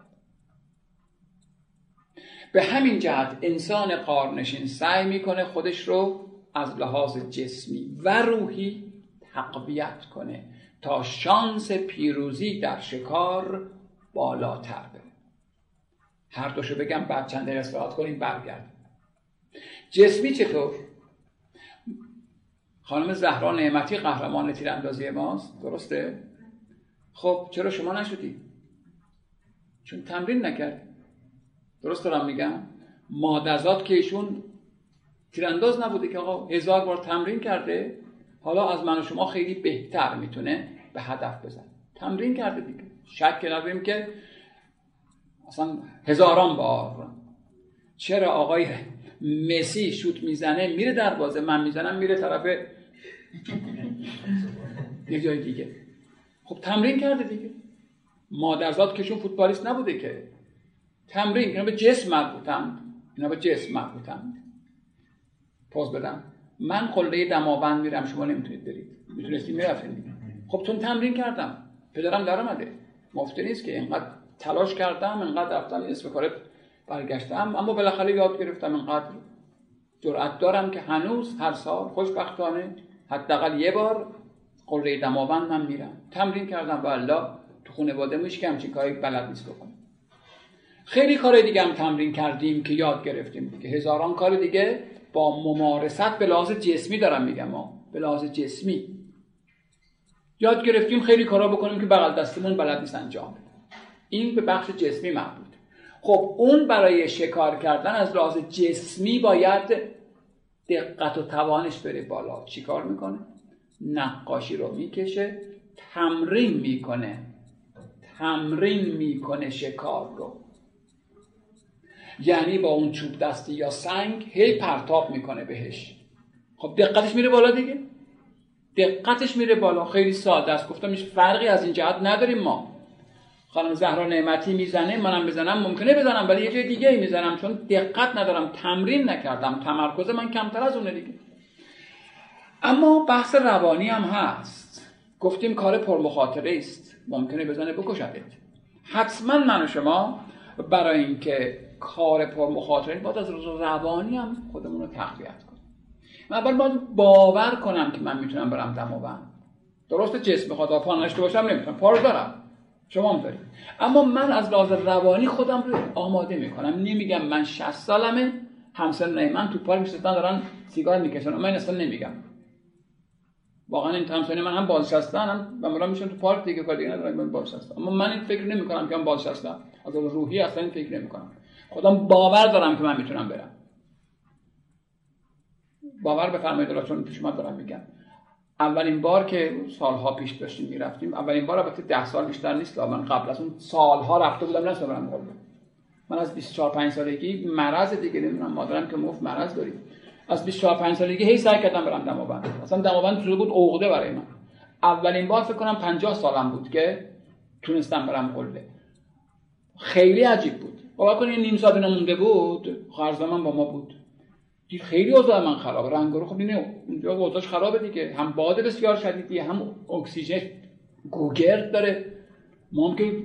[2.53, 8.93] به همین جهت انسان قارنشین سعی می‌کنه خودش رو از لحاظ جسمی و روحی
[9.34, 10.43] تقویت کنه
[10.81, 13.72] تا شانس پیروزی در شکار
[14.14, 15.01] بالاتر بره.
[16.30, 18.73] هر دوشو بگم بعد چند دقیقه استراحت کنیم برگرد
[19.91, 20.72] جسمی چطور؟
[22.81, 26.23] خانم زهرا نعمتی قهرمان تیراندازی ماست درسته؟
[27.14, 28.41] خب چرا شما نشدی؟
[29.84, 30.88] چون تمرین نکرد.
[31.81, 32.64] درست دارم میگم.
[33.10, 34.43] مادرزاد که ایشون
[35.31, 38.02] تیرانداز نبوده که آقا هزار بار تمرین کرده
[38.44, 41.64] حالا از من و شما خیلی بهتر می‌تونه به هدف بزن
[41.95, 42.84] تمرین کرده دیگه.
[43.06, 44.07] شک نداریم که
[45.48, 47.07] اصلا هزاران بار.
[47.98, 48.68] چرا آقای
[49.22, 52.45] مسی شوت می‌زنه؟ میره دروازه من می‌زنم میره طرف
[55.10, 55.76] یه جای دیگه.
[56.44, 57.49] خب تمرین کرده دیگه.
[58.32, 60.28] مادرزاد کشون فوتبالیست نبوده که.
[61.07, 62.80] تمرین اینا به جسم مربوطن
[63.18, 64.34] اینا به جسم مربوطن
[65.72, 66.24] پوز بدم.
[66.59, 68.88] من قله دماوند میرم شما نمی‌تونید برید.
[69.15, 70.03] می‌تونستی می‌رفتین
[70.47, 71.57] خب چون تمرین کردم.
[71.93, 72.67] پدرم در آمده
[73.13, 74.05] مفته نیست که اینقدر
[74.39, 76.31] تلاش کردم اینقدر رفتم اسم کارت
[76.88, 77.55] برگشتم.
[77.55, 79.05] اما بالاخره یاد گرفتم اینقدر
[80.01, 82.75] جرأت دارم که هنوز هر سال خوشبختانه
[83.09, 84.15] حداقل یه بار
[84.67, 85.97] قله دماوند من میرم.
[86.11, 87.27] تمرین کردم و الله
[87.65, 89.71] تو خانواده میشه که همچین کاری بلد نیست بکنم
[90.85, 93.59] خیلی کار دیگه هم تمرین کردیم که یاد گرفتیم.
[93.61, 94.84] که هزاران کار دیگه
[95.14, 97.48] با ممارست به لحاظ جسمی دارم میگم
[97.94, 98.88] به لحاظ جسمی.
[100.40, 103.38] یاد گرفتیم خیلی کارا بکنیم که بغل دستمون بلد نیست انجام
[104.10, 105.48] این به بخش جسمی مربوط
[106.02, 109.94] خب اون برای شکار کردن از لحاظ جسمی باید
[110.69, 112.45] دقت و توانش بره بالا.
[112.45, 113.19] چیکار می‌کنه؟
[113.81, 115.41] نقاشی رو می‌کشه
[115.94, 117.19] تمرین می‌کنه.
[118.18, 120.43] تمرین می‌کنه شکار رو.
[122.19, 125.95] یعنی با اون چوب دستی یا سنگ هی پرتاب می‌کنه بهش.
[126.57, 127.80] خب دقتش میره بالا دیگه.
[128.77, 129.85] دقتش میره بالا.
[129.85, 130.69] خیلی ساده است.
[130.69, 132.73] گفتم فرقی از این جهت نداریم ما.
[133.48, 138.18] خانم زهرا نعمتی می‌زنه منم بزنم ممکنه بزنم ولی یه جای دیگه می‌زنم چون دقت
[138.18, 139.60] ندارم تمرین نکردم.
[139.64, 141.14] تمرکز من کمتر از اونه دیگه.
[142.64, 144.91] اما بحث روانی هم هست.
[145.19, 146.95] گفتیم کار پرمخاطره است.
[147.07, 148.22] ممکنه بزنه بکشدت.
[148.84, 150.19] حتما من و شما
[150.69, 155.61] برای اینکه کار پرمخاطره باید از روانی هم خودمون رو تقویت کنیم.
[156.30, 159.31] من اول باید باور کنم که من می‌تونم برم دماوند.
[159.89, 161.77] درست جسم بخواد پا نشته باشم نمی‌تونم.
[161.77, 162.43] پا رو دارم.
[162.89, 163.39] شما هم دارید.
[163.80, 166.69] اما من از لحاظ روانی خودم رو آماده می‌کنم.
[166.69, 168.34] نمیگم من 60 سالمه.
[168.73, 171.30] همسن من تو پارک میشستن دارن سیگار می‌کشن.
[171.30, 172.11] من اصلا نمیگم.
[173.69, 177.15] واقعا این همسن من هم بازنشستن هم و میشن تو پارک دیگه کار دیگه ندارم
[177.15, 179.60] من بازنشستم اما من این فکر نمی‌کنم که من بازنشستم.
[179.85, 181.31] از روحی اصلا این فکر نمی‌کنم.
[181.73, 183.49] خودم باور دارم که من می‌تونم برم.
[186.03, 187.81] باور بفرمایید چون پیش دارم میگم.
[188.59, 193.05] اولین بار که سالها پیش داشتیم می‌رفتیم اولین بار البته ده سال بیشتر نیست من
[193.05, 195.21] قبل از اون سالها رفته بودم نسبت برم قلب
[196.09, 198.53] من از 24 5 سالگی مرض دیگه نمی‌دونم.
[198.53, 199.81] مادرم که مفت مرض داریم
[200.29, 202.59] از 24 5 سالگی هی سعی کردم برم دماوند.
[202.63, 204.23] اصلا دماوند تو بود عقده برای من.
[204.83, 207.09] اولین بار فکر کنم 50 سالم بود که
[207.61, 208.65] تونستم برم قله.
[209.79, 210.82] خیلی عجیب بود.
[210.95, 213.94] باور کنید نیم ساعت مونده بود خرز من با ما بود.
[214.82, 215.90] خیلی اوضاع من خرابه.
[215.90, 218.14] رنگ رو خب اینه اونجا اوضاعش خرابه دیگه.
[218.14, 220.41] هم باد بسیار شدیدی هم اکسیژن.
[221.11, 222.06] گوگرد داره.
[222.72, 223.24] ما هم که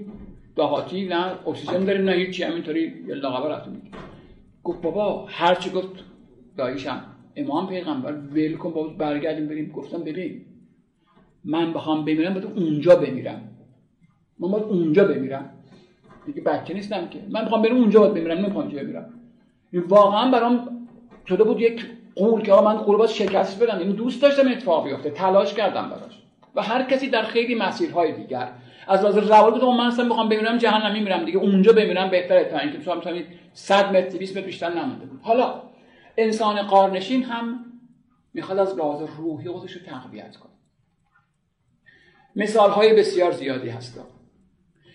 [0.57, 2.43] دهاتی نه اکسیژن داریم نه هیچی.
[2.43, 3.91] همینطوری لاغبه رفتیم.
[4.65, 6.05] گفت بابا هر چی گفت
[6.57, 7.03] داییشم.
[7.37, 9.71] امام پیغمبر ول کن بابا برگردیم بریم.
[9.73, 10.41] گفتم ببین
[11.45, 13.51] من بخوام بمیرم باید اونجا بمیرم.
[14.39, 15.58] من باید اونجا بمیرم.
[16.33, 17.19] دیگه بچه نیستم که.
[17.31, 19.15] من می‌خوام برم اونجا باید بمیرم نمی‌خوام اونجا بمیرم
[19.73, 20.87] این واقعا برام
[21.29, 23.79] شده بود یک قول که من قول باز شکست بدم.
[23.79, 25.11] اینو دوست داشتم اتفاق بیفته.
[25.11, 26.23] تلاش کردم براش.
[26.55, 28.53] و هر کسی در خیلی مسیرهای دیگر
[28.89, 31.39] از لحاظ روال بود من اصلا می‌خوام بمیرم جهنم میرم دیگه.
[31.39, 32.45] اونجا بمیرم بهتره.
[32.45, 33.23] تا اینکه مثلا مثلا
[33.53, 35.21] 100 متر 20 متر بیشتر نمونده بود.
[35.23, 35.63] حالا
[36.17, 37.65] انسان قارنشین هم
[38.35, 40.53] می‌خواد از لحاظ روحی خودش رو تقویت کنه.
[42.37, 44.01] مثال های بسیار زیادی هست.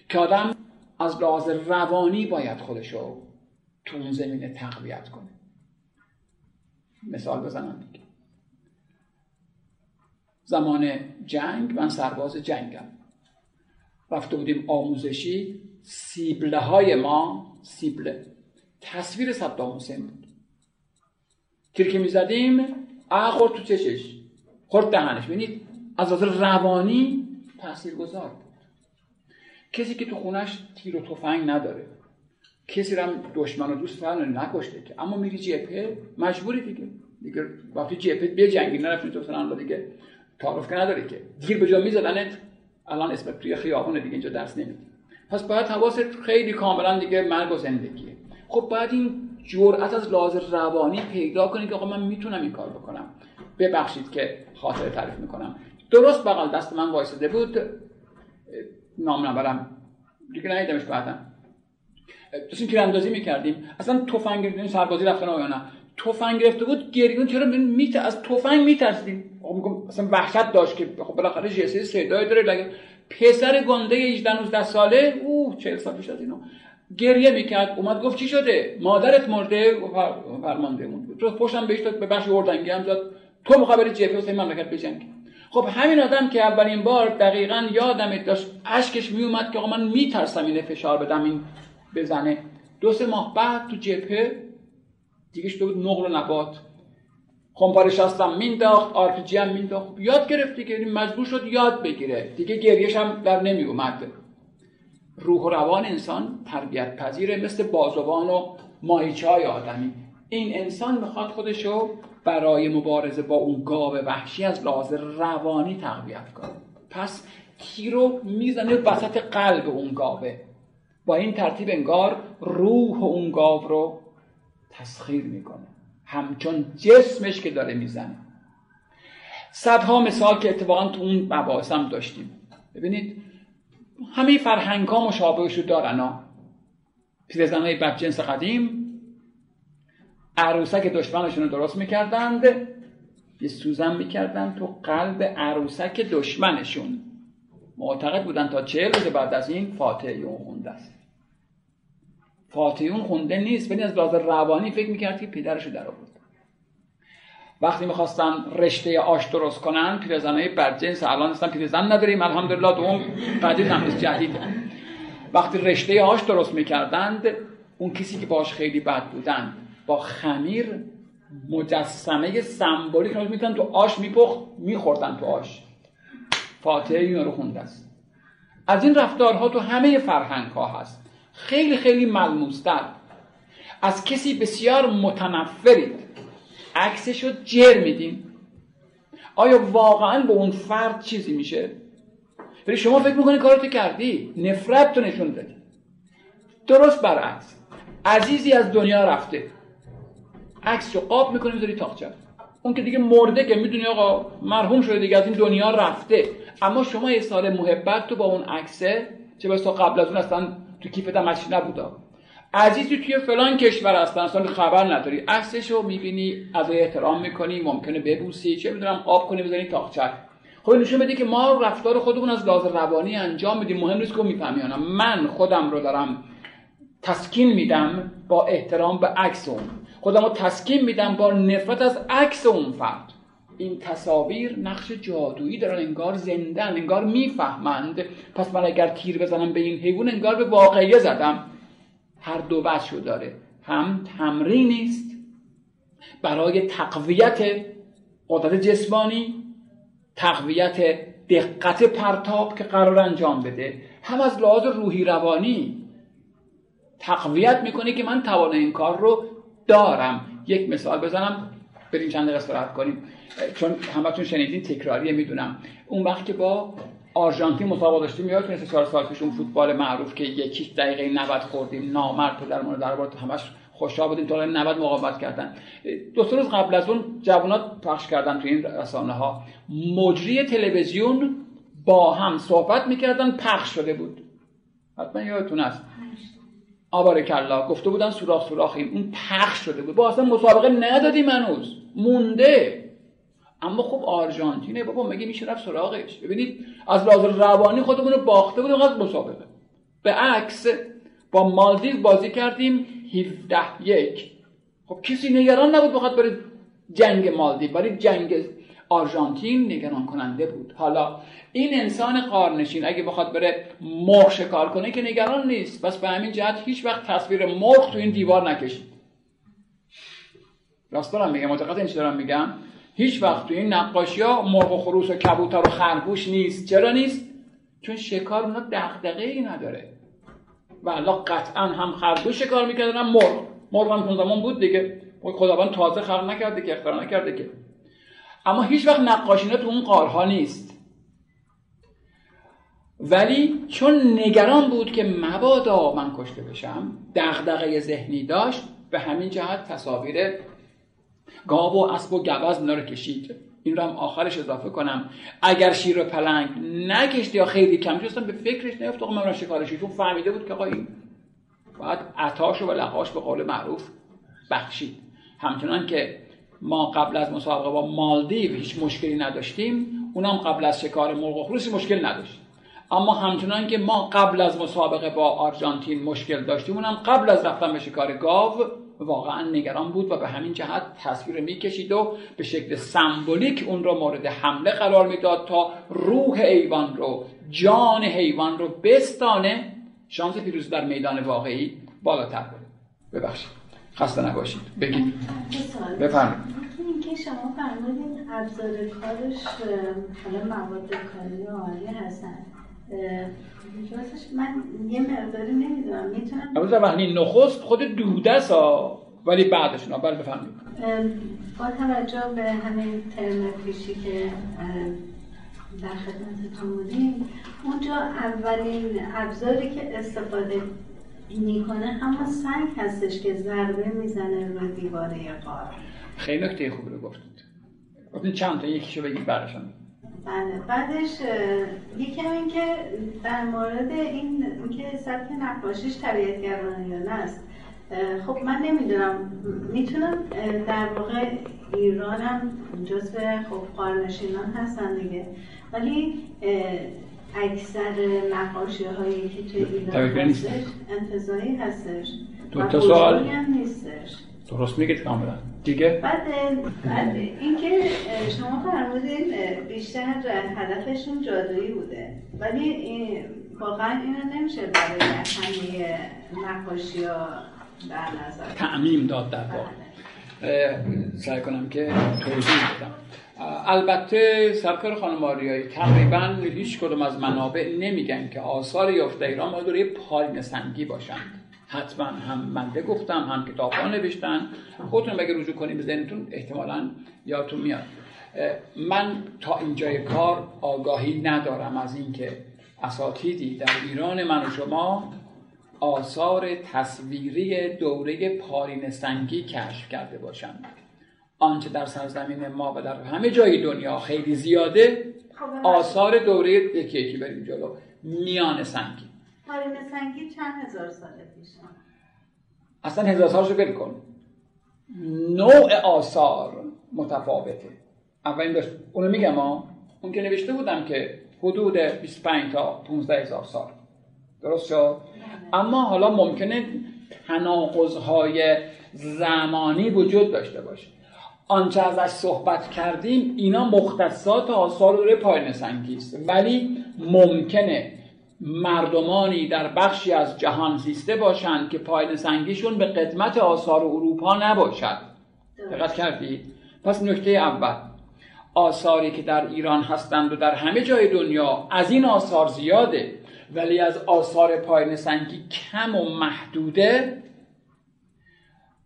[0.10, 0.52] که آدم
[1.00, 3.28] از لحاظ روانی باید خودش رو
[3.86, 5.30] تو اون زمینه تقویت کنه.
[7.04, 7.80] مثال بزنم.
[7.80, 8.06] دیگه
[10.46, 12.86] زمان جنگ من سرباز جنگم.
[14.12, 18.26] رفته بودیم آموزشی سیبله های ما سیبله
[18.82, 20.28] تصویر صدام حسین بود.
[21.74, 22.66] تیر که می‌زدیم
[23.10, 24.20] تو چشش.
[24.68, 25.26] خورد دهنش.
[25.26, 25.62] ببینید
[25.98, 28.53] از نظر روانی تاثیر گذار بود.
[29.74, 31.86] کسی که تو خونش تیر و تفنگ نداره.
[32.68, 33.04] کسی رو
[33.36, 35.02] دشمن و دوست دارن نکشته که.
[35.02, 36.88] اما میری جبهه مجبوری دیگه.
[37.22, 37.46] دیگه
[37.76, 39.88] وقتی جبهه به جنگی نرفتی تو سنان دیگه
[40.40, 41.22] تعارف که نداری که.
[41.40, 42.38] دیر به جا میزدنت
[42.88, 44.78] الان اسم توی خیابونه دیگه اینجا درس نمیدی
[45.30, 48.16] پس باید حواست خیلی کاملا دیگه مرگ و زندگیه.
[48.48, 52.70] خب باید این جرأت از لازم روانی پیدا کنی که آقا من می‌تونم این کار
[52.70, 53.06] بکنم.
[53.60, 55.56] ببخشید که خاطر تعریف می‌کنم.
[55.92, 57.60] درست بغل دست من وایساده بود.
[58.98, 59.78] نام نبرم.
[60.34, 61.16] دیگه ندیدمش بعدا.
[62.50, 63.70] داشتیم تیراندازی می‌کردیم.
[63.80, 65.62] اصلا تفنگ سربازی رفتن یا نه
[65.98, 69.40] تفنگ گرفته بود گریون چرا میت از تفنگ میترسیدیم.
[69.44, 72.42] خب میگم مثلا وحشت داشت که خب بالاخره جسه صدای داره.
[72.42, 72.70] لگه
[73.10, 76.38] پسر گنده 18 19 ساله؟ اوه 40 سال پیش از اینو.
[76.98, 77.74] گریه می‌کرد.
[77.78, 79.78] اومد گفت چی شده؟ مادرت مرده؟
[80.42, 81.18] فرمانده بود.
[81.20, 83.16] تو پشتم بهش داد به بخش اردنگی هم داد
[83.46, 85.06] تو می‌خوای بری جبهه واسه مملکت بجنگی.
[85.54, 90.46] خب همین آدم که اولین بار دقیقا یادم داشت اشکش میومد که آقا من میترسم
[90.46, 91.42] اینه فشار بدم این
[91.96, 92.38] بزنه.
[92.82, 94.44] دو سه ماه بعد تو جبهه
[95.34, 96.60] دیگه شده بود نقل و نبات.
[97.54, 99.88] خمپاره شستم مینداخت آرپیجی هم مینداخت.
[99.98, 102.34] یاد گرفت دیگه مجبور شد یاد بگیره.
[102.38, 104.04] دیگه گریش هم در نمی اومد
[105.18, 109.94] روح و روان انسان تربیت پذیره مثل بازوان و ماهیچه های آدمی.
[110.36, 111.90] این انسان می‌خواد خودشو
[112.24, 116.50] برای مبارزه با اون گاو وحشی از لحاظ روانی تقویت کنه.
[116.90, 117.28] پس
[117.60, 120.40] تیرو می‌زنه وسط قلب اون گاوه؟
[121.06, 124.00] با این ترتیب انگار روح اون گاو رو
[124.72, 125.68] تسخیر می‌کنه.
[126.06, 128.16] همچون جسمش که داره می‌زنه.
[129.52, 132.32] صدها مثال که اتفاقا تو اون مباحث هم داشتیم.
[132.76, 133.22] ببینید
[134.14, 136.20] همه فرهنگ ها مشابهش رو دارن ها
[137.28, 138.83] پیرزن های جنس قدیم
[140.38, 142.46] عروسک دشمنشون رو درست می‌کردند.
[143.42, 147.00] یه سوزن می‌کردن تو قلب عروسک دشمنشون.
[147.78, 150.94] معتقد بودن تا چهل روز بعد از این فاتحیون خونده است.
[152.50, 156.10] فاتحیون خونده نیست ولی از لحاظ روانی فکر می‌کرد که پدرشو در آورد.
[157.62, 163.02] وقتی می‌خواستن رشته آش درست کنن پیرزنهای برجنس الان هستن پیرزن نداریم الحمدلله دوم
[163.44, 164.36] قدید هم جدید
[165.34, 167.28] وقتی رشته آش درست می‌کردند
[167.78, 169.54] اون کسی که باش خیلی بد بودن
[169.86, 170.84] با خمیر
[171.50, 175.64] مجسمه سمبولیک رو می‌تونن تو آش میپخت میخوردن تو آش.
[176.62, 177.90] فاتحه این رو خونده است.
[178.68, 181.06] از این رفتارها تو همه فرهنگ ها هست.
[181.34, 182.86] خیلی خیلی ملموستر.
[183.82, 186.04] از کسی بسیار متنفرید.
[186.76, 188.24] عکسش رو جر میدین.
[189.36, 191.72] آیا واقعا به اون فرد چیزی میشه؟
[192.68, 195.56] ولی شما فکر می‌کنی کارتو کردی؟ نفرت تو نشون دادی.
[196.68, 197.56] درست برعکس.
[198.06, 199.52] عزیزی از دنیا رفته.
[200.66, 202.08] عکس رو قاب می‌کنی می‌ذاری تاقچه
[202.62, 206.24] اون که دیگه مرده که می‌دونی آقا مرحوم شده دیگه از این دنیا رفته.
[206.62, 209.08] اما شما یه سال محبت تو با اون عکسه
[209.38, 211.92] چه بس قبل از اون اصلا تو کیفت هم نبودا
[212.54, 215.18] عزیزی توی فلان کشور هستن اصلا خبر نداری.
[215.28, 218.56] عکسش رو می‌بینی از احترام می‌کنی ممکنه ببوسی.
[218.56, 220.10] چه می‌دونم قاب کنی بزنی تاقچه
[220.64, 223.78] خب نشون بده که ما رفتار خودمون از لحاظ روانی انجام میدیم.
[223.78, 226.24] مهم نیست که می‌فهمی من خودم رو دارم
[227.02, 229.62] تسکین میدم با احترام به عکس اون.
[230.04, 233.14] خودم رو تسکین میدم با نفرت از عکس اون فرد.
[233.58, 238.06] این تصاویر نقش جادویی دارن انگار زندن انگار می‌فهمند.
[238.36, 241.46] پس من اگر تیر بزنم به این حیوان انگار به واقعیه زدم.
[242.22, 243.34] هر دو بچه داره.
[243.64, 245.12] هم تمرین است
[246.22, 247.66] برای تقویت
[248.30, 249.44] قدرت جسمانی
[250.16, 250.98] تقویت
[251.30, 253.82] دقت پرتاب که قرار انجام بده.
[254.04, 255.78] هم از لحاظ روحی روانی
[257.00, 259.26] تقویت می‌کنه که من توان این کار رو
[259.68, 260.26] دارم.
[260.48, 261.50] یک مثال بزنم
[261.92, 263.04] بریم چند دقیقه کنیم.
[263.56, 265.58] چون همتون شنیدین تکراریه می‌دونم.
[265.88, 266.74] اون وقت که با
[267.14, 271.42] آرژانتین مسابقه داشتیم یادتونه سه چهار سال پیش اون فوتبال معروف که یکی دقیقه 90
[271.42, 273.42] خوردیم نامرد تو در مورد دربار همش
[273.74, 275.56] خوشحال بودیم تا 90 مقاومت کردن.
[276.16, 279.44] دو روز قبل از اون جوانات پخش کردن تو این رسانه ها
[279.96, 281.36] مجری تلویزیون
[281.86, 284.22] با هم صحبت می‌کردن پخش شده بود.
[284.98, 285.84] حتما یادتون است
[286.94, 288.92] آباره کلا گفته بودن سوراخ سوراخیم.
[288.94, 289.96] اون پخش شده بود.
[289.96, 291.76] با اصلا مسابقه ندادیم هنوز.
[291.96, 292.84] مونده.
[293.62, 298.62] اما خب آرژانتینه بابا مگه میشه رفت سراغش؟ ببینید از لحاظ روانی خودمون رو باخته
[298.62, 299.46] بودیم از مسابقه.
[300.04, 300.68] به عکس
[301.32, 304.32] با مالدیو بازی کردیم 17 یک.
[304.88, 306.38] خب کسی نگران نبود بخواد بره
[306.94, 307.72] جنگ مالدیو.
[307.72, 308.46] ولی جنگ
[308.90, 310.74] آرژانتین نگران کننده بود.
[310.78, 311.20] حالا
[311.56, 315.86] این انسان قارنشین اگه بخواد بره مرغ شکار کنه که نگران نیست.
[315.86, 318.94] بس به همین جهت هیچ وقت تصویر مرغ تو این دیوار نکشید.
[320.92, 322.54] راست دارم میگم معتقد این دارم میگم.
[322.96, 326.70] هیچ وقت تو این نقاشی ها مرغ و خروس و کبوتر و خرگوش نیست.
[326.70, 327.30] چرا نیست؟
[327.82, 329.90] چون شکار اونا دغدغه ای نداره
[330.84, 333.44] والا قطعا هم خرگوش شکار می‌کردن هم مرغ.
[333.72, 335.02] مرغ هم زمان بود دیگه.
[335.24, 337.50] خداوند تازه خلق نکرده که اختراع نکرده که.
[338.46, 340.73] اما هیچ وقت نقاشینا تو اون قارها نیست.
[343.04, 349.68] ولی چون نگران بود که مبادا من کشته بشم دغدغه ذهنی داشت به همین جهت
[349.68, 350.34] تصاویر
[351.48, 353.36] گاو و اسب و گوز اینا رو کشید.
[353.64, 355.10] این رو هم آخرش اضافه کنم.
[355.42, 356.50] اگر شیر و پلنگ
[356.88, 360.54] نکشته یا خیلی کم شد به فکرش نیفت آقا من شکارشی چون فهمیده بود که
[360.54, 360.88] آقا این
[361.80, 363.90] باید عطاش و لقاش به قول معروف
[364.52, 364.96] بخشید.
[365.40, 366.20] همچنان که
[366.62, 371.44] ما قبل از مسابقه با مالدیو هیچ مشکلی نداشتیم اونم قبل از شکار مرغ و
[371.44, 372.43] خروسی مشکل نداشت.
[372.92, 377.74] اما همچنان که ما قبل از مسابقه با آرژانتین مشکل داشتیم اونم قبل از رفتن
[377.74, 378.64] به شکار گاو
[379.00, 384.00] واقعا نگران بود و به همین جهت تصویر می‌کشید و به شکل سمبولیک اون رو
[384.00, 389.76] مورد حمله قرار می‌داد تا روح حیوان رو جان حیوان رو بستانه
[390.08, 392.64] شانس پیروزی در میدان واقعی بالاتر کنه.
[393.14, 393.50] ببخشید.
[393.96, 394.62] خسته نباشید.
[394.82, 395.14] بگید.
[396.00, 396.56] بفرمایید.
[396.80, 399.46] اینکه شما فرمودین ابزار کارش
[400.24, 402.53] حالا مواد کاری عالی هستن.
[404.36, 410.16] من یه مقداری نمی‌دونم می‌تونم اما وقتی نخست خود دوده سا ولی بعدش نه بله
[410.16, 410.54] بفرمایید
[411.60, 414.30] با توجه به همین ترم پیشی که
[415.82, 417.30] در خدمتتون بودیم
[417.64, 420.62] اونجا اولین ابزاری که استفاده
[421.30, 425.70] می‌کنه همون سنگ هستش که ضربه می‌زنه روی دیواره قار
[426.18, 427.44] خیلی نکته خوبی رو گفتید.
[428.14, 429.74] گفتید چند تا یکیشو بگید برشان
[430.26, 430.62] بله.
[430.68, 431.18] بعدش
[431.98, 432.76] یکم این که
[433.24, 434.46] در مورد این
[434.78, 437.44] که سبک نقاشیش طبیعتگرانه یا نه است.
[438.28, 439.32] خب من نمی‌دونم.
[439.74, 440.18] می‌تونم
[440.68, 441.30] در واقع
[441.74, 442.52] ایرانم
[442.86, 443.20] جزو
[443.50, 445.26] خب قارنشینان هستن دیگه.
[445.74, 446.14] ولی
[447.36, 447.94] اکثر
[448.34, 450.64] نقاشی هایی که توی ایران هستش
[451.00, 452.08] انتظایی هستش
[452.52, 454.16] دو تا سوال؟ هم نیستش.
[454.50, 456.28] درست میگید کاملا دیگه؟ بعد
[457.40, 457.70] اینکه
[458.38, 459.34] شما فرمودین
[459.68, 460.14] بیشتر
[460.56, 462.10] هدفشون جادویی بوده.
[462.40, 463.18] ولی
[463.60, 466.00] واقعا اینو نمیشه برای همه
[466.48, 467.02] نقاشی
[467.90, 469.70] در نظر تعمیم داد در واقع.
[470.42, 471.18] بله.
[471.18, 471.86] سعی کنم که
[472.22, 472.94] توضیح بدم.
[473.66, 479.70] البته سرکار خانم آریایی تقریبا هیچ کدوم از منابع نمیگن که آثار یافته ایران باید
[479.70, 481.43] روی پالین سنگی باشند.
[481.74, 484.48] حتما هم منده گفتم هم کتاب ها نوشتن.
[484.90, 486.90] خودتون اگه رجوع کنیم به ذهنتون احتمالا
[487.26, 487.84] یادتون میاد.
[488.76, 492.38] من تا اینجای کار آگاهی ندارم از اینکه
[492.84, 495.14] اساتیدی در ایران من و شما
[495.80, 500.66] آثار تصویری دوره پارین سنگی کشف کرده باشند
[501.40, 507.00] آنچه در سرزمین ما و در همه جای دنیا خیلی زیاده خب، آثار دوره یکی
[507.00, 507.76] یکی بریم جلو.
[508.04, 509.13] میان سنگی.
[509.54, 511.60] پارین سنگی چند هزار ساله پیشه
[512.84, 513.96] اصلا هزار سالش رو کن.
[515.30, 516.64] نوع آثار
[516.94, 517.70] متفاوته.
[518.26, 519.64] اولین داشت اونو میگم ها.
[520.02, 523.68] اون که نوشته بودم که حدود 25 تا 15 هزار سال.
[524.42, 524.98] درست شد؟
[525.54, 526.66] اما حالا ممکنه
[527.28, 528.58] تناقضهای
[528.94, 530.88] زمانی وجود داشته باشه.
[531.48, 536.20] آنچه ازش صحبت کردیم اینا مختصات آثار روی پایین سنگی است.
[536.28, 538.03] ولی ممکنه
[538.42, 544.98] مردمانی در بخشی از جهان زیسته باشند که پایین سنگیشون به قدمت آثار اروپا نباشد.
[545.72, 546.46] دقت کردید
[546.84, 547.76] پس نکته اول
[548.54, 553.20] آثاری که در ایران هستند و در همه جای دنیا از این آثار زیاده
[553.56, 557.24] ولی از آثار پایین سنگی کم و محدوده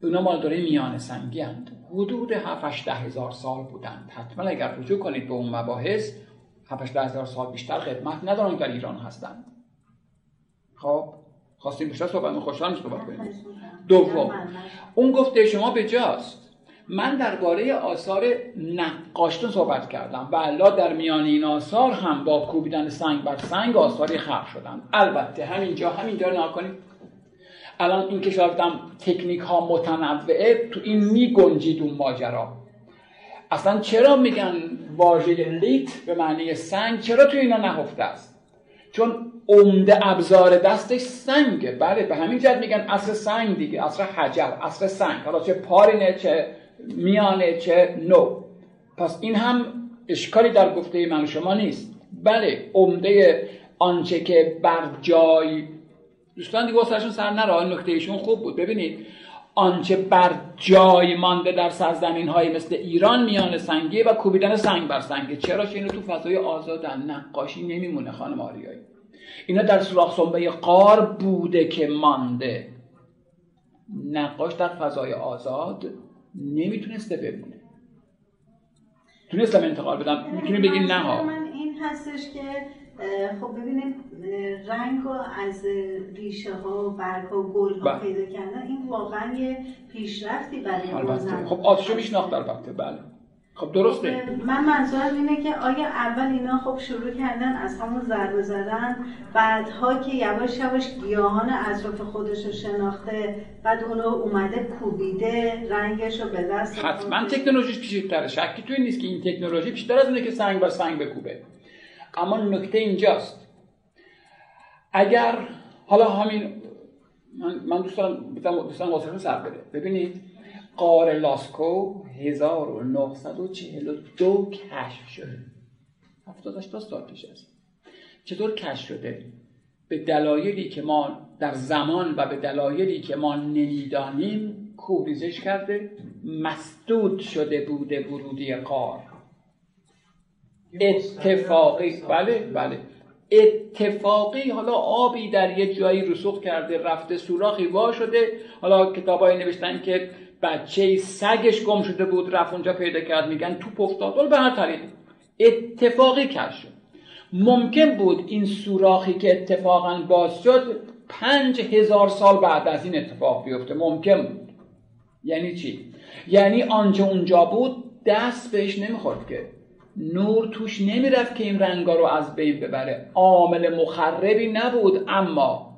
[0.03, 4.11] اونا مال دوره میان سنگی هند حدود 7 هزار سال بودند.
[4.13, 6.11] حتما اگر رجوع کنید به اون مباحث
[6.69, 9.45] 7 هزار سال بیشتر خدمت ندارن در ایران هستند.
[10.75, 11.13] خب
[11.57, 13.45] خواستیم بیشتر صحبت خوشحال صحبت کنیم.
[13.87, 14.31] دوم
[14.95, 16.47] اون گفته شما به جاست
[16.87, 18.25] من درباره آثار
[18.57, 23.77] نقاشتون صحبت کردم و الله در میان این آثار هم با کوبیدن سنگ بر سنگ
[23.77, 26.87] آثاری خلق شدن البته همینجا همینجا نها کنید.
[27.79, 28.49] الان این که
[28.99, 32.53] تکنیک ها متنوعه تو این می گنجید اون ماجرا.
[33.51, 34.53] اصلا چرا میگن
[34.97, 38.37] واژه لیت به معنی سنگ چرا تو اینا نهفته است؟
[38.91, 41.71] چون عمده ابزار دستش سنگه.
[41.71, 45.21] بله به همین جد میگن اصر سنگ دیگه اصر حجر اصر سنگ.
[45.25, 46.47] حالا چه پارینه چه
[46.95, 48.43] میانه چه نو.
[48.97, 49.65] پس این هم
[50.07, 51.93] اشکالی در گفته من شما نیست.
[52.23, 53.49] بله عمده
[53.79, 55.63] آنچه که بر جای
[56.35, 58.55] دوستان دیگه واسهشون سر نره نکته ایشون خوب بود.
[58.55, 59.05] ببینید
[59.57, 64.99] آنچه بر جای مانده در سرزمین های مثل ایران میان سنگی و کوبیدن سنگ بر
[64.99, 65.37] سنگه.
[65.37, 68.79] چرا اینو تو فضای آزاد نقاشی نمیمونه خانم آریایی.
[69.47, 72.69] اینا در سوراخ سنبه قار بوده که مانده.
[74.11, 75.85] نقاش در فضای آزاد
[76.35, 77.61] نمی‌تونسته بمونه
[79.31, 80.25] تونستم انتقال بدم.
[80.31, 80.99] می‌تونی بگی نه.
[80.99, 82.41] ها این هستش که
[83.41, 83.95] خب ببینید
[84.67, 85.11] رنگ رو
[85.47, 85.65] از
[86.15, 87.99] ریشه ها و برگ ها و گل ها بله.
[87.99, 89.57] پیدا کردن این واقعا یه
[89.91, 91.45] پیشرفتی برای البته.
[91.45, 92.73] خب آتشو میشناخت البته.
[92.73, 92.97] بله.
[93.53, 94.23] خب درسته.
[94.45, 98.95] من منظورم اینه که آیا اول اینا خب شروع کردن از همون ضربه زدن
[99.33, 106.29] بعدها که یواش یواش گیاهان اطراف خودش رو شناخته بعد اونو اومده کوبیده رنگش رو
[106.29, 110.31] به دست حتما تکنولوژیش پیشتره شکی توی نیست که این تکنولوژی بیشتر از اینه که
[110.31, 111.41] سنگ بر سنگ بکوبه.
[112.17, 113.47] اما نکته اینجاست.
[114.93, 115.47] اگر
[115.85, 116.61] حالا همین
[117.37, 120.21] من, من دوست دارم دوستان واسه سر بده ببینید
[120.77, 125.39] قار لاسکو 1942 کشف شده.
[126.27, 127.47] 78 سال پیش است.
[128.25, 129.25] چطور کشف شده؟
[129.87, 135.91] به دلایلی که ما در زمان و به دلایلی که ما نمی‌دانیم کوریزش کرده
[136.23, 138.99] مسدود شده بوده ورودی قار.
[140.81, 142.01] اتفاقی.
[142.09, 142.79] بله بله.
[143.31, 148.31] اتفاقی حالا آبی در یه جایی رسوخ کرده رفته سوراخی وا شده.
[148.61, 150.09] حالا کتابایی نوشتن که
[150.41, 154.29] بچه سگش گم شده بود رفت اونجا پیدا کرد میگن توپ افتاد.
[154.29, 154.79] به هر طریق.
[155.39, 156.67] اتفاقی کرد شد.
[157.33, 163.45] ممکن بود این سوراخی که اتفاقا باز شد پنج هزار سال بعد از این اتفاق
[163.45, 163.73] بیفته.
[163.73, 164.49] ممکن بود.
[165.23, 165.85] یعنی چی؟
[166.27, 169.56] یعنی آنچه اونجا بود دست بهش نمی‌خورد که.
[169.97, 173.09] نور توش نمی‌رفت که این رنگا رو از بین ببره.
[173.15, 175.77] عامل مخربی نبود اما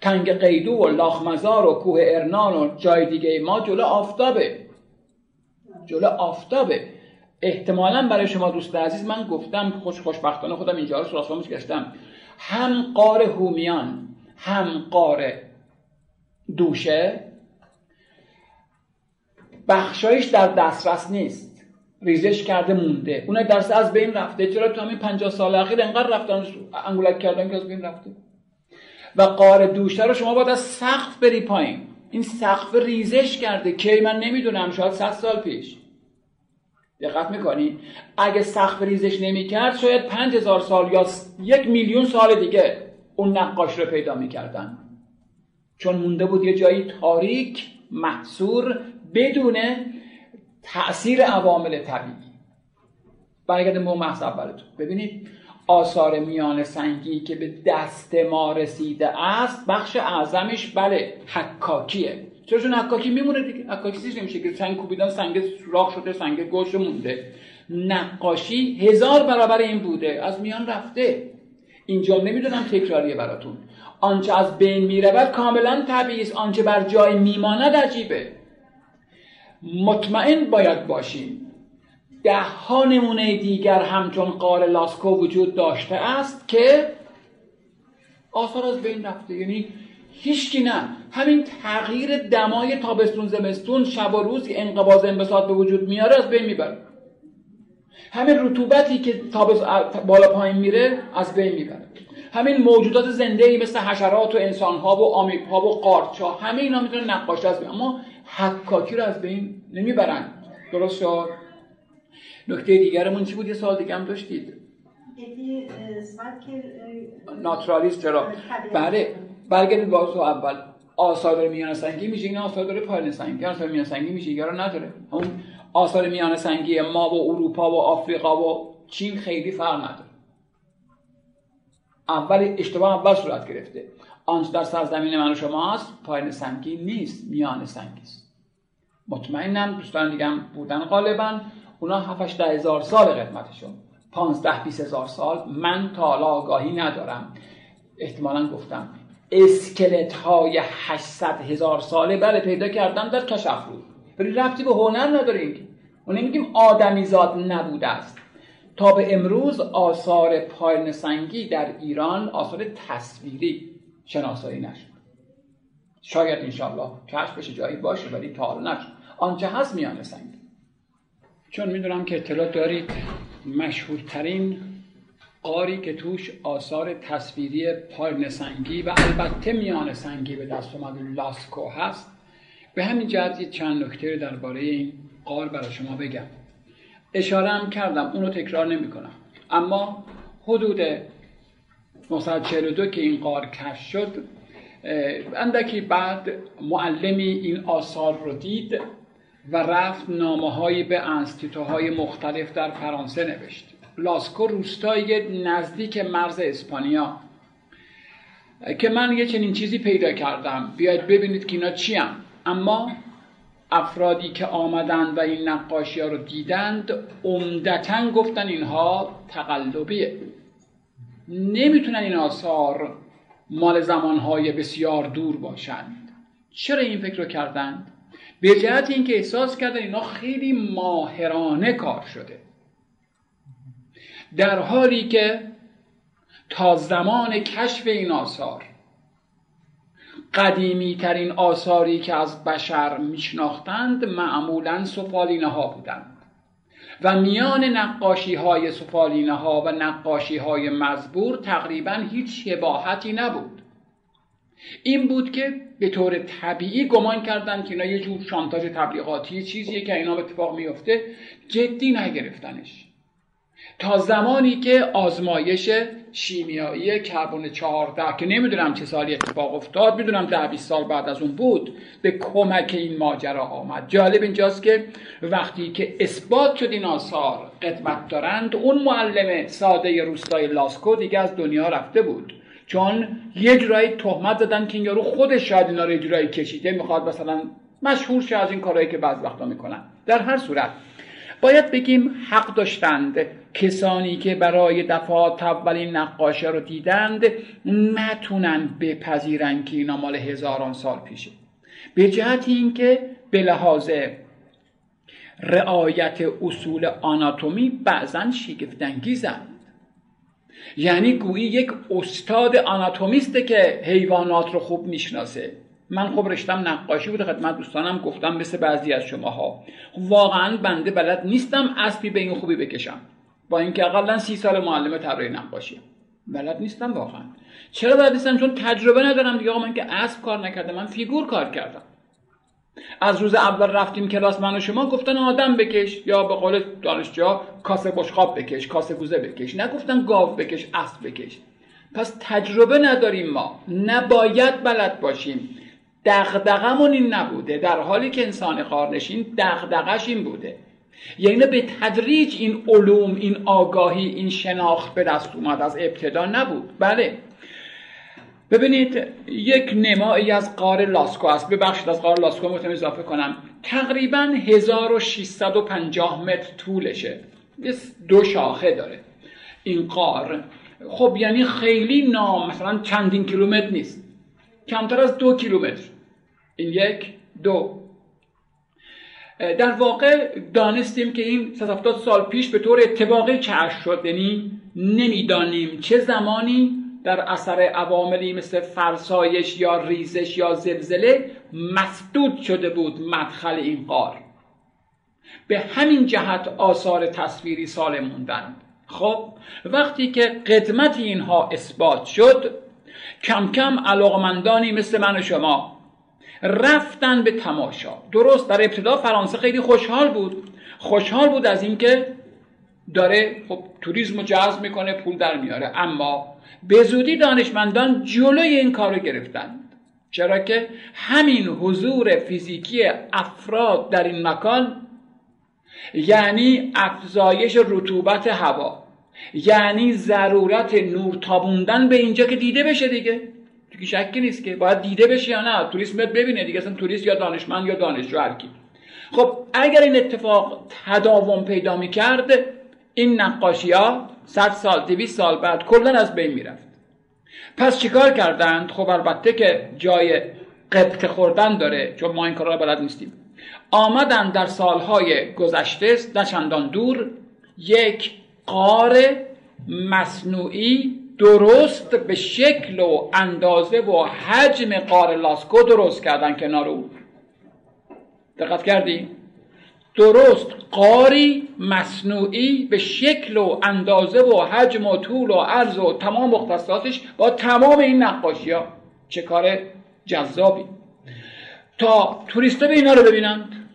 [0.00, 4.58] تنگ قیدو و لاخمزار و کوه ارنان و جای دیگه ما جلو آفتابه.
[5.86, 6.88] جلو آفتابه.
[7.42, 11.92] احتمالا برای شما دوست عزیز من گفتم خوش خوشبختانه خودم اینجا رو سراسفامش گشتم.
[12.38, 15.32] هم قار هومیان هم قار
[16.56, 17.20] دوشه
[19.68, 21.55] بخشایش در دسترس نیست.
[22.02, 23.24] ریزش کرده مونده.
[23.26, 24.52] اون درس از بین رفته.
[24.52, 26.46] چرا تو همین 50 سال اخیر انقدر رفتن
[26.86, 28.10] انگولک کردن که از بین رفته؟
[29.16, 31.80] و قار دوشته رو شما باید از سقف بری پایین.
[32.10, 33.72] این سقف ریزش کرده.
[33.72, 34.70] کی من نمی‌دونم.
[34.70, 35.76] شاید 100 سال پیش.
[37.00, 37.78] دقت می‌کنی؟
[38.16, 41.06] اگه سقف ریزش نمی‌کرد شاید 5000 سال یا
[41.42, 42.76] یک میلیون سال دیگه
[43.16, 44.78] اون نقاش رو پیدا می‌کردن.
[45.78, 48.80] چون مونده بود یه جایی تاریک محصور
[49.14, 49.56] بدون
[50.72, 52.16] تاثیر عوامل طبیعی.
[53.46, 54.68] برگرده به محض اولتون.
[54.78, 55.28] ببینید
[55.66, 62.26] آثار میان سنگی که به دست ما رسیده است بخش اعظمش بله حکاکیه.
[62.46, 63.70] چرا؟ چون حکاکی میمونه دیگه.
[63.70, 67.32] حکاکی چیزی نمیشه که سنگ کوبیدن سنگ سوراخ شده سنگ گوش مونده.
[67.70, 70.24] نقاشی هزار برابر این بوده.
[70.24, 71.30] از میان رفته.
[71.86, 73.56] اینجا نمی‌دونم تکراریه براتون.
[74.00, 76.36] آنچه از بین می‌رود کاملا طبیعی است.
[76.36, 78.35] آنچه بر جای میماند عجیبه.
[79.62, 81.52] مطمئن باید باشیم.
[82.24, 86.92] ده ها نمونه دیگر همچون قار لاسکو وجود داشته است که
[88.32, 89.34] آثار از بین رفته.
[89.34, 89.68] یعنی
[90.12, 90.88] هیچکی نه.
[91.10, 96.30] همین تغییر دمای تابستون زمستون شب و روز که انقباض انبساط به وجود میاره از
[96.30, 96.78] بین می‌بره.
[98.12, 99.62] همین رطوبتی که تابست
[100.06, 101.86] بالا پایین میره از بین می‌بره.
[102.32, 106.34] همین موجودات زنده ای مثل حشرات و انسان ها و آمیب ها و قارچ ها
[106.34, 110.32] همه اینا می‌تونه نقاشی از بین اما حکاکی رو از بین نمی‌برن.
[110.72, 111.28] درست شد؟
[112.48, 114.54] نکته دیگرمون چی بود؟ یه سال دیگه هم داشتید.
[117.42, 118.32] ناترالیست چرا؟
[118.72, 119.14] بله
[119.48, 120.62] برگردید باز اول.
[120.96, 123.44] آثار میان سنگی میشه؟ این آثار داره پایین سنگی.
[123.44, 124.92] آثار میان سنگی میشه؟ رو نداره.
[125.10, 125.24] اون
[125.72, 130.10] آثار میان سنگی ما و اروپا و آفریقا و چین خیلی فرق نداره.
[132.08, 133.84] اول اشتباه اول صورت گرفته.
[134.26, 138.32] آنچه در سرزمین من و شما هست پایین سنگی نیست میان سنگی است.
[139.08, 141.40] مطمئنم دوستان دیگه هم بودن غالبا.
[141.80, 143.74] اونا 7 هزار سال قدمتشون
[144.12, 147.34] 15 20 هزار سال من تا آگاهی ندارم.
[147.98, 148.88] احتمالا گفتم
[149.32, 153.84] اسکلت های 800 هزار ساله بله پیدا کردن در کشافرود
[154.18, 155.68] ولی رفتی به هنر نداریم
[156.06, 158.18] اون نمیگیم آدمیزاد نبوده است.
[158.76, 163.75] تا به امروز آثار پایین سنگی در ایران آثار تصویری.
[164.06, 164.86] شناسایی نشد.
[166.02, 168.92] شاید انشالله کشف بشه جایی باشه ولی تا حالا نشد.
[169.18, 170.38] آنچه هست میان سنگی
[171.50, 172.90] چون می‌دونم که اطلاع دارید
[173.46, 174.58] مشهورترین
[175.42, 181.68] قاری که توش آثار تصویری پایین سنگی و البته میان سنگی به دست اومد لاسکو
[181.68, 182.10] هست.
[182.74, 184.92] به همین جهت چند نکته درباره این
[185.24, 186.26] قار برای شما بگم.
[187.14, 189.10] اشاره هم کردم اونو تکرار نمی کنم
[189.50, 190.04] اما
[190.42, 190.80] حدود
[192.10, 194.24] 942 که این قار کش شد
[195.36, 198.80] اندکی بعد معلمی این آثار رو دید
[199.52, 201.02] و رفت نامه هایی به
[201.68, 203.68] های مختلف در فرانسه نوشت.
[203.98, 207.16] لاسکو روستایی نزدیک مرز اسپانیا.
[208.78, 210.72] که من یه چنین چیزی پیدا کردم.
[210.76, 212.16] بیاید ببینید که اینا چی هم.
[212.46, 212.92] اما
[213.72, 216.92] افرادی که آمدند و این نقاشی ها رو دیدند
[217.24, 220.16] عمدتا گفتن اینها تقلبیه.
[221.28, 222.96] نمی‌تونن این آثار
[223.50, 226.12] مال زمانهای بسیار دور باشند.
[226.50, 227.92] چرا این فکر رو کردند؟
[228.40, 232.40] به جهت اینکه احساس کردن اینا خیلی ماهرانه کار شده.
[234.36, 235.52] در حالی که
[236.50, 238.64] تا زمان کشف این آثار
[240.34, 246.15] قدیمی ترین آثاری که از بشر میشناختند معمولا سفالینه ها بودند.
[247.02, 253.62] و میان نقاشی های سفالینه ها و نقاشی های مزبور تقریبا هیچ شباهتی نبود.
[254.82, 259.80] این بود که به طور طبیعی گمان کردند که اینا یه جور شانتاج تبلیغاتی چیزیه
[259.80, 261.02] که اینا به اتفاق میفته
[261.48, 262.84] جدی نگرفتنش.
[263.78, 265.70] تا زمانی که آزمایش
[266.18, 271.22] شیمیایی کربن 14 که نمی‌دونم چه سالی اتفاق افتاد می‌دونم ده 20 سال بعد از
[271.22, 273.84] اون بود به کمک این ماجرا آمد.
[273.88, 274.84] جالب اینجاست که
[275.22, 281.36] وقتی که اثبات شد این آثار قدمت دارند اون معلم ساده روستای لاسکو دیگه از
[281.36, 282.32] دنیا رفته بود.
[282.66, 286.70] چون یه جورایی تهمت زدن که این یارو خودش شاید اینا رو یه جورایی کشیده
[286.70, 287.42] می‌خواد مثلا
[287.82, 289.82] مشهور شه از این کارهایی که بعض وقتا می‌کنن.
[290.06, 290.70] در هر صورت
[291.40, 293.18] باید بگیم حق داشتند.
[293.54, 297.24] کسانی که برای دفعات اولین نقاشه رو دیدند
[297.64, 301.30] نتونن بپذیرن که اینا مال هزاران سال پیشه.
[301.94, 303.90] به جهت اینکه به لحاظ
[305.40, 309.48] رعایت اصول آناتومی بعضا شگفتانگیزند.
[310.76, 315.52] یعنی گویی یک استاد آناتومیسته که حیوانات رو خوب می‌شناسه.
[315.90, 319.64] من خب رشتم نقاشی بوده خدمت دوستانم گفتم مثل بعضی از شماها.
[319.98, 323.00] واقعا بنده بلد نیستم اسبی به این خوبی بکشم.
[323.48, 325.80] با اینکه اقلا سی سال معلم طراحی نقاشی.
[326.26, 327.22] بلد نیستم واقعا.
[327.72, 329.50] چرا بلد نیستم؟ چون تجربه ندارم دیگه.
[329.50, 331.82] آقا من که اسب کار نکردم من فیگور کار کردم.
[333.00, 337.40] از روز اول رفتیم کلاس من و شما گفتن آدم بکش یا به قول دانشجو
[337.62, 339.56] کاسه بشقاب بکش کاسه گوزه بکش.
[339.56, 341.38] نگفتن گاو بکش اسب بکش.
[341.94, 343.60] پس تجربه نداریم ما.
[343.68, 345.58] نباید بلد باشیم.
[346.06, 347.58] دغدغمون این نبوده.
[347.58, 350.56] در حالی که انسان خارنشین دغدغش این بوده.
[351.18, 355.62] یعنی به تدریج این علوم این آگاهی این شناخت به دست اومد.
[355.62, 356.70] از ابتدا نبود.
[356.78, 357.18] بله.
[358.50, 361.48] ببینید یک نمایی از قار لاسکو است.
[361.48, 363.36] ببخشید از قار لاسکو می‌تونم اضافه کنم.
[363.62, 367.20] تقریبا 1650 متر طولشه.
[368.08, 369.00] دو شاخه داره.
[369.62, 370.44] این قار.
[370.90, 372.50] خب یعنی خیلی نام.
[372.50, 374.04] مثلا چندین کیلومتر نیست.
[374.68, 375.82] کمتر از دو کیلومتر.
[376.56, 377.82] این یک دو.
[379.38, 384.00] در واقع دانستیم که این 170 سال پیش به طور اتفاقی کشف شد.
[384.04, 392.70] یعنی نمی‌دانیم چه زمانی در اثر عواملی مثل فرسایش یا ریزش یا زلزله مسدود شده
[392.70, 394.16] بود مدخل این قار
[395.48, 398.56] به همین جهت آثار تصویری سال موندند
[398.86, 399.32] خب
[399.64, 402.54] وقتی که قدمت اینها اثبات شد
[403.22, 405.75] کم کم علاقمندانی مثل من و شما
[406.42, 407.92] رفتن به تماشا.
[408.12, 410.50] درست در ابتدا فرانسه خیلی خوشحال بود.
[410.78, 412.06] خوشحال بود از اینکه
[412.94, 415.72] داره خب توریسم جذب می‌کنه پول در میاره.
[415.74, 419.66] اما به زودی دانشمندان جلوی این کار رو گرفتند
[420.10, 424.86] چرا که همین حضور فیزیکی افراد در این مکان
[425.94, 428.82] یعنی افزایش رطوبت هوا
[429.34, 433.20] یعنی ضرورت نور تابوندن به اینجا که دیده بشه دیگه.
[433.70, 435.70] دیگه شکی نیست که باید دیده بشه یا نه.
[435.70, 436.58] توریست میاد ببینه دیگه.
[436.58, 438.48] اصلا توریست یا دانشمند یا دانشجو هر کی.
[439.12, 442.32] خب اگر این اتفاق تداوم پیدا می‌کرد
[442.94, 446.66] این نقاشی ها 100 سال 200 سال بعد کلا از بین می‌رفت.
[447.56, 450.22] پس چیکار کردند؟ خب البته که جای
[450.72, 453.12] قبط خوردن داره چون ما این کارا بلد نیستیم.
[453.70, 457.10] آمدن در سالهای گذشته نه چندان دور
[457.58, 458.10] یک
[458.46, 458.96] قار
[459.68, 466.90] مصنوعی درست به شکل و اندازه و حجم قار لاسکو درست کردن کنار او.
[468.38, 469.08] دقت کردی؟
[469.94, 476.30] درست قاری مصنوعی به شکل و اندازه و حجم و طول و عرض و تمام
[476.30, 478.66] مختصاتش با تمام این نقاشی ها
[479.08, 479.58] چه کار
[480.06, 480.64] جذابی.
[481.78, 483.70] تا توریستا به اینا رو ببینند.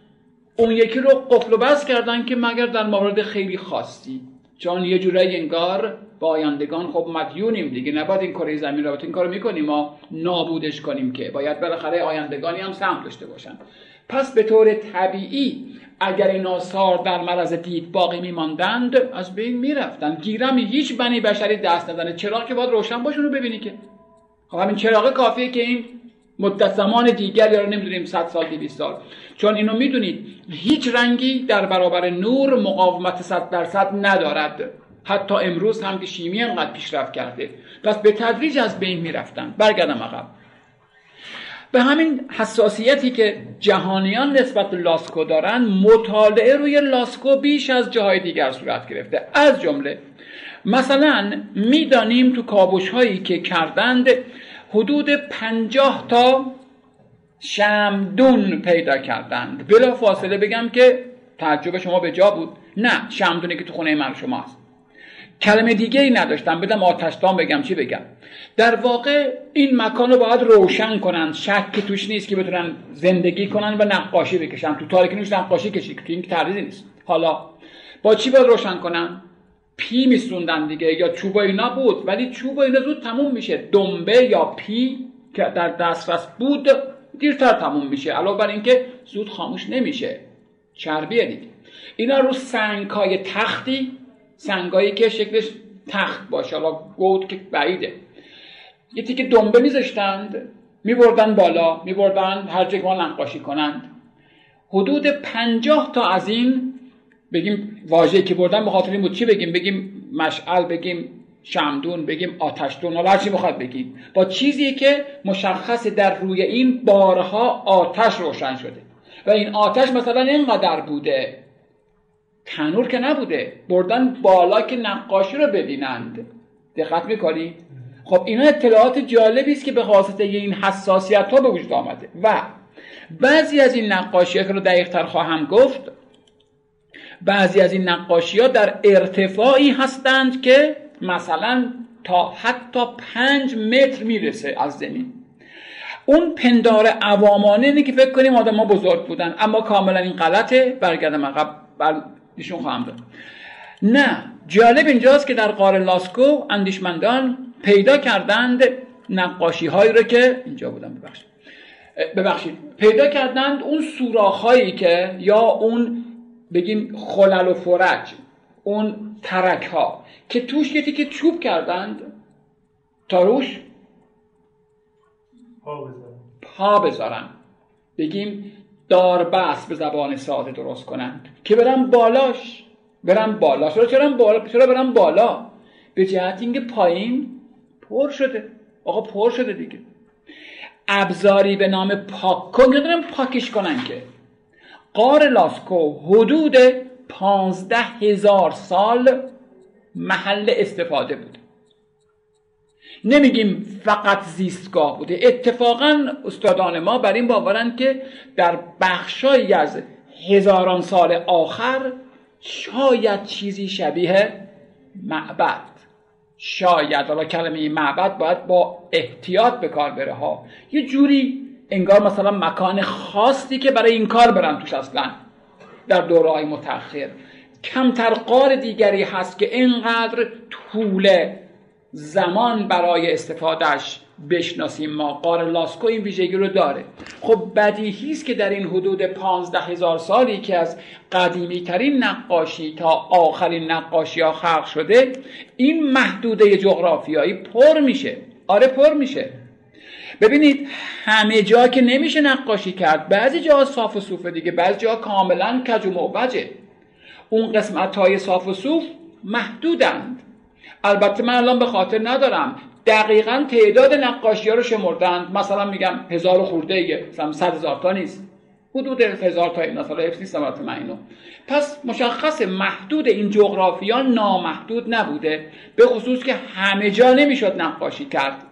[0.56, 4.22] اون یکی رو قفل و بس کردن که مگر در مورد خیلی خاصی.
[4.62, 7.92] چون یه جورایی انگار با آیندگان خب مدیونیم دیگه.
[7.92, 9.66] نباید این کره زمین رو این کارو می‌کنیم.
[9.66, 13.58] ما نابودش کنیم که باید بالاخره آیندگانی هم سهم داشته باشن.
[14.10, 15.66] پس به طور طبیعی
[16.00, 20.16] اگر این آثار در مرز دید باقی میماندند از بین می‌رفتن.
[20.16, 23.74] گیرم هیچ بنی بشری دست نزنه چراغ که باید روشن باشه رو ببینی که.
[24.48, 25.86] خب همین چراغ کافیه که این
[26.42, 28.96] مدت زمان دیگر یا نمی‌دونیم 100 سال 200 سال.
[29.38, 34.70] چون اینو می‌دونید هیچ رنگی در برابر نور مقاومت 100 درصد ندارد.
[35.04, 37.50] حتی امروز هم که شیمی انقدر پیشرفت کرده.
[37.84, 39.54] پس به تدریج از بین می‌رفتن.
[39.58, 40.26] برگردم عقب.
[41.72, 48.52] به همین حساسیتی که جهانیان نسبت لاسکو دارن مطالعه روی لاسکو بیش از جاهای دیگر
[48.52, 49.28] صورت گرفته.
[49.34, 49.98] از جمله
[50.66, 54.10] مثلا می‌دانیم تو کابوش هایی که کردند
[54.74, 56.46] حدود پنجاه تا
[57.40, 59.68] شمدون پیدا کردند.
[59.68, 61.06] بلا فاصله بگم که
[61.38, 62.50] تعجب شما به جا بود.
[62.78, 64.58] نه شمدونی که تو خونه من شماست.
[65.42, 68.02] کلمه دیگه ای نداشتم بدم آتشتان بگم چی بگم؟
[68.58, 73.48] در واقع این مکان رو باید روشن کنن شک که توش نیست که بتونن زندگی
[73.48, 74.76] کنن و نقاشی بکشن.
[74.76, 76.86] تو تاریکی نوش نقاشی کشی تو این تردیدی نیست.
[77.06, 77.46] حالا
[78.02, 79.22] با چی باید روشن کنن؟
[79.82, 80.94] پی میسوندن دیگه.
[80.94, 83.70] یا چوب اینا بود ولی چوب اینا زود تموم میشه.
[83.72, 84.98] دنبه یا پی
[85.34, 86.70] که در دسترس بود
[87.20, 88.12] دیرتر تموم میشه.
[88.12, 90.20] علاوه بر اینکه زود خاموش نمیشه.
[90.74, 91.48] چربیه دیگه.
[91.96, 93.92] اینا رو سنگ های تختی
[94.36, 95.50] سنگایی که شکلش
[95.88, 96.58] تخت باشه.
[96.58, 97.94] حالا گود که بعیده.
[98.94, 100.50] یه تیکه دنبه میذاشتند
[100.84, 103.92] میبردن بالا میبردن هر ما نقاشی کنند.
[104.70, 106.71] حدود پنجاه تا از این
[107.34, 109.14] بگیم واژه‌ای که بردن این بود.
[109.14, 111.10] چی بگیم؟ بگیم مشعل بگیم
[111.44, 112.94] شمدون بگیم آتشدون.
[112.94, 113.96] حالا چی بخواد بگیم.
[114.14, 118.82] با چیزی که مشخص در روی این بارها آتش روشن شده.
[119.26, 121.38] و این آتش مثلا اینقدر بوده.
[122.46, 123.54] تنور که نبوده.
[123.70, 126.26] بردن بالا که نقاشی رو ببینند.
[126.76, 127.56] دقت می‌کنید
[128.04, 132.10] خب اینا اطلاعات جالبی است که به واسطه این حساسیت ها به وجود آمده.
[132.24, 132.42] و
[133.20, 135.92] بعضی از این نقاشی رو دقیق تر خواهم گفت
[137.26, 141.74] بعضی از این نقاشی ها در ارتفاعی هستند که مثلا
[142.04, 142.80] تا حتی
[143.14, 145.14] پنج متر می‌رسه از زمین.
[146.06, 150.78] اون پندار عوامانه اینه که فکر کنیم آدم ها بزرگ بودن اما کاملا این غلطه.
[150.80, 151.56] برگردم عقب.
[151.78, 152.02] بر
[152.38, 153.00] ایشون خواهم داد.
[153.82, 158.64] نه جالب اینجاست که در قاره لاسکو اندیشمندان پیدا کردند
[159.10, 161.26] نقاشی هایی رو که اینجا بودم ببخشید.
[162.16, 162.58] ببخشید.
[162.78, 166.06] پیدا کردند اون سوراخ هایی که یا اون
[166.54, 168.14] بگیم خلل و فرج
[168.64, 172.02] اون ترک ها که توش یه که چوب کردند.
[173.10, 173.60] تا روش
[176.42, 177.30] پا بذارن
[177.98, 178.52] بگیم
[178.90, 181.30] داربست به زبان ساده درست کنند.
[181.44, 182.66] که برم بالاش
[183.04, 183.70] برم بالا.
[183.70, 185.46] چرا چرا بالا؟ چرا برم بالا؟
[185.94, 187.42] به جهت اینکه پایین
[187.82, 188.52] پر شده.
[188.84, 189.80] آقا پر شده دیگه.
[190.88, 192.52] ابزاری به نام پاک.
[192.52, 194.04] کن ندارم پاکش کنن که؟
[194.94, 196.58] قار لاسکو حدود
[197.10, 199.22] پانزده هزار سال
[199.96, 201.40] محل استفاده بوده
[203.04, 205.20] نمیگیم فقط زیستگاه بوده.
[205.24, 208.02] اتفاقا استادان ما بر این باورند که
[208.36, 209.82] در بخشایی از
[210.30, 211.92] هزاران سال آخر
[212.40, 214.34] شاید چیزی شبیه
[215.04, 215.72] معبد
[216.38, 220.46] شاید حالا کلمه معبد باید با احتیاط به کار بره ها.
[220.72, 221.41] یه جوری
[221.72, 225.12] انگار مثلا مکان خاصی که برای این کار برن توش اصلا.
[225.88, 227.10] در دورهای متأخر.
[227.64, 231.30] کمتر قار دیگری هست که اینقدر طول
[231.92, 234.00] زمان برای استفادهش
[234.30, 234.94] بشناسیم.
[234.94, 236.84] ما قار لاسکو این ویژگی رو داره.
[237.22, 240.78] خب بدیهی است که در این حدود پانزده هزار سالی که از
[241.12, 245.12] قدیمی ترین نقاشی تا آخرین نقاشی ها خلق شده
[245.58, 248.18] این محدوده جغرافیایی پر میشه.
[248.48, 249.41] آره پر میشه.
[250.22, 250.68] ببینید
[251.06, 255.64] همه جا که نمیشه نقاشی کرد بعضی جا صاف و صوفه دیگه بعضی جا کاملا
[255.68, 256.50] کج و معوجه
[257.30, 258.84] اون قسمت های صاف و صوف
[259.24, 260.24] محدودند.
[260.84, 262.56] البته من الان به خاطر ندارم.
[262.86, 265.38] دقیقا تعداد نقاشی ها رو شمردند.
[265.38, 267.06] مثلا میگم هزار خورده ایه.
[267.10, 268.28] مثلا صد هزار تا نیست.
[268.76, 270.96] حدود هزار تا این مثلا حفظ نیستم من اینو.
[271.48, 275.46] پس مشخص محدود این جغرافیا نامحدود نبوده.
[275.76, 278.44] به خصوص که همه جا نمی‌شد نقاشی کرد.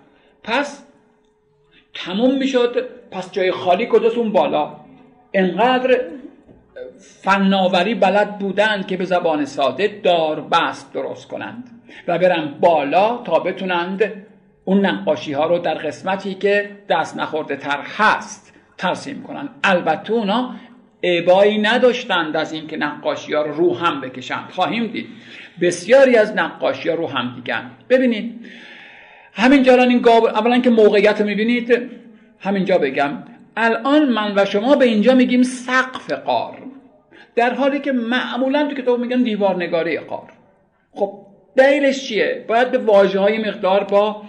[0.44, 0.89] پس
[2.06, 4.76] تموم می‌شد پس جای خالی کجاست اون بالا؟
[5.34, 6.02] انقدر
[7.22, 11.70] فناوری بلد بودند که به زبان ساده داربست درست کنند
[12.08, 14.26] و برن بالا تا بتونند
[14.66, 20.56] اون نقاشی ها رو در قسمتی که دست نخورده تر هست ترسیم کنند البته اونا
[21.04, 24.50] عبایی نداشتند از اینکه نقاشی ها رو رو هم بکشند.
[24.50, 25.08] خواهیم دید
[25.62, 28.46] بسیاری از نقاشی ها رو هم دیگن ببینید
[29.40, 31.90] همینجا این گاب اولا که موقعیت رو می‌بینید
[32.40, 33.24] همینجا بگم.
[33.58, 36.58] الان من و شما به اینجا میگیم سقف قار.
[37.36, 40.30] در حالی که معمولا تو کتاب میگن دیوارنگاری قار.
[40.92, 41.14] خب
[41.56, 44.22] دلیلش چیه؟ باید به واژه های مقدار با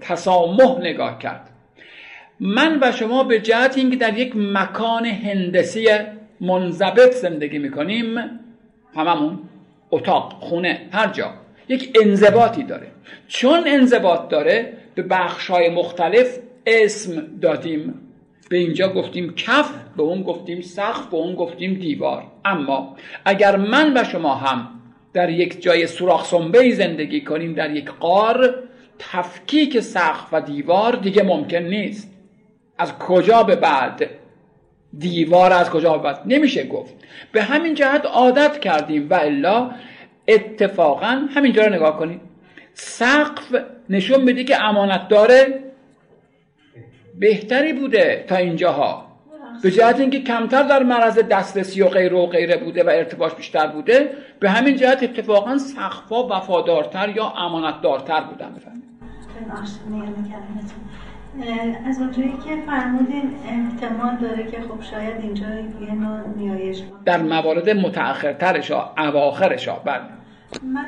[0.00, 1.50] تسامح نگاه کرد.
[2.40, 5.88] من و شما به جهت اینکه در یک مکان هندسی
[6.40, 8.16] منضبط زندگی می‌کنیم
[8.96, 9.38] هممون
[9.90, 11.34] اتاق خونه هر جا
[11.68, 12.86] یک انضباطی داره.
[13.28, 17.94] چون انضباط داره به بخشهای مختلف اسم دادیم.
[18.48, 22.24] به اینجا گفتیم کف به اون گفتیم سقف به اون گفتیم دیوار.
[22.44, 24.68] اما اگر من و شما هم
[25.12, 28.54] در یک جای سوراخ سنبه زندگی کنیم در یک قار
[28.98, 32.12] تفکیک سقف و دیوار دیگه ممکن نیست.
[32.78, 34.10] از کجا به بعد
[34.98, 36.94] دیوار از کجا به بعد؟ نمیشه گفت.
[37.32, 39.06] به همین جهت عادت کردیم.
[39.10, 39.70] و الا
[40.28, 42.20] اتفاقا همینجا رو نگاه کنید.
[42.74, 43.54] سقف
[43.90, 45.64] نشون میده که امانت داره.
[47.18, 49.06] بهتری بوده تا اینجاها.
[49.62, 53.66] به جهت اینکه کمتر در مرز دسترسی و غیره و غیره بوده و ارتباط بیشتر
[53.66, 58.54] بوده به همین جهت اتفاقا سقفا وفادارتر یا امانتدارتر بودن.
[58.54, 58.86] بفهمید
[61.86, 65.46] از اونجایی که فرمودین احتمال داره که خب شاید اینجا
[65.80, 70.02] یه نوع نیایش در موارد متأخرترش ها اواخرش ها بله
[70.62, 70.86] من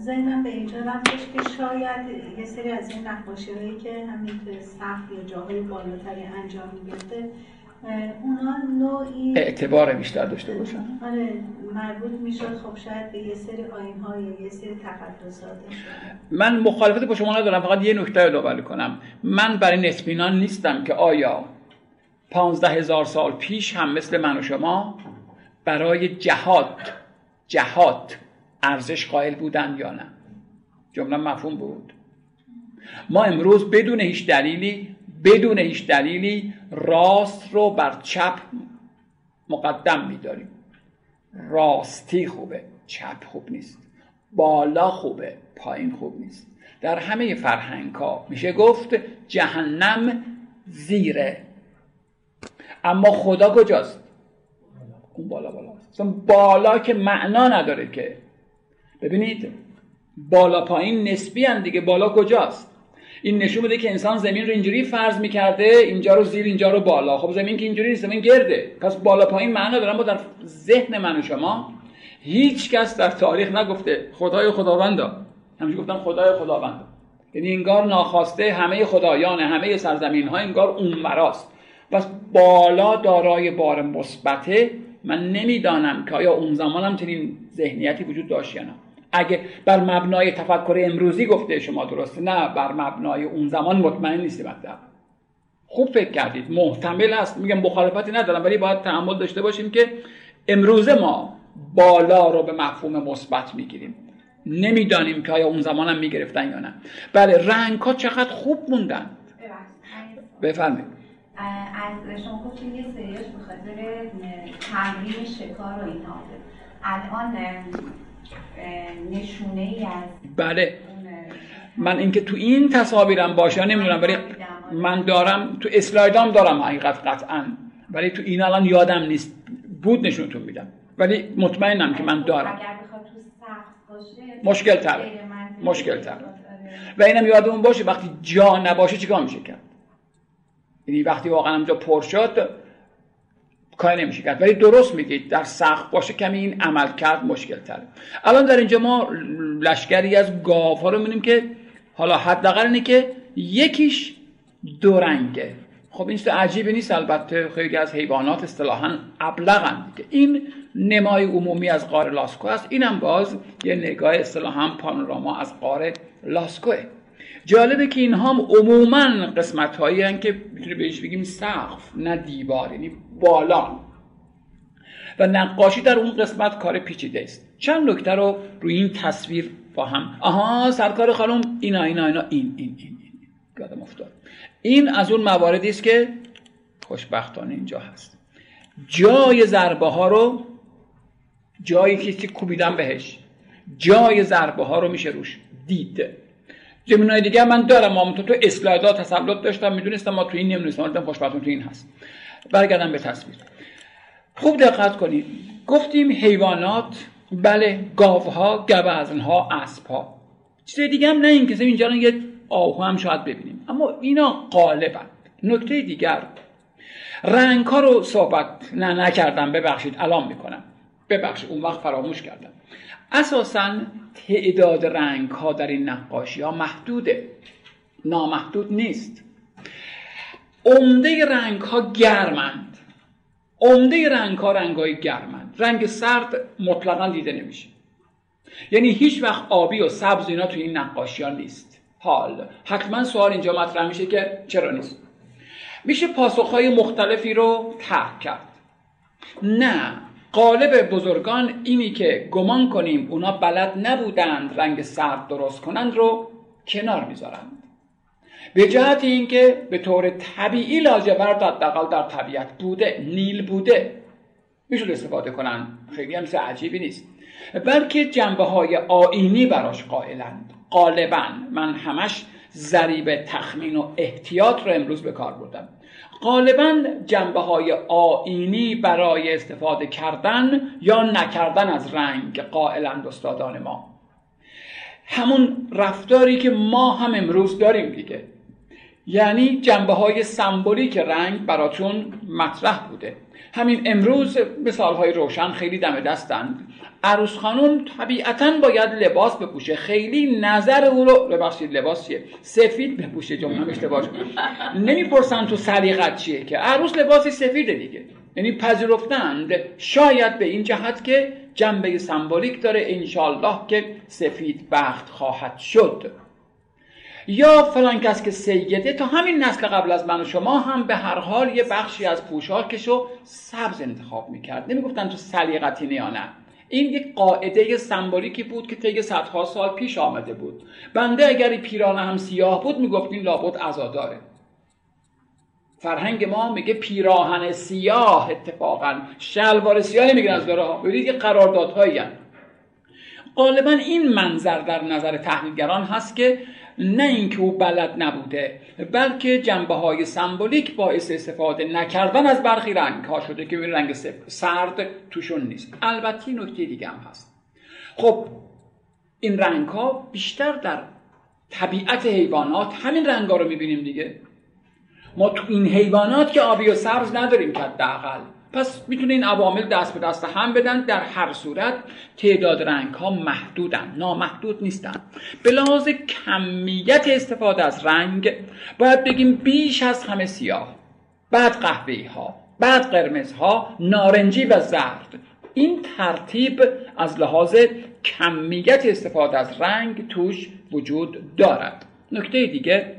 [0.00, 2.06] ذهنم به اینجا رفتش که شاید
[2.38, 7.28] یه سری از این نقاشی هایی که همین توی سقف یا جاهای بالاتری انجام می‌گرفته
[8.22, 10.84] اونا نوعی اعتبار بیشتر داشته باشن.
[11.02, 11.34] آره
[11.74, 15.56] مربوط می‌شد خب شاید به یه سری آین های یه سری تقدسات.
[16.30, 18.98] من مخالفت با شما ندارم فقط یه نکته رو کنم.
[19.22, 21.44] من برای نسبینان نیستم که آیا
[22.30, 24.98] پانزده هزار سال پیش هم مثل من و شما
[25.64, 26.76] برای جهاد
[27.48, 28.16] جهاد
[28.62, 30.06] ارزش قائل بودن یا نه؟
[30.92, 31.92] جمله مفهوم بود.
[33.10, 38.38] ما امروز بدون هیچ دلیلی بدون هیچ دلیلی راست رو بر چپ
[39.48, 40.48] مقدم میداریم.
[41.50, 43.78] راستی خوبه چپ خوب نیست.
[44.32, 46.46] بالا خوبه پایین خوب نیست.
[46.80, 48.94] در همه فرهنگ ها میشه گفت
[49.28, 50.24] جهنم
[50.66, 51.42] زیره.
[52.84, 54.02] اما خدا کجاست؟
[55.14, 55.72] اون بالا بالا
[56.26, 58.18] بالا که معنا نداره که.
[59.02, 59.52] ببینید
[60.16, 61.80] بالا پایین نسبی هم دیگه.
[61.80, 62.71] بالا کجاست؟
[63.22, 66.80] این نشون میده که انسان زمین رو اینجوری فرض می‌کرده اینجا رو زیر اینجا رو
[66.80, 67.18] بالا.
[67.18, 68.72] خب زمین که اینجوری نیست زمین گرده.
[68.80, 71.72] پس بالا پایین معنا دارن با در ذهن من و شما.
[72.22, 75.16] هیچ کس در تاریخ نگفته خدای خداوندا.
[75.60, 76.80] همیشه گفتن خدای خداوند
[77.34, 81.52] یعنی انگار ناخواسته همه خدایان همه سرزمین ها انگار اونوراست.
[81.90, 84.70] پس بالا دارای بار مثبته.
[85.04, 88.72] من نمی‌دانم که آیا اون زمان هم چنین ذهنیتی وجود داشت یا نه.
[89.12, 94.46] اگه بر مبنای تفکر امروزی گفته شما درسته نه بر مبنای اون زمان مطمئن نیستیم
[94.46, 94.78] مطلب.
[95.66, 97.38] خوب فکر کردید محتمل است.
[97.38, 99.92] میگم مخالفتی ندارم ولی باید تعمل داشته باشیم که
[100.48, 101.36] امروزه ما
[101.74, 103.94] بالا رو به مفهوم مثبت می‌گیریم.
[104.46, 106.74] نمی‌دانیم که آیا اون زمان هم می‌گرفتن یا نه.
[107.12, 109.10] بله رنگ ها چقدر خوب موندن.
[110.42, 110.86] بفرمایید.
[111.36, 114.08] از شما گفتید یه سریش به خاطر
[114.60, 116.22] تمرین شکار و اینها
[116.84, 117.36] الان
[119.10, 120.78] نشونه ای از بله.
[121.76, 124.16] من اینکه تو این تصاویرم باشه نمی‌دونم ولی
[124.72, 127.44] من دارم تو اسلایدام دارم حقیقت قطعا.
[127.90, 129.36] ولی تو این الان یادم نیست.
[129.82, 130.66] بود نشونتون میدم.
[130.98, 132.60] ولی مطمئنم که من دارم.
[134.44, 135.10] مشکل تر
[135.62, 136.16] مشکل تر
[136.98, 139.60] و اینم یادمون باشه وقتی جا نباشه چیکار میشه کرد؟
[140.86, 142.48] یعنی وقتی واقعا اونجا پر شد
[143.76, 144.42] کاری نمیشه کرد.
[144.42, 147.82] ولی درست میگید در سخت باشه کمی این عمل کرد مشکل تره
[148.24, 149.08] الان در اینجا ما
[149.60, 151.42] لشکری از گاف ها رو می‌بینیم که
[151.94, 154.14] حالا حداقل اینه که یکیش
[154.80, 155.54] دو رنگه.
[155.90, 160.08] خب این عجیبی نیست البته خیلی از حیوانات اصطلاحا ابلغن دیگه.
[160.10, 160.42] این
[160.74, 162.66] نمای عمومی از قاره لاسکو است.
[162.70, 165.92] اینم باز یه نگاه اصطلاحا پانوراما از قاره
[166.22, 166.78] لاسکوه.
[167.44, 172.90] جالبه که اینها هم عموما قسمت هایی که می‌تونه بهش بگیم سقف نه دیوار یعنی
[173.20, 173.80] بالان.
[175.18, 177.48] و نقاشی در اون قسمت کار پیچیده است.
[177.58, 182.54] چند نکته رو روی این تصویر با هم آها سرکار خانم اینا اینا اینا این
[182.56, 182.98] این این
[183.70, 184.12] این افتاد.
[184.62, 186.08] این از اون مواردی است که
[186.86, 188.18] خوشبختانه اینجا هست.
[188.86, 190.46] جای ضربه ها رو
[191.62, 193.18] جایی که کوبیدن بهش
[193.78, 196.21] جای ضربه ها رو میشه روش دید.
[196.86, 201.00] زمینای دیگه من دارم اما تو اسلایدها تسلط داشتم می‌دونستم ما تو این نمی‌دونستم ولی
[201.00, 201.88] خوشبختانه تو این هست.
[202.50, 203.36] برگردم به تصویر.
[204.36, 205.26] خوب دقت کنید.
[205.66, 206.96] گفتیم حیوانات
[207.32, 210.14] بله گاوها گوزنها اسبها.
[210.64, 212.14] چیز دیگه هم نه این که اینجا یه
[212.48, 213.64] آهو هم شاید ببینیم.
[213.68, 215.00] اما اینا غالبا
[215.42, 216.22] نکته دیگر
[217.24, 219.52] رنگ ها رو صحبت نه نکردم.
[219.52, 219.96] ببخشید.
[219.98, 220.64] الان می‌کنم.
[221.08, 221.50] ببخشید.
[221.50, 222.50] اون وقت فراموش کردم.
[223.12, 223.80] اساسا
[224.26, 227.28] تعداد رنگ ها در این نقاشی ها محدوده.
[228.04, 229.24] نامحدود نیست.
[230.64, 232.78] عمده رنگ ها گرمند.
[233.60, 235.54] عمده رنگ ها رنگ های گرمند.
[235.58, 237.68] رنگ سرد مطلقا دیده نمیشه.
[238.70, 241.80] یعنی هیچ وقت آبی و سبز اینا تو این نقاشی ها نیست.
[241.98, 242.48] حال.
[242.64, 245.02] حتما سوال اینجا مطرح میشه که چرا نیست؟
[245.84, 248.48] میشه پاسخهای مختلفی رو طرح کرد.
[249.42, 250.11] نه.
[250.32, 256.30] قالب بزرگان اینی که گمان کنیم اونا بلد نبودند رنگ سرد درست کنند رو
[256.68, 257.62] کنار می‌ذارند.
[258.54, 264.02] به جهت اینکه به طور طبیعی لاجورد حداقل در طبیعت بوده نیل بوده.
[264.68, 267.04] می‌شود استفاده کنن خیلی هم عجیبی نیست.
[267.64, 270.52] بلکه جنبه های آینی براش قائلند.
[270.70, 275.68] غالبا من همش ضریب تخمین و احتیاط رو امروز به کار بردم.
[276.22, 283.92] غالبا جنبه های آینی برای استفاده کردن یا نکردن از رنگ قائلند استادان ما.
[285.06, 288.24] همون رفتاری که ما هم امروز داریم دیگه.
[289.06, 293.16] یعنی جنبه های سمبولیک رنگ براتون مطرح بوده.
[293.54, 296.71] همین امروز مثال های روشن خیلی دم دستند
[297.04, 299.76] عروس خانم طبیعتا باید لباس بپوشه.
[299.76, 304.02] خیلی نظر او رو ببخشید لباس چیه؟ سفید بپوشه جمعه اشتباه
[304.74, 306.58] نمی‌پرسن تو سلیقت چیه که.
[306.58, 308.02] عروس لباسی سفیده دیگه.
[308.36, 315.58] یعنی پذیرفتند شاید به این جهت که جنبه سمبولیک داره انشالله که سفید بخت خواهد
[315.58, 316.12] شد.
[317.26, 318.92] یا فلان کس که سیده.
[318.92, 322.26] تا همین نسل قبل از من و شما هم به هر حال یه بخشی از
[322.26, 324.72] پوشاکشو سبز انتخاب می‌کرد.
[324.72, 326.28] نمی‌گفتن تو سلیقتی یا نه.
[326.72, 330.62] این یک قاعده سمبولیکی بود که طی صدها سال پیش آمده بود.
[330.94, 334.18] بنده اگر پیرانه هم سیاه بود می‌گفتیم لابد عزاداره
[335.78, 339.00] فرهنگ ما میگه پیراهن سیاه اتفاقا.
[339.18, 340.76] شلوار سیاه نمیگن از داره ها.
[340.76, 342.00] ببینید یه قراردادهایی
[343.36, 346.38] غالبا این منظر در نظر تحلیلگران هست که
[346.82, 348.60] نه اینکه او بلد نبوده
[348.92, 353.92] بلکه جنبه های سمبولیک باعث استفاده نکردن از برخی رنگ ها شده که رنگ
[354.26, 355.74] سرد توشون نیست.
[355.82, 357.34] البته نکته دیگه هم هست.
[357.96, 358.26] خب
[359.20, 360.82] این رنگ ها بیشتر در
[361.50, 364.20] طبیعت حیوانات همین رنگ ها رو می‌بینیم دیگه.
[365.16, 368.20] ما تو این حیوانات که آبی و سبز نداریم که حداقل.
[368.52, 370.80] پس می‌تونه این عوامل دست به دست هم بدن.
[370.80, 371.74] در هر صورت
[372.16, 374.94] تعداد رنگ ها محدودن نامحدود نیستن.
[375.42, 378.32] به لحاظ کمیت استفاده از رنگ
[378.78, 380.76] باید بگیم بیش از همه سیاه
[381.30, 385.18] بعد قهوه ها بعد قرمز ها نارنجی و زرد.
[385.54, 386.62] این ترتیب
[386.96, 387.56] از لحاظ
[388.04, 391.84] کمیت استفاده از رنگ توش وجود دارد.
[392.12, 392.92] نکته دیگه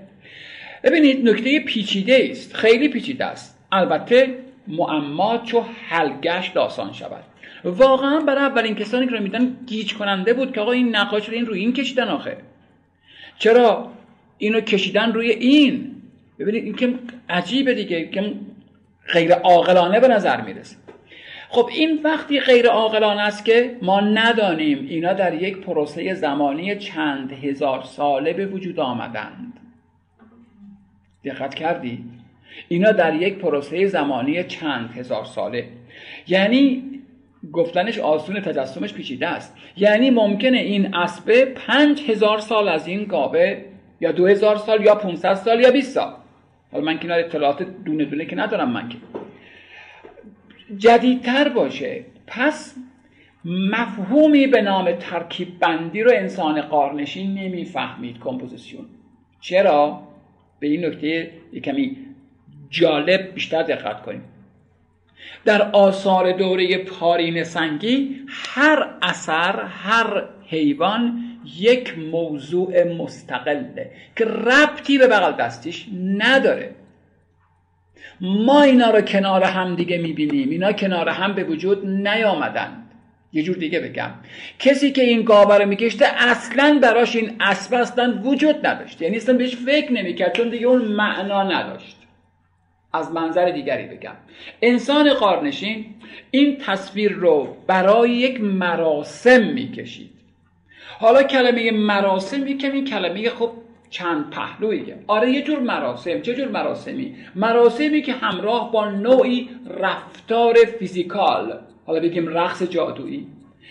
[0.84, 2.56] ببینید نکته پیچیده است.
[2.56, 3.60] خیلی پیچیده است.
[3.72, 7.23] البته معما چو حلگشت آسان شود.
[7.64, 11.35] واقعا برای اولین کسانی که رو میدن گیج کننده بود که آقا این نقاش رو
[11.35, 12.38] این روی این کشیدن آخه.
[13.40, 13.91] چرا؟
[14.38, 15.95] اینو کشیدن روی این.
[16.40, 16.94] ببینید این که
[17.30, 18.34] عجیبه دیگه که
[19.14, 20.76] غیر عاقلانه به نظر می‌رسه.
[21.49, 27.31] خب این وقتی غیر عاقلانه است که ما ندانیم اینا در یک پروسه زمانی چند
[27.31, 29.60] هزار ساله به وجود آمدند.
[31.23, 32.03] دقت کردی؟
[32.68, 35.68] اینا در یک پروسه زمانی چند هزار ساله.
[36.28, 36.84] یعنی
[37.52, 39.58] گفتنش آسون تجسمش پیچیده است.
[39.78, 43.66] یعنی ممکنه این اسبه پنج هزار سال از این گاوه
[44.02, 46.14] یا دو هزار سال یا 500 سال یا 20 سال.
[46.72, 48.98] حالا من که اطلاعات دونه دونه که ندارم من که.
[50.78, 52.06] جدیدتر باشه.
[52.28, 52.76] پس
[53.46, 58.86] مفهومی به نام ترکیب بندی رو انسان قارنشین نمی‌فهمید کمپوزیسیون.
[59.42, 60.02] چرا؟
[60.60, 61.32] به این نکته
[61.64, 61.98] کمی
[62.69, 64.23] جالب بیشتر دقت کنیم
[65.45, 71.23] در آثار دوره پارین سنگی هر اثر هر حیوان
[71.60, 75.85] یک موضوع مستقله که ربطی به بغل دستیش
[76.18, 76.76] نداره.
[78.22, 80.49] ما اینا رو کنار هم دیگه می‌بینیم.
[80.49, 82.84] اینا کنار هم به وجود نیامدن
[83.34, 84.11] یه جور دیگه بگم.
[84.60, 89.02] کسی که این گاوه رو میکشته اصلا براش این اسب اصلا وجود نداشت.
[89.02, 91.98] یعنی اصلا بهش فکر نمی‌کرد چون دیگه اون معنا نداشت.
[92.94, 94.15] از منظر دیگری بگم.
[94.61, 95.86] انسان قارنشین
[96.32, 100.10] این تصویر رو برای یک مراسم می‌کشید.
[100.99, 103.52] حالا کلمه مراسم یک کمی کلمه خب
[103.90, 104.95] چند پهلویه.
[105.07, 106.22] آره یه جور مراسم.
[106.22, 109.49] چه جور مراسمی؟ مراسمی که همراه با نوعی
[109.80, 111.60] رفتار فیزیکال.
[111.86, 113.28] حالا بگیم رقص جادویی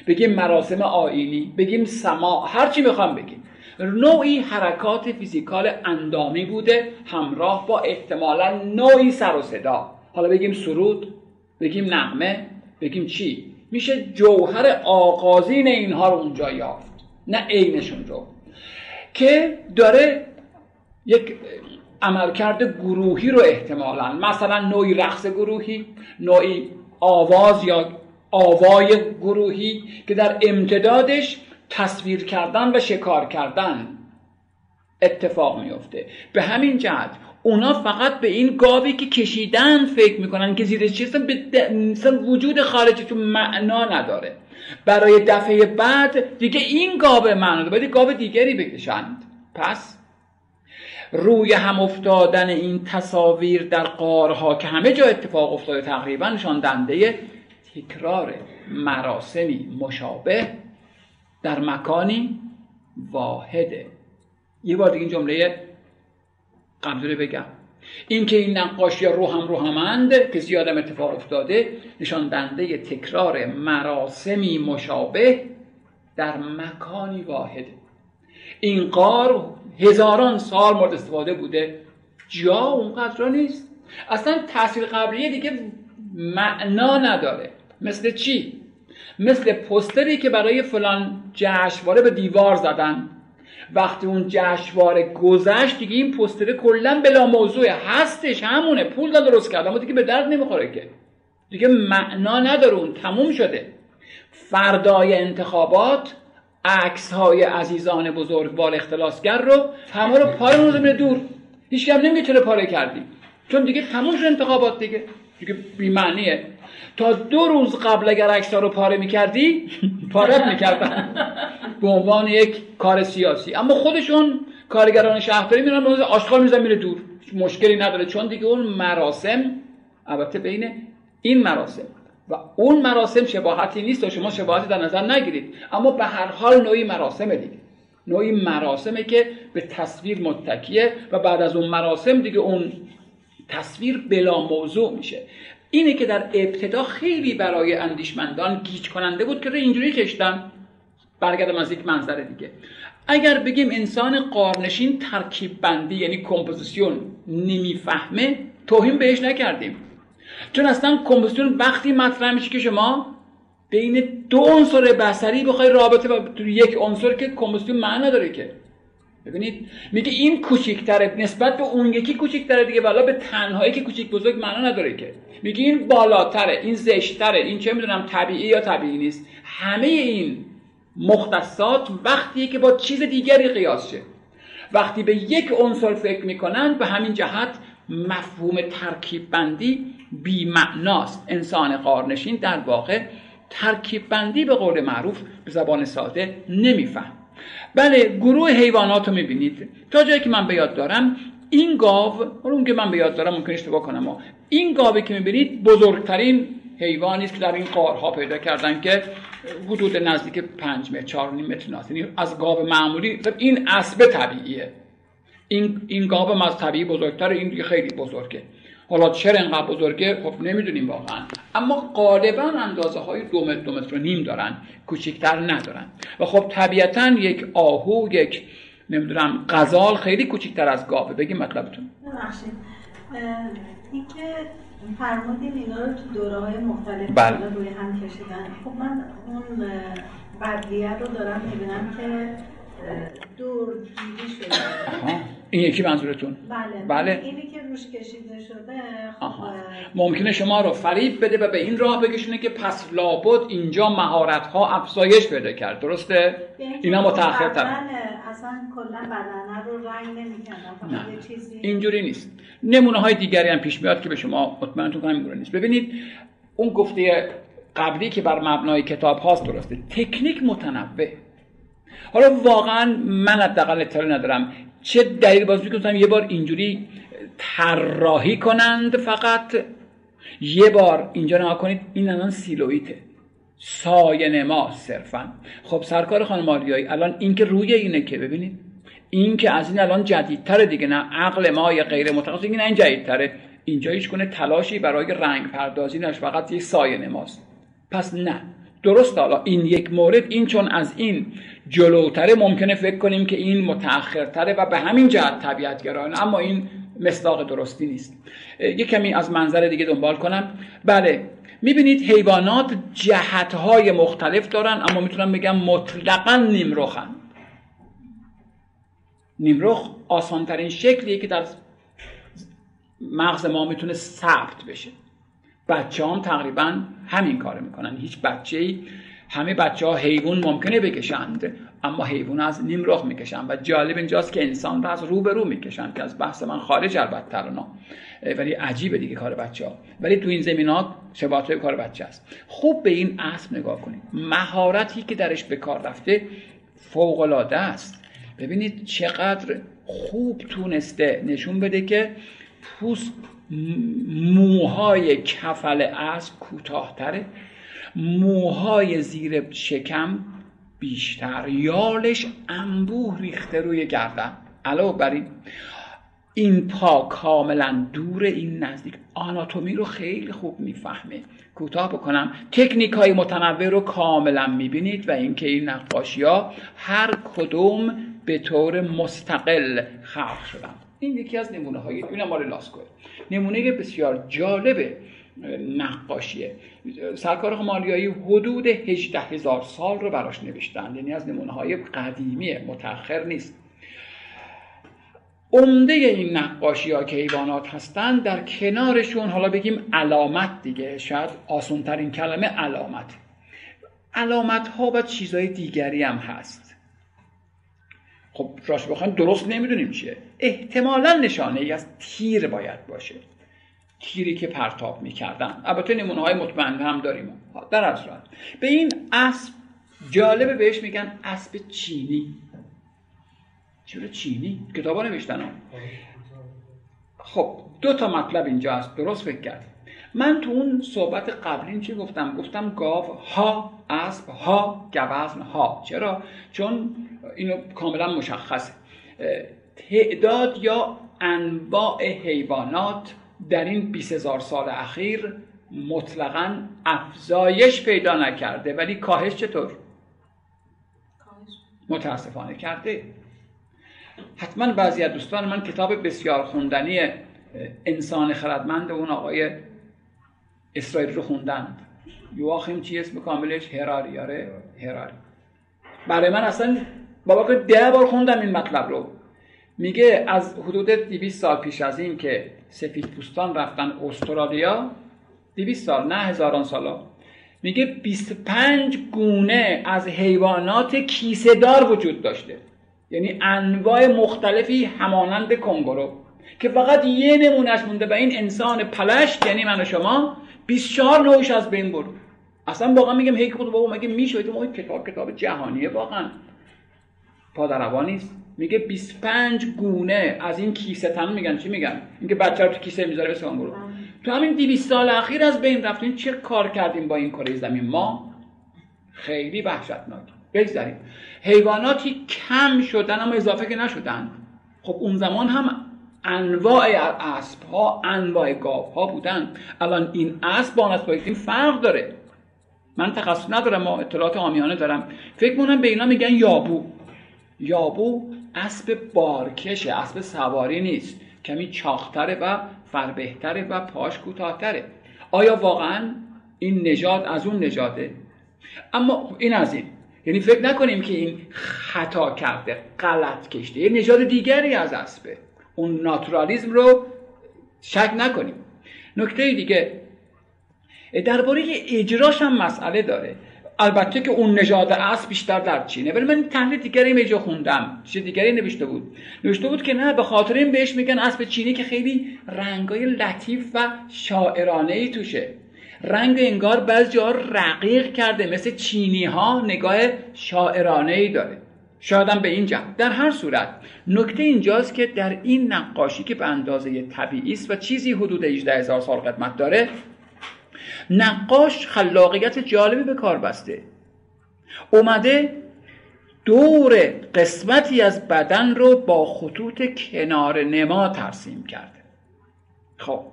[0.07, 3.43] بگیم مراسم آینی بگیم سما هر چی می‌خوام بگیم.
[3.78, 9.90] نوعی حرکات فیزیکال اندامی بوده همراه با احتمالا نوعی سر و صدا.
[10.15, 11.15] حالا بگیم سرود
[11.61, 12.47] بگیم نغمه
[12.81, 16.93] بگیم چی؟ میشه جوهر آغازین اینها رو اونجا یافت
[17.27, 18.27] نه عینشون رو.
[19.15, 20.27] که داره
[21.07, 21.36] یک
[22.03, 25.86] عملکرد گروهی رو احتمالا مثلا نوعی رقص گروهی
[26.20, 26.70] نوعی
[27.01, 27.89] آواز یا
[28.31, 31.40] آوای گروهی که در امتدادش
[31.73, 33.89] تصویر کردن و شکار کردن
[35.03, 37.11] اتفاق میفته به همین جهت
[37.43, 41.70] اونا فقط به این گاوی که کشیدن فکر می‌کنن که زیرش چیست به
[42.11, 44.36] وجود خارجی تو معنا نداره.
[44.85, 49.24] برای دفعه بعد دیگه این گاو معنا باید گاو دیگری بکشند.
[49.55, 49.99] پس
[51.12, 57.19] روی هم افتادن این تصاویر در قارها که همه جا اتفاق افتاده تقریبا نشان دنده
[57.74, 58.35] تکرار
[58.69, 60.49] مراسمی مشابه
[61.43, 62.40] در مکانی
[63.12, 63.86] واحده.
[64.64, 65.69] یه بار دیگه این جمله
[66.82, 67.44] قبل رو بگم.
[68.09, 73.47] این که این نقاشی رو هم رو همند که زیادم اتفاق افتاده نشان دنده تکرار
[73.47, 75.44] مراسمی مشابه
[76.16, 77.74] در مکانی واحده.
[78.60, 81.81] این قار هزاران سال مورد استفاده بوده.
[82.28, 83.69] جا اونقدر نیست.
[84.09, 85.73] اصلا تاثیر قبلیه دیگه
[86.14, 87.51] معنا نداره.
[87.81, 88.61] مثل چی؟
[89.18, 93.09] مثل پستری که برای فلان جشنواره به دیوار زدن.
[93.74, 98.84] وقتی اون جشنواره گذشت دیگه این پستر کلا بلا موضوع هستش همونه.
[98.84, 100.89] پول داد درست کرد اما دیگه به درد نمی‌خوره که.
[101.51, 103.66] دیگه معنا نداره اون تموم شده.
[104.30, 106.14] فردای انتخابات
[106.64, 111.20] عکس های عزیزان بزرگوار اختلاسگر رو همه رو پاره رو دور.
[111.70, 113.02] هیچ هم نمیگه چرا پاره کردی.
[113.48, 115.05] چون دیگه تموم شد انتخابات دیگه.
[115.40, 116.47] دیگه بی‌معنیه.
[116.97, 119.70] تا دو روز قبل اگر عکس رو پاره می‌کردی
[120.12, 121.14] پاره می‌کردن.
[121.81, 123.55] به عنوان یک کار سیاسی.
[123.55, 126.97] اما خودشون کارگران شهرداری میرن موزه آشغال میزن میره دور.
[127.32, 129.51] مشکلی نداره چون دیگه اون مراسم
[130.06, 130.73] البته بین
[131.23, 131.82] این مراسم
[132.28, 135.55] و اون مراسم شباهتی نیست و شما شباهتی در نظر نگیرید.
[135.73, 137.52] اما به هر حال نوعی مراسم دیگه.
[138.06, 142.73] نوعی مراسمه که به تصویر متکیه و بعد از اون مراسم دیگه اون
[143.48, 145.23] تصویر بلا موضوع میشه.
[145.74, 150.53] اینه که در ابتدا خیلی برای اندیشمندان گیج کننده بود که اینجوری کشتن
[151.20, 152.51] برگردم از یک منظر دیگه.
[153.07, 159.77] اگر بگیم انسان غارنشین ترکیب بندی یعنی کمپوزیسیون نمی‌فهمه توهین بهش نکردیم.
[160.53, 163.16] چون اصلا کمپوزیسیون وقتی مطرح میشه که شما
[163.70, 168.61] بین دو عنصر بصری بخوای رابطه با یک عنصر که کمپوزیسیون معنی نداره که.
[169.27, 174.11] ببینید میگه این کوچیکتره نسبت به اون یکی کوچیکتره دیگه بالا به تنهایی که کوچیک
[174.11, 175.15] بزرگ معنا نداره که.
[175.43, 179.27] میگه این بالاتره این زشتره این چه می‌دونم طبیعی یا طبیعی نیست.
[179.44, 180.44] همه این
[180.97, 184.01] مختصات وقتی که با چیز دیگری قیاس شه.
[184.73, 187.59] وقتی به یک عنصر فکر می‌کنن به همین جهت
[187.89, 193.01] مفهوم ترکیب بندی بی معناست انسان قارنشین در واقع
[193.51, 197.22] ترکیب بندی به قول معروف به زبان ساده نمیفهم
[197.75, 199.69] بله گروه حیوانات رو می‌بینید.
[199.91, 201.17] تا جایی که من به یاد دارم
[201.51, 204.17] این گاو حالا اون که من به یاد دارم ممکن اشتباه کنم
[204.49, 206.49] این گاوی که می‌بینید بزرگترین
[206.79, 209.03] حیوانی است که در این قارها پیدا کردن که
[209.69, 214.73] حدود نزدیک 5 متر 4 متر یعنی از گاو معمولی این اسب طبیعیه.
[215.49, 218.43] این این گاو از طبیعی بزرگتر این خیلی بزرگه.
[218.93, 221.19] حالا چرا اینقدر بزرگه؟ خب نمی‌دونیم واقعا.
[221.55, 224.56] اما غالبا اندازه های دو متر دو متر و نیم دارن
[224.86, 225.86] کوچکتر ندارن.
[226.20, 228.43] و خب طبیعتا یک آهو یک
[228.90, 231.14] نمی‌دونم غزال خیلی کوچکتر از گاوه.
[231.14, 231.90] بگیم مطلبتون.
[232.06, 232.52] ببخشید.
[233.93, 234.35] اینکه
[234.98, 237.55] فرمودین اینا رو تو دوره های مختلف بله.
[237.55, 238.47] روی هم کشیدن.
[238.64, 239.70] خب من اون
[240.40, 242.36] بدلیه رو دارم می‌بینم که
[244.39, 244.53] شده.
[245.51, 246.85] این یکی منظورتون؟ بله.
[246.89, 247.21] بله.
[247.25, 248.83] اینی که روش کشیده شده
[249.21, 249.33] خب.
[249.95, 254.47] ممکنه شما رو فریب بده و به این راه بکشونه که پس لابد اینجا مهارت
[254.47, 255.81] ها افزایش پیدا کرد.
[255.81, 256.37] درسته؟
[256.83, 257.67] اینا متأخر تر
[258.31, 261.13] اصلا کلا بدنه رو رنگ نمی‌کردن فقط نه.
[261.15, 261.59] یه چیزی.
[261.63, 262.31] اینجوری نیست.
[262.63, 265.53] نمونه های دیگری هم پیش میاد که به شما مطمئنتون کنم نیست.
[265.53, 265.93] ببینید
[266.57, 267.29] اون گفته
[267.77, 269.79] قبلی که بر مبنای کتاب هاست درسته.
[269.91, 271.09] تکنیک متنوع.
[272.12, 274.52] حالا واقعا من حداقل اطلاع ندارم.
[274.82, 276.89] چه دلیل باز می‌کنم یه بار اینجوری
[277.39, 279.56] طراحی کنند فقط.
[280.40, 282.98] یه بار اینجا نگاه کنید این الان سیلویته
[283.59, 285.32] سایه نما صرفا.
[285.62, 288.59] خب سرکار خانم آریایی الان این که روی اینه که ببینید.
[289.10, 292.74] این که از این الان جدیدتره دیگه نه عقل ما یا غیر متخصص این این
[292.74, 293.32] جدیدتره.
[293.64, 297.47] اینجا هیچ کنه تلاشی برای رنگ پردازی نش فقط یک سایه نماست
[297.90, 298.43] پس نه.
[298.83, 301.33] درست حالا این یک مورد این چون از این
[301.69, 306.69] جلوتره ممکنه فکر کنیم که این متأخرتره و به همین جهت طبیعت گرایانه اما این
[307.01, 308.17] مصداق درستی نیست.
[308.61, 310.59] یک کمی از منظر دیگه دنبال کنم.
[310.85, 311.31] بله
[311.63, 317.09] می‌بینید حیوانات جهتهای مختلف دارن اما می‌تونم بگم مطلقا نیمرخن.
[319.39, 321.45] نیمرخ آسانترین شکلیه که در
[323.01, 324.91] مغز ما می‌تونه ثبت بشه.
[325.73, 327.97] بچه هم تقریبا همین کار می‌کنن.
[327.97, 328.78] هیچ بچه ای
[329.28, 334.32] همه بچه ها حیوان ممکنه بکشند اما حیوان از نیم رخ می‌کشن و جالب اینجاست
[334.32, 337.65] که انسان را از رو به رو می‌کشن که از بحث من خارج البته نه
[338.39, 340.97] ولی عجیبه دیگه کار بچه ها ولی تو این زمین ها
[341.62, 342.27] کار بچه است.
[342.47, 344.03] خوب به این اسب نگاه کنید.
[344.12, 346.23] مهارتی که درش به کار رفته
[346.77, 347.20] فوق
[347.53, 348.05] است.
[348.39, 352.11] ببینید چقدر خوب تونسته نشون بده که
[352.62, 353.12] پوست
[354.09, 357.27] موهای کفل اسب کوتاهتره.
[357.97, 360.19] موهای زیر شکم
[360.79, 361.49] بیشتر.
[361.49, 364.33] یالش انبوه ریخته روی گردن.
[364.65, 365.27] علاوه بر این
[366.35, 368.95] این پا کاملا دور این نزدیک.
[369.15, 371.20] آناتومی رو خیلی خوب می‌فهمه.
[371.55, 372.33] کوتاه بکنم.
[372.53, 378.81] تکنیک های متنوع رو کاملا می‌بینید و اینکه این نقاشی ها هر کدوم به طور
[378.81, 380.74] مستقل خلق شدن.
[381.03, 382.83] این یکی از نمونه های این مال لاسکوه.
[383.31, 384.97] نمونه بسیار جالبه
[385.77, 386.57] نقاشیه.
[387.15, 393.24] سرکار مالیایی حدود 18 هزار سال رو براش نوشتن یعنی از نمونه های قدیمیه متأخر
[393.24, 393.55] نیست.
[395.53, 401.83] عمده این نقاشی ها که حیوانات هستن در کنارشون حالا بگیم علامت دیگه شاید آسان
[401.83, 403.15] ترین کلمه علامت.
[404.15, 406.61] علامت ها و چیزهای دیگری هم هست.
[408.33, 410.17] خب راست بخوایم درست نمی‌دونیم چیه.
[410.39, 413.15] احتمالا نشانه ای از تیر باید باشه.
[414.01, 415.63] تیری که پرتاب می‌کردن.
[415.65, 417.33] البته نمونه های مطمئن هم داریم.
[417.71, 418.23] در اصلا
[418.61, 419.53] به این اسب
[420.11, 422.35] جالبه بهش میگن اسب چینی.
[423.87, 425.03] چرا چینی؟ کتاب ها.
[425.03, 425.51] نوشتن.
[427.19, 428.97] خب دو تا مطلب اینجا هست.
[428.97, 429.72] درست فکر کرد
[430.14, 435.82] من تو اون صحبت قبلی چی گفتم؟ گفتم گاو ها اسب ها گوزن ها.
[435.89, 436.22] چرا؟
[436.52, 436.97] چون
[437.36, 438.72] اینو کاملا مشخصه.
[439.76, 443.14] تعداد یا انواع حیوانات
[443.51, 445.36] در این 20 هزار سال اخیر
[445.89, 448.74] مطلقا افزایش پیدا نکرده.
[448.74, 449.72] ولی کاهش چطور؟
[451.89, 453.05] متاسفانه کرده.
[454.36, 457.01] حتما بعضی از دوستان من کتاب بسیار خوندنی
[457.86, 459.51] انسان خردمند اون آقای
[460.74, 461.77] اسرائیل رو خوندن
[462.36, 464.19] یواخیم چی اسم کاملش؟ هراری.
[464.19, 464.51] آره
[464.82, 465.12] هراری.
[466.07, 466.77] برای من اصلا
[467.27, 469.07] بابا که ده بار خوندم این مطلب رو.
[469.78, 474.90] میگه از حدود 200 سال پیش از این که سفید پوستان رفتن استرالیا
[475.57, 477.01] 200 سال نه هزاران سالا
[477.62, 482.57] میگه 25 گونه از حیوانات کیسه دار وجود داشته.
[483.11, 486.12] یعنی انواع مختلفی همانند کنگورو
[486.61, 490.36] که فقط یه نمونهش مونده و این انسان پلشت یعنی من و شما
[490.66, 492.06] 24 نوعش از بین برد.
[492.66, 496.30] اصلا واقعا میگم هی خود بابا مگه میشه؟ ما کتاب کتاب جهانیه واقعا.
[497.55, 498.36] پادروا نیست.
[498.56, 501.59] میگه 25 گونه از این کیسه تن میگن.
[501.59, 503.74] چی میگن؟ اینکه بچه رو تو کیسه می‌ذاره به برو.
[504.24, 507.84] تو همین 200 سال اخیر از بین رفتیم چه کار کردیم با این کره زمین؟
[507.84, 508.34] ما
[509.12, 510.22] خیلی وحشتناک.
[510.55, 510.97] بگذاریم.
[511.43, 514.30] حیواناتی کم شدن اما اضافه که نشدن.
[514.82, 515.91] خب اون زمان هم
[516.24, 516.89] انواع
[517.20, 519.55] اسب ها انواع گاو ها بودن.
[519.81, 522.15] الان این اسب با نسبت فرق داره.
[522.97, 525.09] من تخصص ندارم ما اطلاعات آمیانه دارم.
[525.36, 526.85] فکر مونم به اینا میگن یابو.
[527.61, 531.20] یابو اسب بارکشه اسب سواری نیست.
[531.44, 532.59] کمی چاختره و
[532.93, 534.85] فربهتره و پاش کوتاهتره.
[535.31, 536.15] آیا واقعا
[536.59, 538.15] این نژاد از اون نژاده؟
[538.93, 539.85] اما این از این.
[540.27, 543.81] یعنی فکر نکنیم که این خطا کرده غلط کشته.
[543.81, 545.36] یه نژاد دیگری از اسبه.
[545.83, 547.07] اون ناتورالیزم رو
[547.81, 548.55] شک نکنیم.
[549.17, 550.01] نکته دیگه
[551.25, 553.35] درباره اجراش هم مسئله داره.
[553.79, 556.13] البته که اون نژاد اسب بیشتر در چینه.
[556.13, 558.03] ولی من تحلیل دیگری میجا خوندم.
[558.05, 559.17] چیز دیگری نوشته بود.
[559.45, 563.71] نوشته بود که نه به خاطر این بهش میگن اسب چینی که خیلی رنگای لطیف
[563.75, 565.49] و شاعرانه ای توشه.
[566.05, 569.99] رنگ انگار بعض جا رقیق کرده مثل چینی ها نگاه
[570.35, 571.61] شاعرانه ای داره.
[572.05, 572.97] شایدم به این جهت.
[572.97, 573.69] در هر صورت
[574.07, 578.79] نکته اینجاست که در این نقاشی که به اندازه طبیعی است و چیزی حدود 18
[578.79, 579.89] هزار سال قدمت داره
[581.11, 583.83] نقاش خلاقیت جالبی به کار بسته.
[584.91, 585.57] اومده
[586.45, 586.95] دور
[587.35, 592.03] قسمتی از بدن رو با خطوط کنار نما ترسیم کرده.
[592.97, 593.24] خب.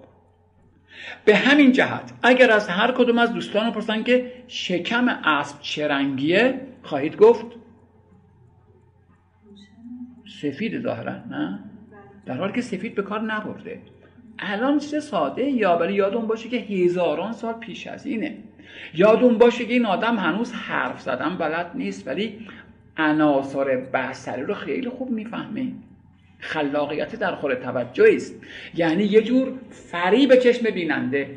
[1.26, 6.62] به همین جهت اگر از هر کدوم از دوستان پرسن که شکم اسب چه رنگیه
[6.84, 7.46] خواهید گفت
[10.42, 11.60] سفید ظاهرا نه؟
[12.26, 13.80] در حالی که سفید به کار نبرده.
[14.40, 18.38] الان چه ساده؟ یا ولی یادون باشه که هزاران سال پیش از اینه.
[18.94, 22.48] یادون باشه که این آدم هنوز حرف زدن بلد نیست ولی
[22.98, 25.72] عناصر بصری رو خیلی خوب می‌فهمه.
[26.40, 28.36] خلاقیت در خور توجه است.
[28.76, 31.30] یعنی یه جور فریب چشم بیننده.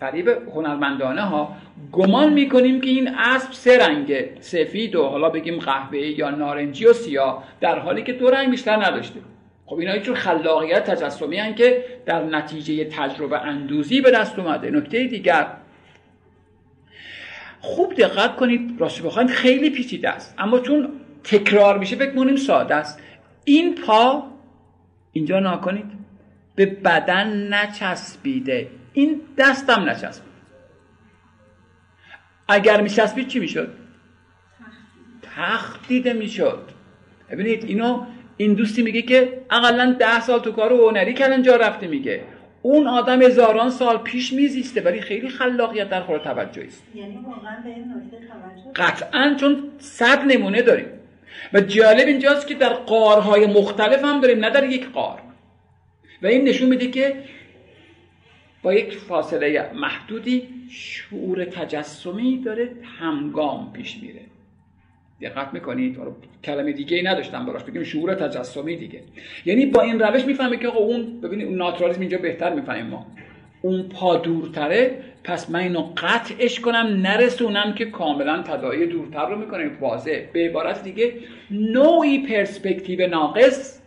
[0.00, 1.56] فریب هنرمندانه ها
[1.92, 6.92] گمان می‌کنیم که این اسب سه رنگه سفید و حالا بگیم قهوه‌ای یا نارنجی و
[6.92, 9.20] سیاه در حالی که دو رنگ بیشتر نداشته.
[9.66, 14.70] خب اینا چون خلاقیت تجسمی هن که در نتیجه تجربه اندوزی به دست اومده.
[14.70, 15.46] نکته دیگر.
[17.60, 20.34] خوب دقت کنید راست بخواید خیلی پیچیده است.
[20.38, 20.88] اما چون
[21.24, 23.02] تکرار میشه فکر کنیم ساده است.
[23.44, 24.22] این پا
[25.12, 25.84] اینجا ناکنید.
[26.54, 28.68] به بدن نچسبیده.
[28.94, 30.34] این دستم نچسبید
[32.48, 33.68] اگر میچسبید چی می‌شد؟
[35.36, 36.68] تخت دیده می‌شد.
[37.30, 38.06] ببینید اینو
[38.36, 42.24] این دوستی میگه که اقلا ده سال تو کار هنری کلنجا رفته میگه.
[42.62, 46.86] اون آدم هزاران سال پیش میزیسته ولی خیلی خلاقیت در خور توجه است.
[46.94, 50.86] یعنی واقعا به این نکته توجه قطعا چون صد نمونه داریم.
[51.52, 55.18] و جالب اینجاست که در قارهای مختلف هم داریم نه در یک قار.
[56.22, 57.16] و این نشون میده که
[58.64, 64.20] با یک فاصله محدودی شعور تجسمی داره همگام پیش میره.
[65.20, 65.98] دقت می‌کنید؟
[66.44, 69.00] کلمه دیگه ای نداشتم براش بگیم شعور تجسمی دیگه.
[69.44, 73.06] یعنی با این روش می‌فهمه که آقا اون ببینید اون ناتورالیسم اینجا بهتر می‌فهمیم ما.
[73.62, 79.70] اون پا دورتره پس من اینو قطعش کنم نرسونم که کاملا تداعی دورتر رو می‌کنه.
[79.80, 80.20] واضح.
[80.32, 81.14] به عبارت دیگه
[81.50, 83.82] نوعی پرسپکتیو ناقص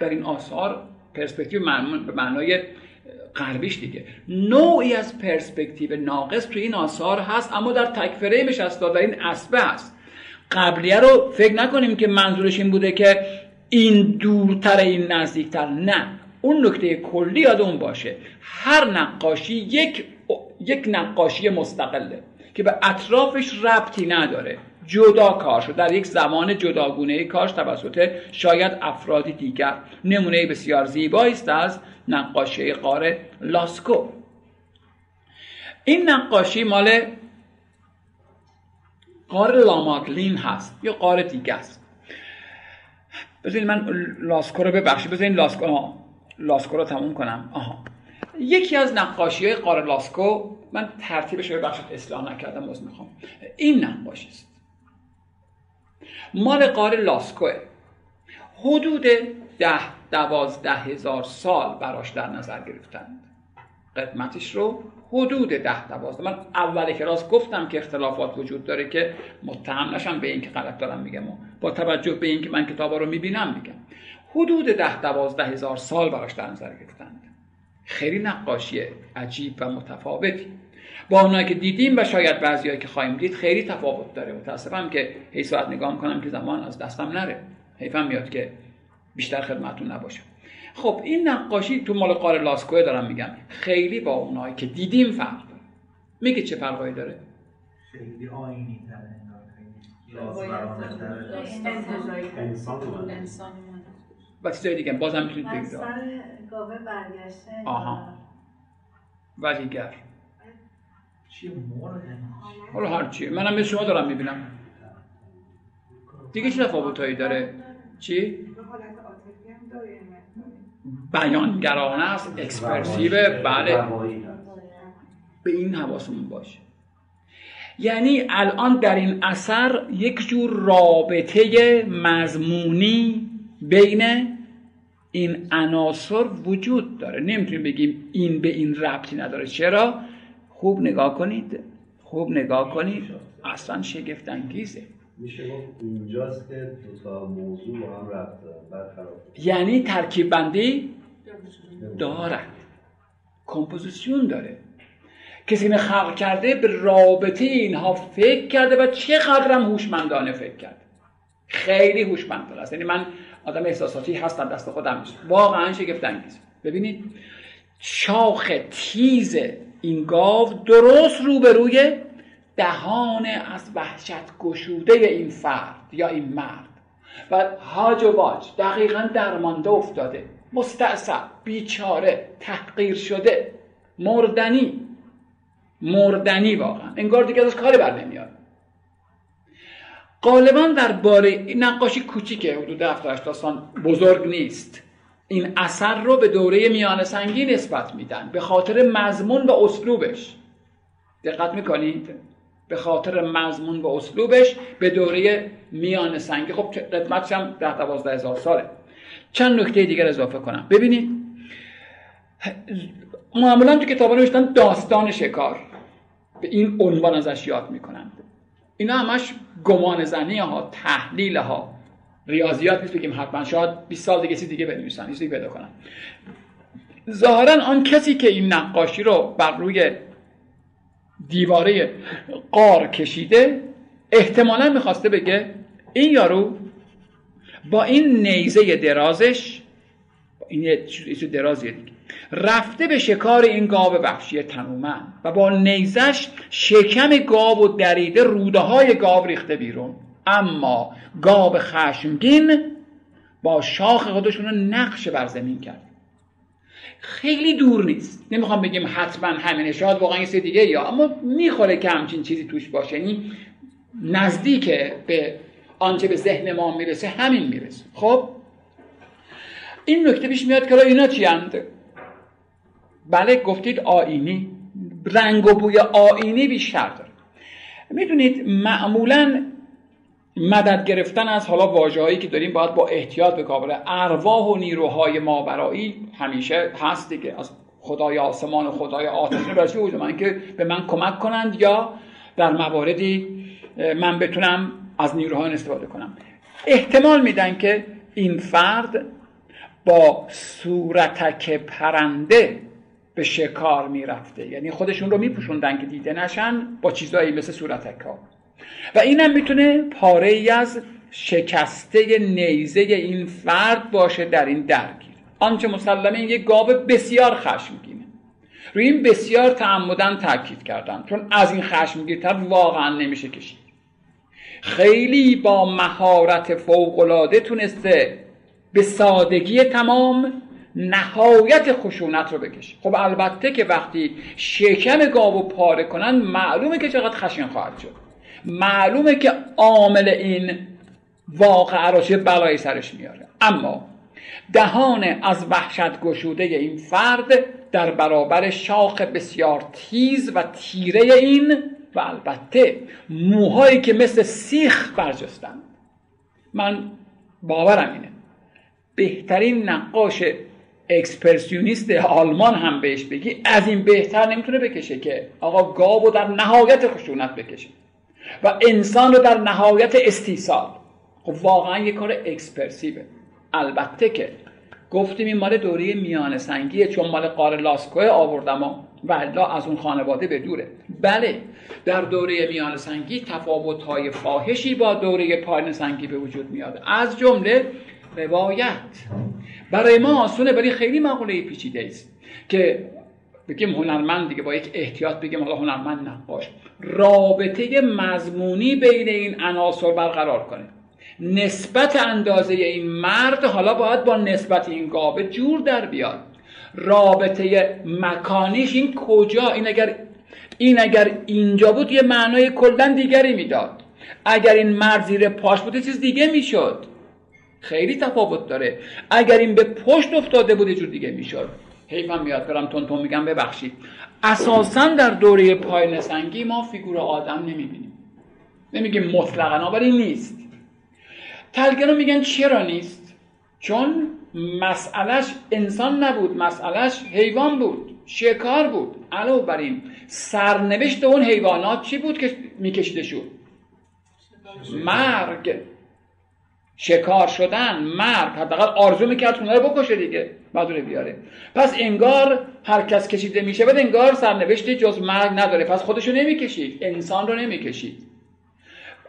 [0.00, 0.82] در این آثار
[1.14, 1.60] پرسپکتیو
[2.06, 2.60] به معنای
[3.36, 4.04] غربیش دیگه.
[4.28, 9.22] نوعی از پرسپکتیو ناقص توی این آثار هست اما در تک فریمش هست در این
[9.22, 9.96] اسبه هست
[10.50, 13.26] قبلیه رو فکر نکنیم که منظورش این بوده که
[13.68, 16.06] این دورتر این نزدیکتر نه.
[16.40, 18.16] اون نکته کلی یاد اون باشه.
[18.40, 20.04] هر نقاشی یک
[20.60, 22.22] یک نقاشی مستقله
[22.54, 24.58] که به اطرافش ربطی نداره.
[24.86, 25.76] جدا کار شد.
[25.76, 29.74] در یک زمان جداگونه کارش توسط شاید افرادی دیگر.
[30.04, 34.08] نمونه بسیار زیبایی است از نقاشی قاره لاسکو.
[35.84, 37.00] این نقاشی مال
[39.28, 41.82] قار لامادلین هست یا قار دیگه است.
[43.44, 43.86] بذارید من
[44.20, 45.10] لاسکو رو ببخشید.
[45.10, 45.92] بذارید لاسکو
[46.38, 47.50] لاسکو رو تموم کنم.
[47.52, 47.84] آها.
[48.40, 53.08] یکی از نقاشی های قار لاسکو من ترتیبش رو ببخشید اصلاح نکردم باز می‌خوام.
[53.56, 54.49] این نقاشی است.
[56.34, 57.54] مال قار لاسکوه
[58.58, 59.06] حدود
[59.58, 59.80] ده
[60.10, 63.20] دوازده هزار سال براش در نظر گرفتند.
[63.96, 66.22] قدمتش رو حدود ده دوازده.
[66.22, 71.00] من اول کلاس گفتم که اختلافات وجود داره که متهم نشم به اینکه غلط دارم
[71.00, 73.74] میگم و با توجه به اینکه من کتابا رو می‌بینم میگم.
[74.34, 77.22] حدود ده دوازده هزار سال براش در نظر گرفتند.
[77.84, 78.82] خیلی نقاشی
[79.16, 80.46] عجیب و متفاوتی.
[81.10, 84.32] با اونایی که دیدیم و شاید بعضیایی که خواهیم دید خیلی تفاوت داره.
[84.32, 87.40] متاسفم که هی ساعت نگاه کنم که زمان از دستم نره.
[87.78, 88.52] حیفم میاد که
[89.16, 90.22] بیشتر خدمتون نباشم
[90.74, 93.30] خب این نقاشی تو مال قار لاسکوه دارم میگم.
[93.48, 95.60] خیلی با اونایی که دیدیم فرق داره.
[96.20, 97.18] میگه چه فرقایی داره؟
[97.92, 98.80] خیلی آینی
[104.42, 105.72] و چیزای دیگه بازم می‌تونید بگید.
[106.50, 107.50] گاوه برگشته.
[107.64, 108.08] آها.
[109.38, 109.94] و دیگر
[111.30, 111.50] چیه
[111.80, 112.02] مرغ
[112.72, 114.46] حالا هر چیه منم به شما دارم می‌بینم.
[116.32, 117.54] دیگه چه تفاوتایی داره؟
[118.00, 118.38] چی؟
[121.12, 123.12] بیانگرانه است اکسپرسیو
[123.44, 123.84] بله.
[125.42, 126.58] به این حواسمون باشه.
[127.78, 133.30] یعنی الان در این اثر یک جور رابطه مضمونی
[133.62, 134.02] بین
[135.10, 137.20] این عناصر وجود داره.
[137.20, 139.46] نمی‌تونیم بگیم این به این ربطی نداره.
[139.46, 140.00] چرا؟
[140.60, 141.60] خوب نگاه کنید.
[142.02, 143.04] خوب نگاه کنید.
[143.44, 144.82] اصلا شگفت انگیزه
[145.18, 148.08] میشه اینجاست که دو تا موضوع با هم
[148.70, 149.08] برخلاف
[149.38, 150.94] یعنی ترکیب بندی
[151.98, 152.48] دارد.
[153.46, 154.56] کمپوزیسیون داره.
[155.46, 160.80] کسی اینو خلق کرده به رابطه اینها فکر کرده و چقدرم هوشمندانه فکر کرده.
[161.46, 162.72] خیلی هوشمند است.
[162.72, 163.06] یعنی من
[163.44, 167.04] آدم احساساتی هستم دست خودم واقعا شگفت انگیز ببینید
[167.78, 169.36] شاخ تیز
[169.80, 171.94] این گاو درست روبروی
[172.56, 176.68] دهان از وحشت گشوده این فرد یا این مرد.
[177.30, 180.24] و هاج و باج دقیقا درمانده افتاده.
[180.52, 183.54] مستعصب بیچاره تحقیر شده.
[183.98, 184.86] مردنی.
[185.82, 186.92] مردنی واقعا.
[186.96, 188.28] انگار دیگه از کاری بر نمیاد.
[190.22, 192.58] غالبا در باره نقاشی کوچیکه.
[192.58, 194.82] حدود 70 سال بزرگ نیست.
[195.32, 198.30] این اثر رو به دوره میان سنگی نسبت میدن.
[198.32, 200.36] به خاطر مضمون و اسلوبش.
[201.24, 202.10] دقت می‌کنید؟
[202.68, 206.52] به خاطر مضمون و اسلوبش به دوره میان سنگی.
[206.52, 208.64] خب قدمتش هم ده دوازده هزار ساله.
[209.32, 210.66] چند نکته دیگر اضافه کنم.
[210.70, 211.10] ببینید
[213.34, 215.60] معمولا تو کتابا نوشتن داستان شکار.
[216.40, 218.12] به این عنوان ازش یاد می‌کنند.
[218.76, 219.34] اینا همش
[219.64, 221.79] گمان زنی ها تحلیل ها
[222.30, 223.44] ریاضیات نیست بگیم حتما.
[223.44, 225.68] شاید 20 سال دیگه دیگه بنویسن چیزی پیدا کنن.
[227.10, 229.90] ظاهرا آن کسی که این نقاشی رو بر روی
[231.28, 231.90] دیواره
[232.50, 233.60] قار کشیده
[234.12, 235.54] احتمالا می‌خواسته بگه
[235.92, 236.56] این یارو
[237.70, 239.60] با این نیزه درازش
[240.48, 240.76] این یه
[241.32, 241.92] درازیه دیگه
[242.32, 248.58] رفته به شکار این گاو وحشی تنومن و با نیزش شکم گاو و دریده روده
[248.58, 249.94] های گاو ریخته بیرون.
[250.30, 252.62] اما گاو خشمگین
[253.42, 255.82] با شاخ خودشون رو نقش بر زمین کرد.
[256.98, 258.26] خیلی دور نیست.
[258.30, 262.68] نمی‌خوام بگیم حتما همینه شاید واقعا یه دیگه یا اما می‌خوره که همچین چیزی توش
[262.68, 262.98] باشه.
[262.98, 263.32] یعنی
[264.02, 264.70] نزدیک
[265.06, 265.40] به
[265.78, 267.84] آنچه به ذهن ما می‌رسه همین می‌رسه.
[267.94, 268.28] خب؟
[269.84, 271.54] این نکته پیش میاد که اینا چی هند؟
[273.10, 274.50] بله گفتید آینی.
[275.04, 277.10] رنگ و بوی آینی بیشتر داره.
[277.90, 279.46] می‌دونید معمولا
[280.36, 285.18] مدد گرفتن از حالا واژه‌هایی که داریم باید با احتیاط به کار ارواح و نیروهای
[285.18, 287.34] ماورایی همیشه هست دیگه.
[287.38, 287.50] از
[287.80, 291.92] خدای آسمان و خدای آتش برای من که به من کمک کنند یا
[292.36, 293.28] در مواردی
[293.76, 296.16] من بتونم از نیروها استفاده کنم.
[296.66, 299.06] احتمال میدن که این فرد
[299.86, 302.62] با صورتک پرنده
[303.14, 304.46] به شکار می‌رفته.
[304.46, 308.18] یعنی خودشون رو میپوشوندن که دیده نشن با چیزایی مثل صورتک ها
[308.94, 315.10] و اینم می‌تونه پاره ای از شکسته نیزه این فرد باشه در این درگیر.
[315.38, 318.04] آنچه مسلمه این یک گاو بسیار خشمگینه.
[318.74, 323.58] روی این بسیار تعمدن تاکید کردن چون از این خشمگیرتر واقعا نمیشه کشید.
[324.60, 328.24] خیلی با مهارت فوقالعاده تونسته
[328.72, 330.42] به سادگی تمام
[330.76, 332.76] نهایت خشونت رو بکشه.
[332.82, 338.09] خب البته که وقتی شکم گاو پاره کنن معلومه که چقدر خشن خواهد شد.
[338.44, 340.58] معلومه که عامل این
[341.28, 343.26] واقعه رو چه بلایی سرش میاره.
[343.40, 343.86] اما
[344.52, 351.62] دهان از وحشت گشوده این فرد در برابر شاخ بسیار تیز و تیره این
[351.94, 352.76] و البته
[353.10, 355.54] موهایی که مثل سیخ برجستن
[356.54, 356.90] من
[357.42, 358.08] باورم اینه.
[358.94, 360.22] بهترین نقاش
[360.88, 366.88] اکسپرسیونیست آلمان هم بهش بگی از این بهتر نمی‌تونه بکشه که آقا گاو در نهایت
[366.88, 367.68] خشونت بکشه.
[368.42, 370.66] و انسان رو در نهایت استیصال.
[371.22, 373.02] خب واقعا یه کار اکسپرسیوه.
[373.52, 374.32] البته که
[374.90, 378.74] گفتیم این مال دوره میان سنگیه چون مال قار لاسکوه آوردم و
[379.04, 380.66] ولا از اون خانواده به دوره.
[381.00, 381.40] بله
[381.84, 386.82] در دوره میان سنگی تفاوت های فاحشی با دوره پایین سنگی به وجود میاد.
[386.86, 387.66] از جمله
[388.16, 388.74] روایت.
[389.70, 392.12] برای ما آسونه ولی خیلی مقوله پیچیده است
[392.48, 392.90] که
[393.50, 396.48] بگیم هنرمند دیگه با یک احتیاط بگیم حالا هنرمند نقاش
[396.80, 400.64] رابطه مضمونی بین این عناصر برقرار کنه.
[401.20, 406.18] نسبت اندازه این مرد حالا باید با نسبت این گاوه جور در بیاد.
[406.74, 409.96] رابطه مکانیش این کجا؟ این اگر
[410.58, 413.82] این اگر اینجا بود یه معنای کلا دیگری می‌داد.
[414.24, 416.84] اگر این مرد زیر پاش بود چیز دیگه می‌شد.
[417.60, 418.78] خیلی تفاوت داره.
[419.10, 421.48] اگر این به پشت افتاده بود یه جور دیگه می‌شد.
[421.90, 423.72] حیفم میاد برم تون تون میگم ببخشید.
[424.22, 427.92] اساسا در دوره پایین سنگی ما فیگور آدم نمی‌بینیم.
[428.72, 430.38] نمیگیم مطلقا ولی نیست.
[431.52, 433.14] تلگرام میگن چرا نیست؟
[433.60, 434.08] چون
[434.60, 438.96] مسئلهش انسان نبود مسئلهش حیوان بود شکار بود.
[439.12, 443.22] علاوه بر این سرنوشت اون حیوانات چی بود که میکشیده شد
[444.84, 445.60] مرگ.
[446.82, 451.16] شکار شدن مرگ حداقل آرزو می‌کرد اونها رو بکشه دیگه مدونه بیاره.
[451.54, 455.64] پس انگار هر کس کشیده میشه بعد انگار سرنوشتی جز مرگ نداره.
[455.64, 458.06] پس خودشو نمی‌کشید انسان رو نمی‌کشید.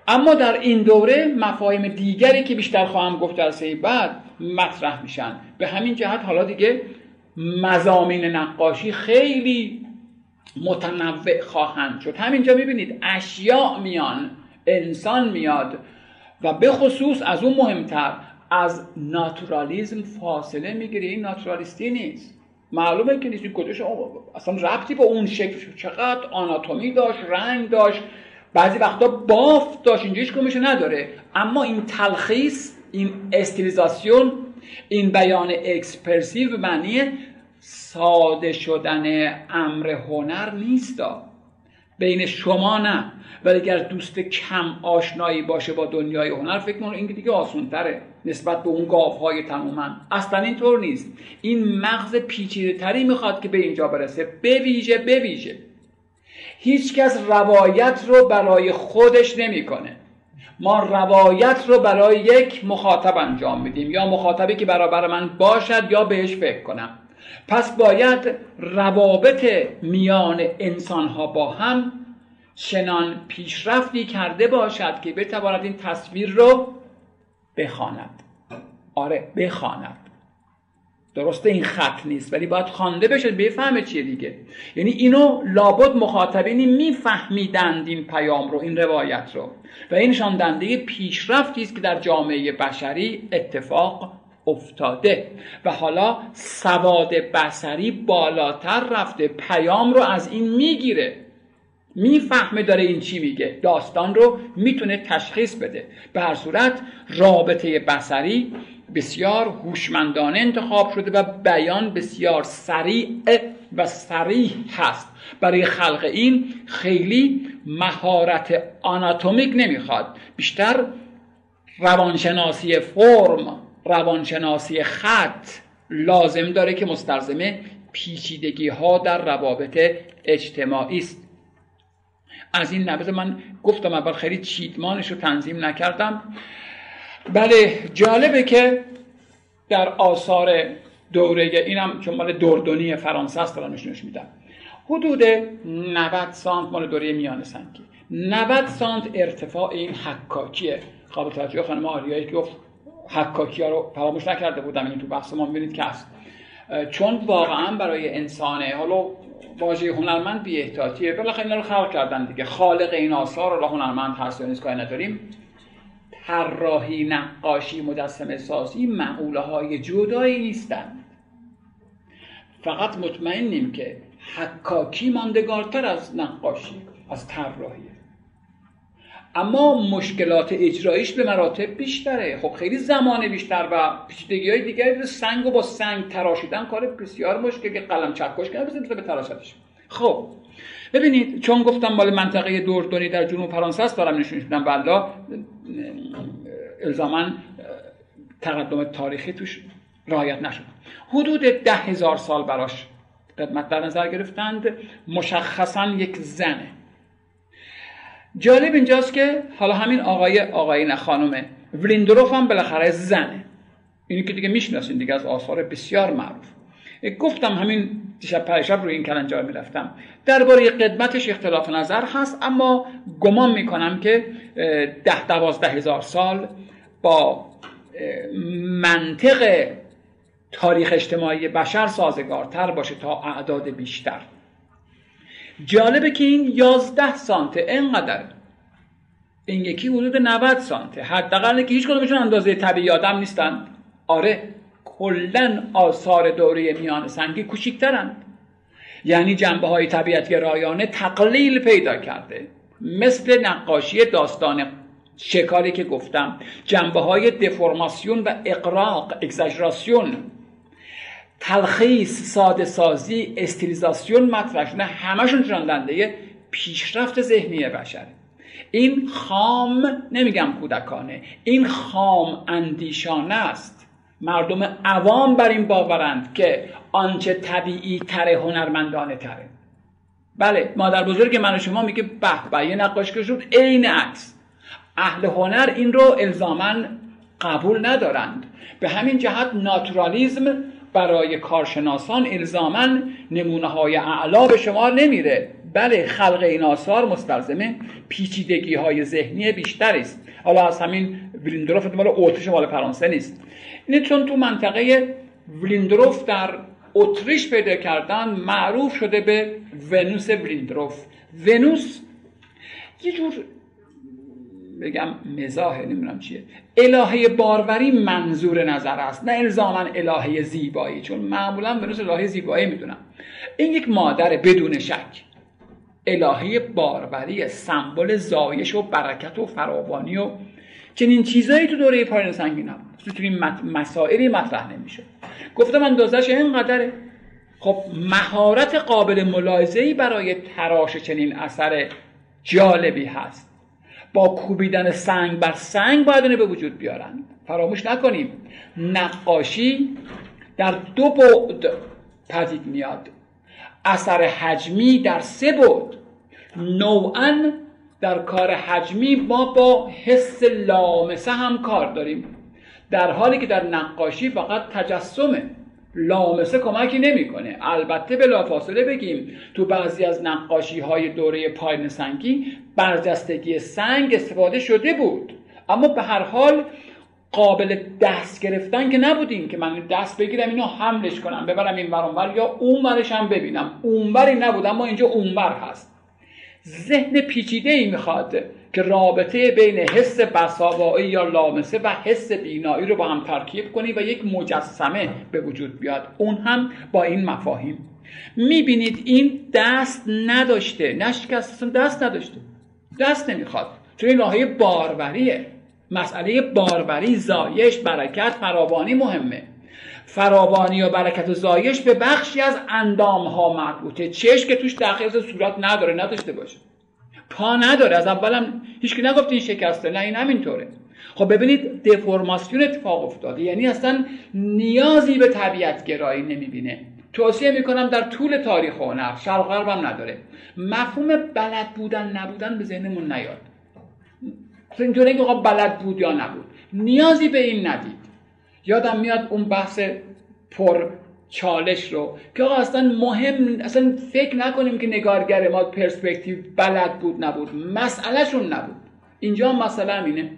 [0.08, 5.36] اما در این دوره مفاهیم دیگری که بیشتر خواهم گفت در بعد مطرح میشن.
[5.58, 6.82] به همین جهت حالا دیگه
[7.38, 9.86] مزامین نقاشی خیلی
[10.64, 12.18] متنوع خواهند شد.
[12.18, 14.32] همینجا می‌بینید اشیاء میان
[14.68, 15.78] انسان میاد.
[16.44, 18.14] و به خصوص از اون مهمتر
[18.52, 22.38] از ناتورالیزم فاصله می‌گیره این ناتورالیستی نیست.
[22.72, 23.44] معلومه که نیست.
[23.44, 23.82] کدش
[24.36, 28.04] اصلا ربطی به اون شکل چقدر آناتومی داشت رنگ داشت.
[28.54, 30.04] بعضی وقتا بافت داشت.
[30.06, 31.10] اینجا هیچ نداره.
[31.36, 34.32] اما این تلخیص این استیلیزاسیون
[34.90, 37.02] این بیان اکسپرسیو معنی
[37.60, 41.02] ساده شدن امر هنر نیست.
[42.02, 43.12] بین شما نه.
[43.46, 48.02] ولی اگر دوست کم آشنایی باشه با دنیای هنر فکر کنم این دیگه آسون تره
[48.26, 51.14] نسبت به اون گاوهای تماما اصلا اینطور نیست.
[51.42, 54.28] این مغز پیچیده تری می‌خواد که به اینجا برسه.
[54.44, 55.56] بویژه بویژه.
[56.60, 59.96] هیچکس روایت رو برای خودش نمی‌کنه.
[60.60, 63.92] ما روایت رو برای یک مخاطب انجام میدیم.
[63.92, 66.98] یا مخاطبی که برابر من باشد یا بهش فکر کنم.
[67.48, 69.46] پس باید روابط
[69.82, 71.92] میان انسان ها با هم
[72.56, 76.74] چنان پیشرفتی کرده باشد که بتواند این تصویر رو
[77.58, 78.24] بخواند.
[78.96, 79.98] آره بخواند.
[81.16, 84.36] درسته این خط نیست ولی باید خوانده بشه بفهمه چیه دیگه.
[84.76, 89.50] یعنی اینو لابد مخاطبینی میفهمیدند این پیام رو این روایت رو.
[89.92, 95.32] و این نشان پیشرفتی است که در جامعه بشری اتفاق افتاده.
[95.66, 101.16] و حالا سواد بسری بالاتر رفته پیام رو از این می‌گیره.
[101.96, 103.60] می‌فهمه داره این چی میگه.
[103.62, 105.86] داستان رو می‌تونه تشخیص بده.
[106.14, 108.54] به هر صورت رابطه بسری
[108.96, 113.10] بسیار هوشمندانه انتخاب شده و بیان بسیار سریع
[113.78, 115.08] و سریح هست.
[115.42, 120.08] برای خلق این خیلی مهارت آناتومیک نمی‌خواد.
[120.36, 120.86] بیشتر
[121.80, 125.48] روانشناسی فرم روانشناسی خط
[125.90, 127.40] لازم داره که مستلزم
[127.92, 129.96] پیچیدگی ها در روابط
[130.26, 131.28] اجتماعی است.
[132.54, 136.22] از این نبض من گفتم اول خیلی چیدمانش رو تنظیم نکردم.
[137.34, 138.84] بله جالبه که
[139.70, 140.50] در آثار
[141.14, 144.28] دوره اینم چون مال دوردونی فرانسه است دارم نشونش میدم.
[144.86, 147.84] حدود 90 سانت مال دوره میان سنگی.
[148.12, 150.80] 90 سانت ارتفاع این حکاکیه.
[151.12, 152.52] قابل توجه خانم آریایی که گفت
[153.14, 155.46] حکاکی ها رو فراموش نکرده بودم این تو بحث ما.
[155.46, 156.08] می‌بینید که هست.
[156.92, 159.06] چون واقعا برای انسانه حالا
[159.60, 161.14] واژه هنرمند بی احتیاطیه.
[161.14, 162.46] بالاخره اینا رو خلق کردن دیگه.
[162.46, 165.20] خالق این آثار رو هنرمند هست یا نیست کاری نداریم.
[166.28, 171.04] طراحی نقاشی مجسمه سازی معقوله های جدایی نیستند.
[172.64, 173.98] فقط مطمئنیم که
[174.36, 177.91] حکاکی ماندگارتر از نقاشی از طراحی
[179.36, 182.40] اما مشکلات اجراییش به مراتب بیشتره.
[182.42, 187.42] خب خیلی زمان بیشتر و پیچیدگی های دیگری سنگ و با سنگ تراشیدن کار بسیار
[187.42, 189.56] مشکل که قلم چکش کنه بزنید به تراشتش.
[189.90, 190.28] خب
[190.94, 195.14] ببینید چون گفتم مال منطقه دوردونی در جنوب فرانسه است دارم نشونش میدم بلا
[196.84, 197.30] الزاما
[198.42, 199.62] تقدم تاریخی توش
[200.08, 200.64] رعایت نشد.
[201.10, 202.88] حدود ده هزار سال براش
[203.38, 204.78] قدمت در نظر گرفتند.
[205.08, 206.68] مشخصا یک زنه.
[208.42, 211.46] جالب اینجاست که حالا همین آقای آقای نه خانومه.
[211.74, 213.46] ولیندروف هم بالاخره زنه.
[214.08, 216.48] اینی که دیگه می‌شناسین دیگه از آثار بسیار معروف.
[217.20, 217.90] گفتم همین
[218.20, 219.92] دیشب پریشب روی این کلنجار می‌رفتم.
[220.26, 222.86] درباره قدمتش اختلاف نظر هست اما
[223.20, 224.26] گمان می‌کنم که
[225.04, 226.48] ده دوازده هزار سال
[227.02, 227.46] با
[228.82, 229.68] منطق
[230.52, 234.20] تاریخ اجتماعی بشر سازگارتر باشه تا اعداد بیشتر.
[235.66, 238.24] جالبه که این یازده سانته اینقدر
[239.46, 241.04] این یکی حدود 90 سانته.
[241.04, 243.68] حداقل که هیچ کدومشون اندازه طبیعی آدم نیستن.
[244.08, 244.44] آره
[244.86, 248.26] کلا آثار دوره میان سنگی کوچیکترند
[249.06, 252.48] یعنی جنبه های طبیعت گرایانه تقلیل پیدا کرده.
[252.82, 254.66] مثل نقاشی داستان
[255.18, 256.40] شکاری که گفتم.
[256.66, 260.18] جنبه های دفرماسیون و اقراق اگزاجراسیون.
[261.42, 266.16] تلخیص ساده سازی استیلیزاسیون مطرح نه همشون جاندنده
[266.52, 268.08] پیشرفت ذهنی بشره
[268.72, 273.88] این خام نمیگم کودکانه این خام اندیشانه است.
[274.22, 279.50] مردم عوام بر این باورند که آنچه طبیعی تره هنرمندانه تره
[280.38, 284.36] بله مادر بزرگ من و شما میگه به به یه نقاش شد عین عکس.
[284.98, 286.74] اهل هنر این رو الزاما
[287.42, 288.46] قبول ندارند.
[288.80, 290.64] به همین جهت ناتورالیزم
[290.94, 293.00] برای کارشناسان الزاما
[293.32, 295.48] نمونه های اعلا به شما نمیره.
[295.74, 297.76] بله خلق این آثار مستلزمه
[298.10, 300.28] پیچیدگی های ذهنی بیشتری است.
[300.44, 303.42] حالا از همین ولیندروف مال اتریش مال فرانسه نیست.
[303.88, 305.16] اینه چون تو منطقه
[305.62, 306.50] ولیندروف در
[306.94, 309.56] اتریش پیدا کردن معروف شده به
[309.92, 311.06] ونوس ولیندروف
[311.48, 312.00] ونوس
[313.04, 313.34] یه جور
[314.82, 316.44] بگم مزاح نمی‌دونم چیه.
[316.78, 322.98] الهه باروری منظور نظر است نه الزاما الهه زیبایی چون معمولا ونوس الهه زیبایی می‌دونم.
[323.58, 325.24] این یک مادر بدون شک.
[326.08, 330.30] الهه باروری سمبل زایش و برکت و فراوانی و
[330.96, 335.04] چنین چیزایی تو دوره پایان سنگی نبود تو این مسائلی مطرح نمیشه.
[335.56, 336.94] گفتم اندازش اینقدره.
[337.60, 337.78] خب
[338.10, 341.88] مهارت قابل ملاحظه‌ای برای تراش چنین اثر
[342.44, 343.51] جالبی هست.
[344.14, 347.24] با کوبیدن سنگ بر سنگ باید اینو به وجود بیارن.
[347.48, 348.32] فراموش نکنیم.
[348.78, 349.98] نقاشی
[350.58, 351.74] در دو بعد
[352.30, 353.10] پدید میاد.
[353.86, 355.98] اثر حجمی در سه بعد.
[356.56, 357.52] نوعا
[358.02, 362.36] در کار حجمی ما با حس لامسه هم کار داریم.
[362.92, 365.50] در حالی که در نقاشی فقط تجسمه.
[365.96, 367.58] لامسه کمکی نمی‌کنه.
[367.62, 372.46] البته بلافاصله بگیم تو بعضی از نقاشی های دوره پایین سنگی
[372.76, 375.34] برجستگی سنگ استفاده شده بود.
[375.70, 376.64] اما به هر حال
[377.32, 382.34] قابل دست گرفتن که نبودیم که من دست بگیرم اینو حملش کنم ببرم این ور
[382.36, 383.72] یا اون ورش هم ببینم.
[383.82, 385.91] اونوری نبود اما اینجا اونور هست.
[386.68, 392.96] ذهن پیچیده ای می‌خواد که رابطه بین حس بساوایی یا لامسه و حس بینایی رو
[392.96, 396.08] با هم ترکیب کنی و یک مجسمه به وجود بیاد.
[396.18, 397.78] اون هم با این مفاهیم.
[398.36, 400.94] می‌بینید این دست نداشته.
[400.94, 402.38] نشکست دست نداشته.
[403.00, 403.68] دست نمی‌خواد.
[403.98, 405.46] چون این راهی باروریه.
[405.92, 409.44] مسئله باروری زایش برکت فراوانی مهمه.
[410.16, 414.10] فراوانی و برکت و زایش به بخشی از اندام ها مربوطه.
[414.10, 416.58] چشم که توش داخل صورت نداره نداشته باشه.
[417.30, 417.98] پا نداره.
[417.98, 419.90] از اولم هیچکی نگفت این شکسته.
[419.90, 420.68] نه این همینطوره.
[421.16, 423.42] خب ببینید دفرماسیون اتفاق افتاده.
[423.42, 426.80] یعنی اصلا نیازی به طبیعت گرایی نمی‌بینه.
[427.14, 430.18] توصیه می‌کنم در طول تاریخ هنر شرق غربم نداره.
[430.58, 433.42] مفهوم بلد بودن نبودن به ذهنمون نیاد.
[434.80, 436.46] اینطوری که بلد بود یا نبود.
[436.74, 438.01] نیازی به این ندید.
[438.66, 439.80] یادم میاد اون بحث
[440.52, 440.90] پر
[441.30, 447.26] چالش رو که آقا اصلا مهم اصلا فکر نکنیم که نگارگر ما پرسپکتیو بلد بود
[447.26, 447.56] نبود.
[447.56, 448.76] مسئلهشون نبود.
[449.20, 450.32] اینجا مسئله اینه.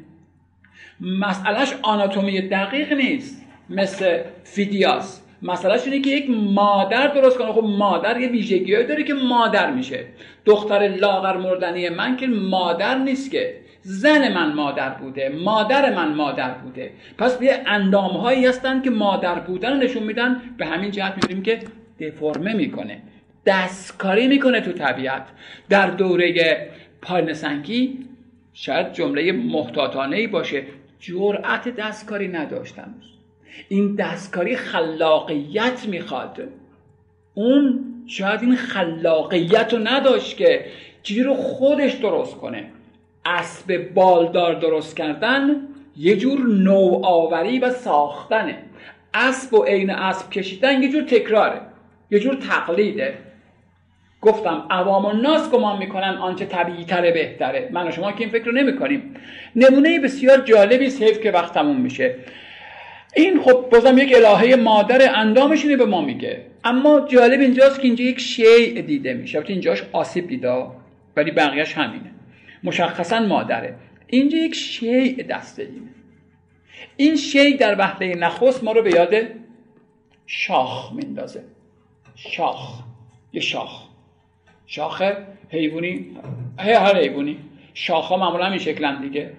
[1.02, 3.46] مسئلهش آناتومی دقیق نیست.
[3.70, 5.22] مثل فیدیاس.
[5.42, 7.52] مسئلهش اینه که یک مادر درست کنه.
[7.52, 10.06] خب مادر یه ویژگیهایی داره که مادر میشه.
[10.46, 13.63] دختر لاغر مردنی من که مادر نیست که.
[13.86, 16.92] زن من مادر بوده مادر من مادر بوده.
[17.18, 21.60] پس یه اندام هایی هستن که مادر بودن نشون میدن به همین جهت می‌بینیم که
[22.00, 23.02] دفرمه می‌کنه
[23.46, 25.28] دستکاری می‌کنه تو طبیعت.
[25.70, 26.68] در دوره
[27.02, 28.00] پارنسنگی
[28.54, 30.64] شاید جمله محتاطانه ای باشه
[31.00, 32.96] جرأت دستکاری نداشتن
[33.70, 36.44] این دستکاری خلاقیت می‌خواد.
[37.34, 40.66] اون شاید این خلاقیت رو نداشت که
[41.04, 42.66] چیزی رو خودش درست کنه.
[43.26, 48.58] اسب بالدار درست کردن یه جور نوآوری و ساختنه.
[49.14, 51.62] اسب و عین اسب کشیدن یه جور تکراره
[52.12, 53.14] یه جور تقلیده.
[54.22, 57.70] گفتم عوام و ناس گمان می‌کنن آنچه طبیعی تره بهتره.
[57.72, 59.16] من و شما که این فکر رو نمی کنیم
[59.56, 62.16] نمونه بسیار جالبی است حیف که وقت تموم میشه.
[63.16, 66.42] این خب بازم یک الهه مادر اندامش به ما میگه.
[66.64, 69.44] اما جالب اینجاست که اینجا یک شیء دیده میشه.
[69.48, 70.66] اینجاش آسیب دیده
[71.16, 72.13] ولی بقیهش همینه.
[72.64, 73.76] مشخصا مادره.
[74.08, 75.90] اینجا یک شیء دسته اینه
[76.98, 79.14] این شیء در وحله نخست ما رو به یاد
[80.26, 81.44] شاخ میندازه.
[82.16, 82.84] شاخ.
[83.34, 83.88] یه شاخ.
[84.66, 85.02] شاخ
[85.50, 86.18] حیوانی.
[86.60, 87.38] هر حیوانی.
[87.74, 89.34] شاخ ها معمولا این شکلن دیگه.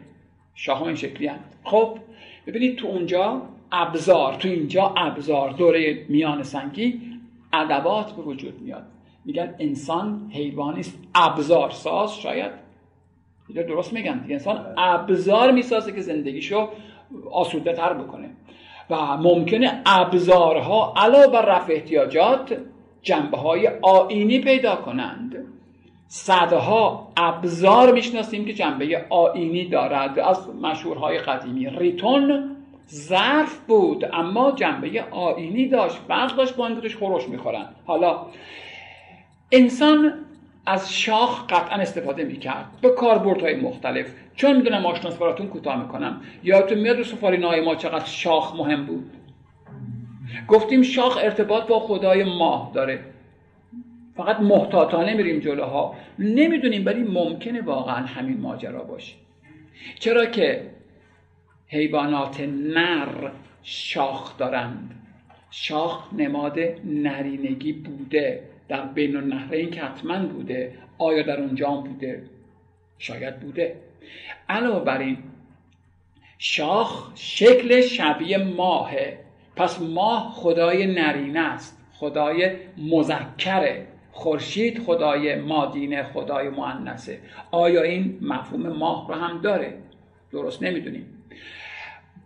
[0.54, 1.38] شاخ ها این شکلی هم.
[1.64, 1.98] خب
[2.46, 7.00] ببینید تو اونجا ابزار تو اینجا ابزار دوره میان سنگی
[7.52, 8.86] ادوات به وجود میاد.
[9.24, 12.63] میگن انسان حیوانی است ابزار ساز شاید.
[13.52, 14.18] درست میگن.
[14.18, 16.68] دیگه انسان ابزار می‌سازه که زندگیشو
[17.32, 18.30] آسوده تر بکنه.
[18.90, 22.56] و ممکنه ابزارها علاوه بر رفع احتیاجات
[23.02, 25.36] جنبه های آینی پیدا کنند.
[26.06, 30.18] صدها ابزار می‌شناسیم که جنبه آینی دارد.
[30.18, 31.66] از مشهورهای قدیمی.
[31.66, 32.56] ریتون
[32.90, 35.96] ظرف بود اما جنبه آینی داشت.
[36.08, 38.26] فرق داشت با اینکه خورش می‌خورن حالا
[39.52, 40.12] انسان
[40.66, 42.66] از شاخ قطعا استفاده می‌کرد.
[42.82, 44.14] به کاربردهای مختلف.
[44.34, 46.20] چون می‌دونم آشناس براتون کوتاه می‌کنم.
[46.42, 49.10] یادتون میاد رو سفالینای ما چقدر شاخ مهم بود؟
[50.48, 53.00] گفتیم شاخ ارتباط با خدای ماه داره.
[54.16, 55.96] فقط محتاطانه میریم جلوها.
[56.18, 59.14] نمی‌دونیم ولی ممکنه واقعا همین ماجرا باشه.
[59.98, 60.70] چرا که
[61.68, 62.40] حیوانات
[62.74, 63.30] نر
[63.62, 64.90] شاخ دارند.
[65.50, 68.53] شاخ نماد نرینگی بوده.
[68.68, 72.22] در بین النهرین که حتما بوده آیا در اونجا هم بوده؟
[72.98, 73.76] شاید بوده.
[74.48, 75.18] علاوه بر این
[76.38, 79.18] شاخ شکل شبیه ماهه.
[79.56, 83.86] پس ماه خدای نرینه است خدای مذکره.
[84.12, 87.18] خورشید خدای مادینه خدای مؤنثه.
[87.50, 89.78] آیا این مفهوم ماه رو هم داره؟
[90.32, 91.06] درست نمی‌دونیم.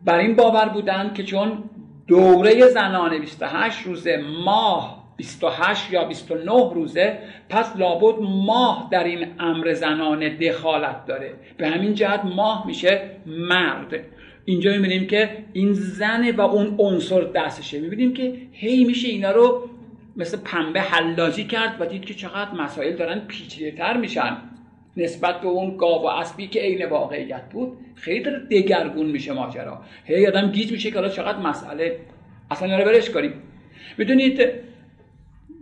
[0.04, 1.64] بر این باور بودن که چون
[2.06, 4.08] دوره زنانه 28 روز
[4.44, 11.34] ماه 28 یا 29 روزه پس لابد ماه در این امر زنانه دخالت داره.
[11.56, 14.00] به همین جهت ماه میشه مرد.
[14.44, 17.80] اینجا می‌بینیم که این زنه و اون عنصر دستشه.
[17.80, 19.70] می‌بینیم که هی میشه اینا رو
[20.16, 24.36] مثل پنبه حلاجی کرد و دید که چقدر مسائل دارن پیچیده تر میشن.
[24.96, 29.80] نسبت به اون گاو و اسبی که عین واقعیت بود خیلی داره دگرگون میشه ماجرا.
[30.04, 31.98] هی آدم گیج میشه که حالا چقدر مسئله.
[32.50, 33.32] اصلا رو برش کنیم.
[33.98, 34.68] بدونید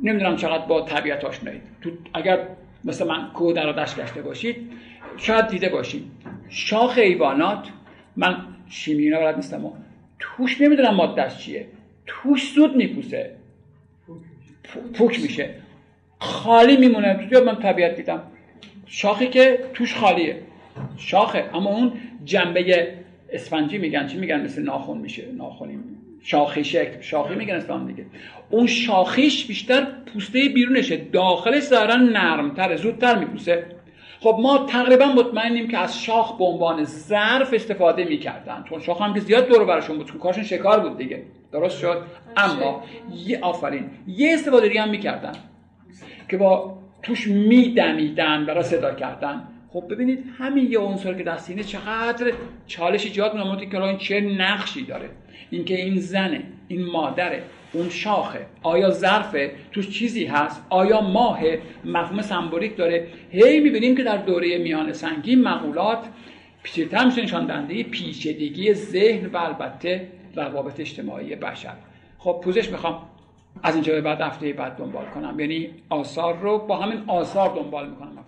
[0.02, 1.62] نمی‌دونم چقدر با طبیعت آشنایید.
[1.81, 2.39] تو اگر
[2.84, 4.73] مثل من کوه در دشت گشته باشید
[5.16, 6.10] شاید دیده باشید.
[6.49, 7.68] شاخ ایوانات
[8.16, 8.36] من
[8.68, 9.73] شیمی اینا بلد نیستم.
[10.18, 11.66] توش نمی‌دونم مادهش چیه.
[12.07, 13.36] توش زود میپوسه.
[14.94, 15.50] پوک میشه.
[16.18, 17.28] خالی میمونه.
[17.31, 18.23] تو من طبیعت دیدم.
[18.86, 20.42] شاخی که توش خالیه.
[20.97, 21.50] شاخه.
[21.55, 21.92] اما اون
[22.25, 22.94] جنبه
[23.33, 24.07] اسفنجی میگن.
[24.07, 25.33] چی میگن؟ مثل ناخون میشه.
[25.33, 25.78] ناخونی
[26.23, 27.01] شاخی شکل.
[27.01, 28.07] شاخی میگن اسلام دیگه.
[28.51, 30.97] اون شاخیش بیشتر پوسته بیرونشه.
[30.97, 33.67] داخلش ظاهرا نرمتره زودتر میپوسه.
[34.20, 38.65] خب ما تقریبا مطمئنیم که از شاخ به عنوان ظرف استفاده می‌کردن.
[38.69, 40.07] چون شاخ هم که زیاد دور براشون بود.
[40.07, 41.23] چون کارشون شکار بود دیگه.
[41.53, 42.03] درست شد؟
[42.36, 42.83] اما
[43.27, 43.91] یه آفرین.
[44.07, 45.33] یه استفاده هم می‌کردن
[46.31, 49.43] که با توش میدمیدن برای صدا کردن.
[49.73, 52.33] خب ببینید همین یه عنصر که دستینه چقدر
[52.67, 55.09] چالش ایجاد می‌کنه که این چه نقشی داره.
[55.50, 57.42] اینکه این زنه این مادره
[57.73, 58.47] اون شاخه.
[58.62, 61.41] آیا ظرفه؟ توش چیزی هست؟ آیا ماه
[61.84, 63.07] مفهوم سمبولیک داره.
[63.31, 65.99] هی می‌بینیم که در دوره میان سنگی مقولات
[66.62, 71.75] پیچیده‌تر میشه نشان دهنده پیچیدگی ذهن و البته روابط اجتماعی بشر.
[72.18, 73.02] خب پوزش می‌خوام
[73.62, 75.41] از اینجا به بعد هفته بعد دنبال کنم.
[75.41, 78.25] یعنی آثار رو با همین آثار دنبال می‌کنم.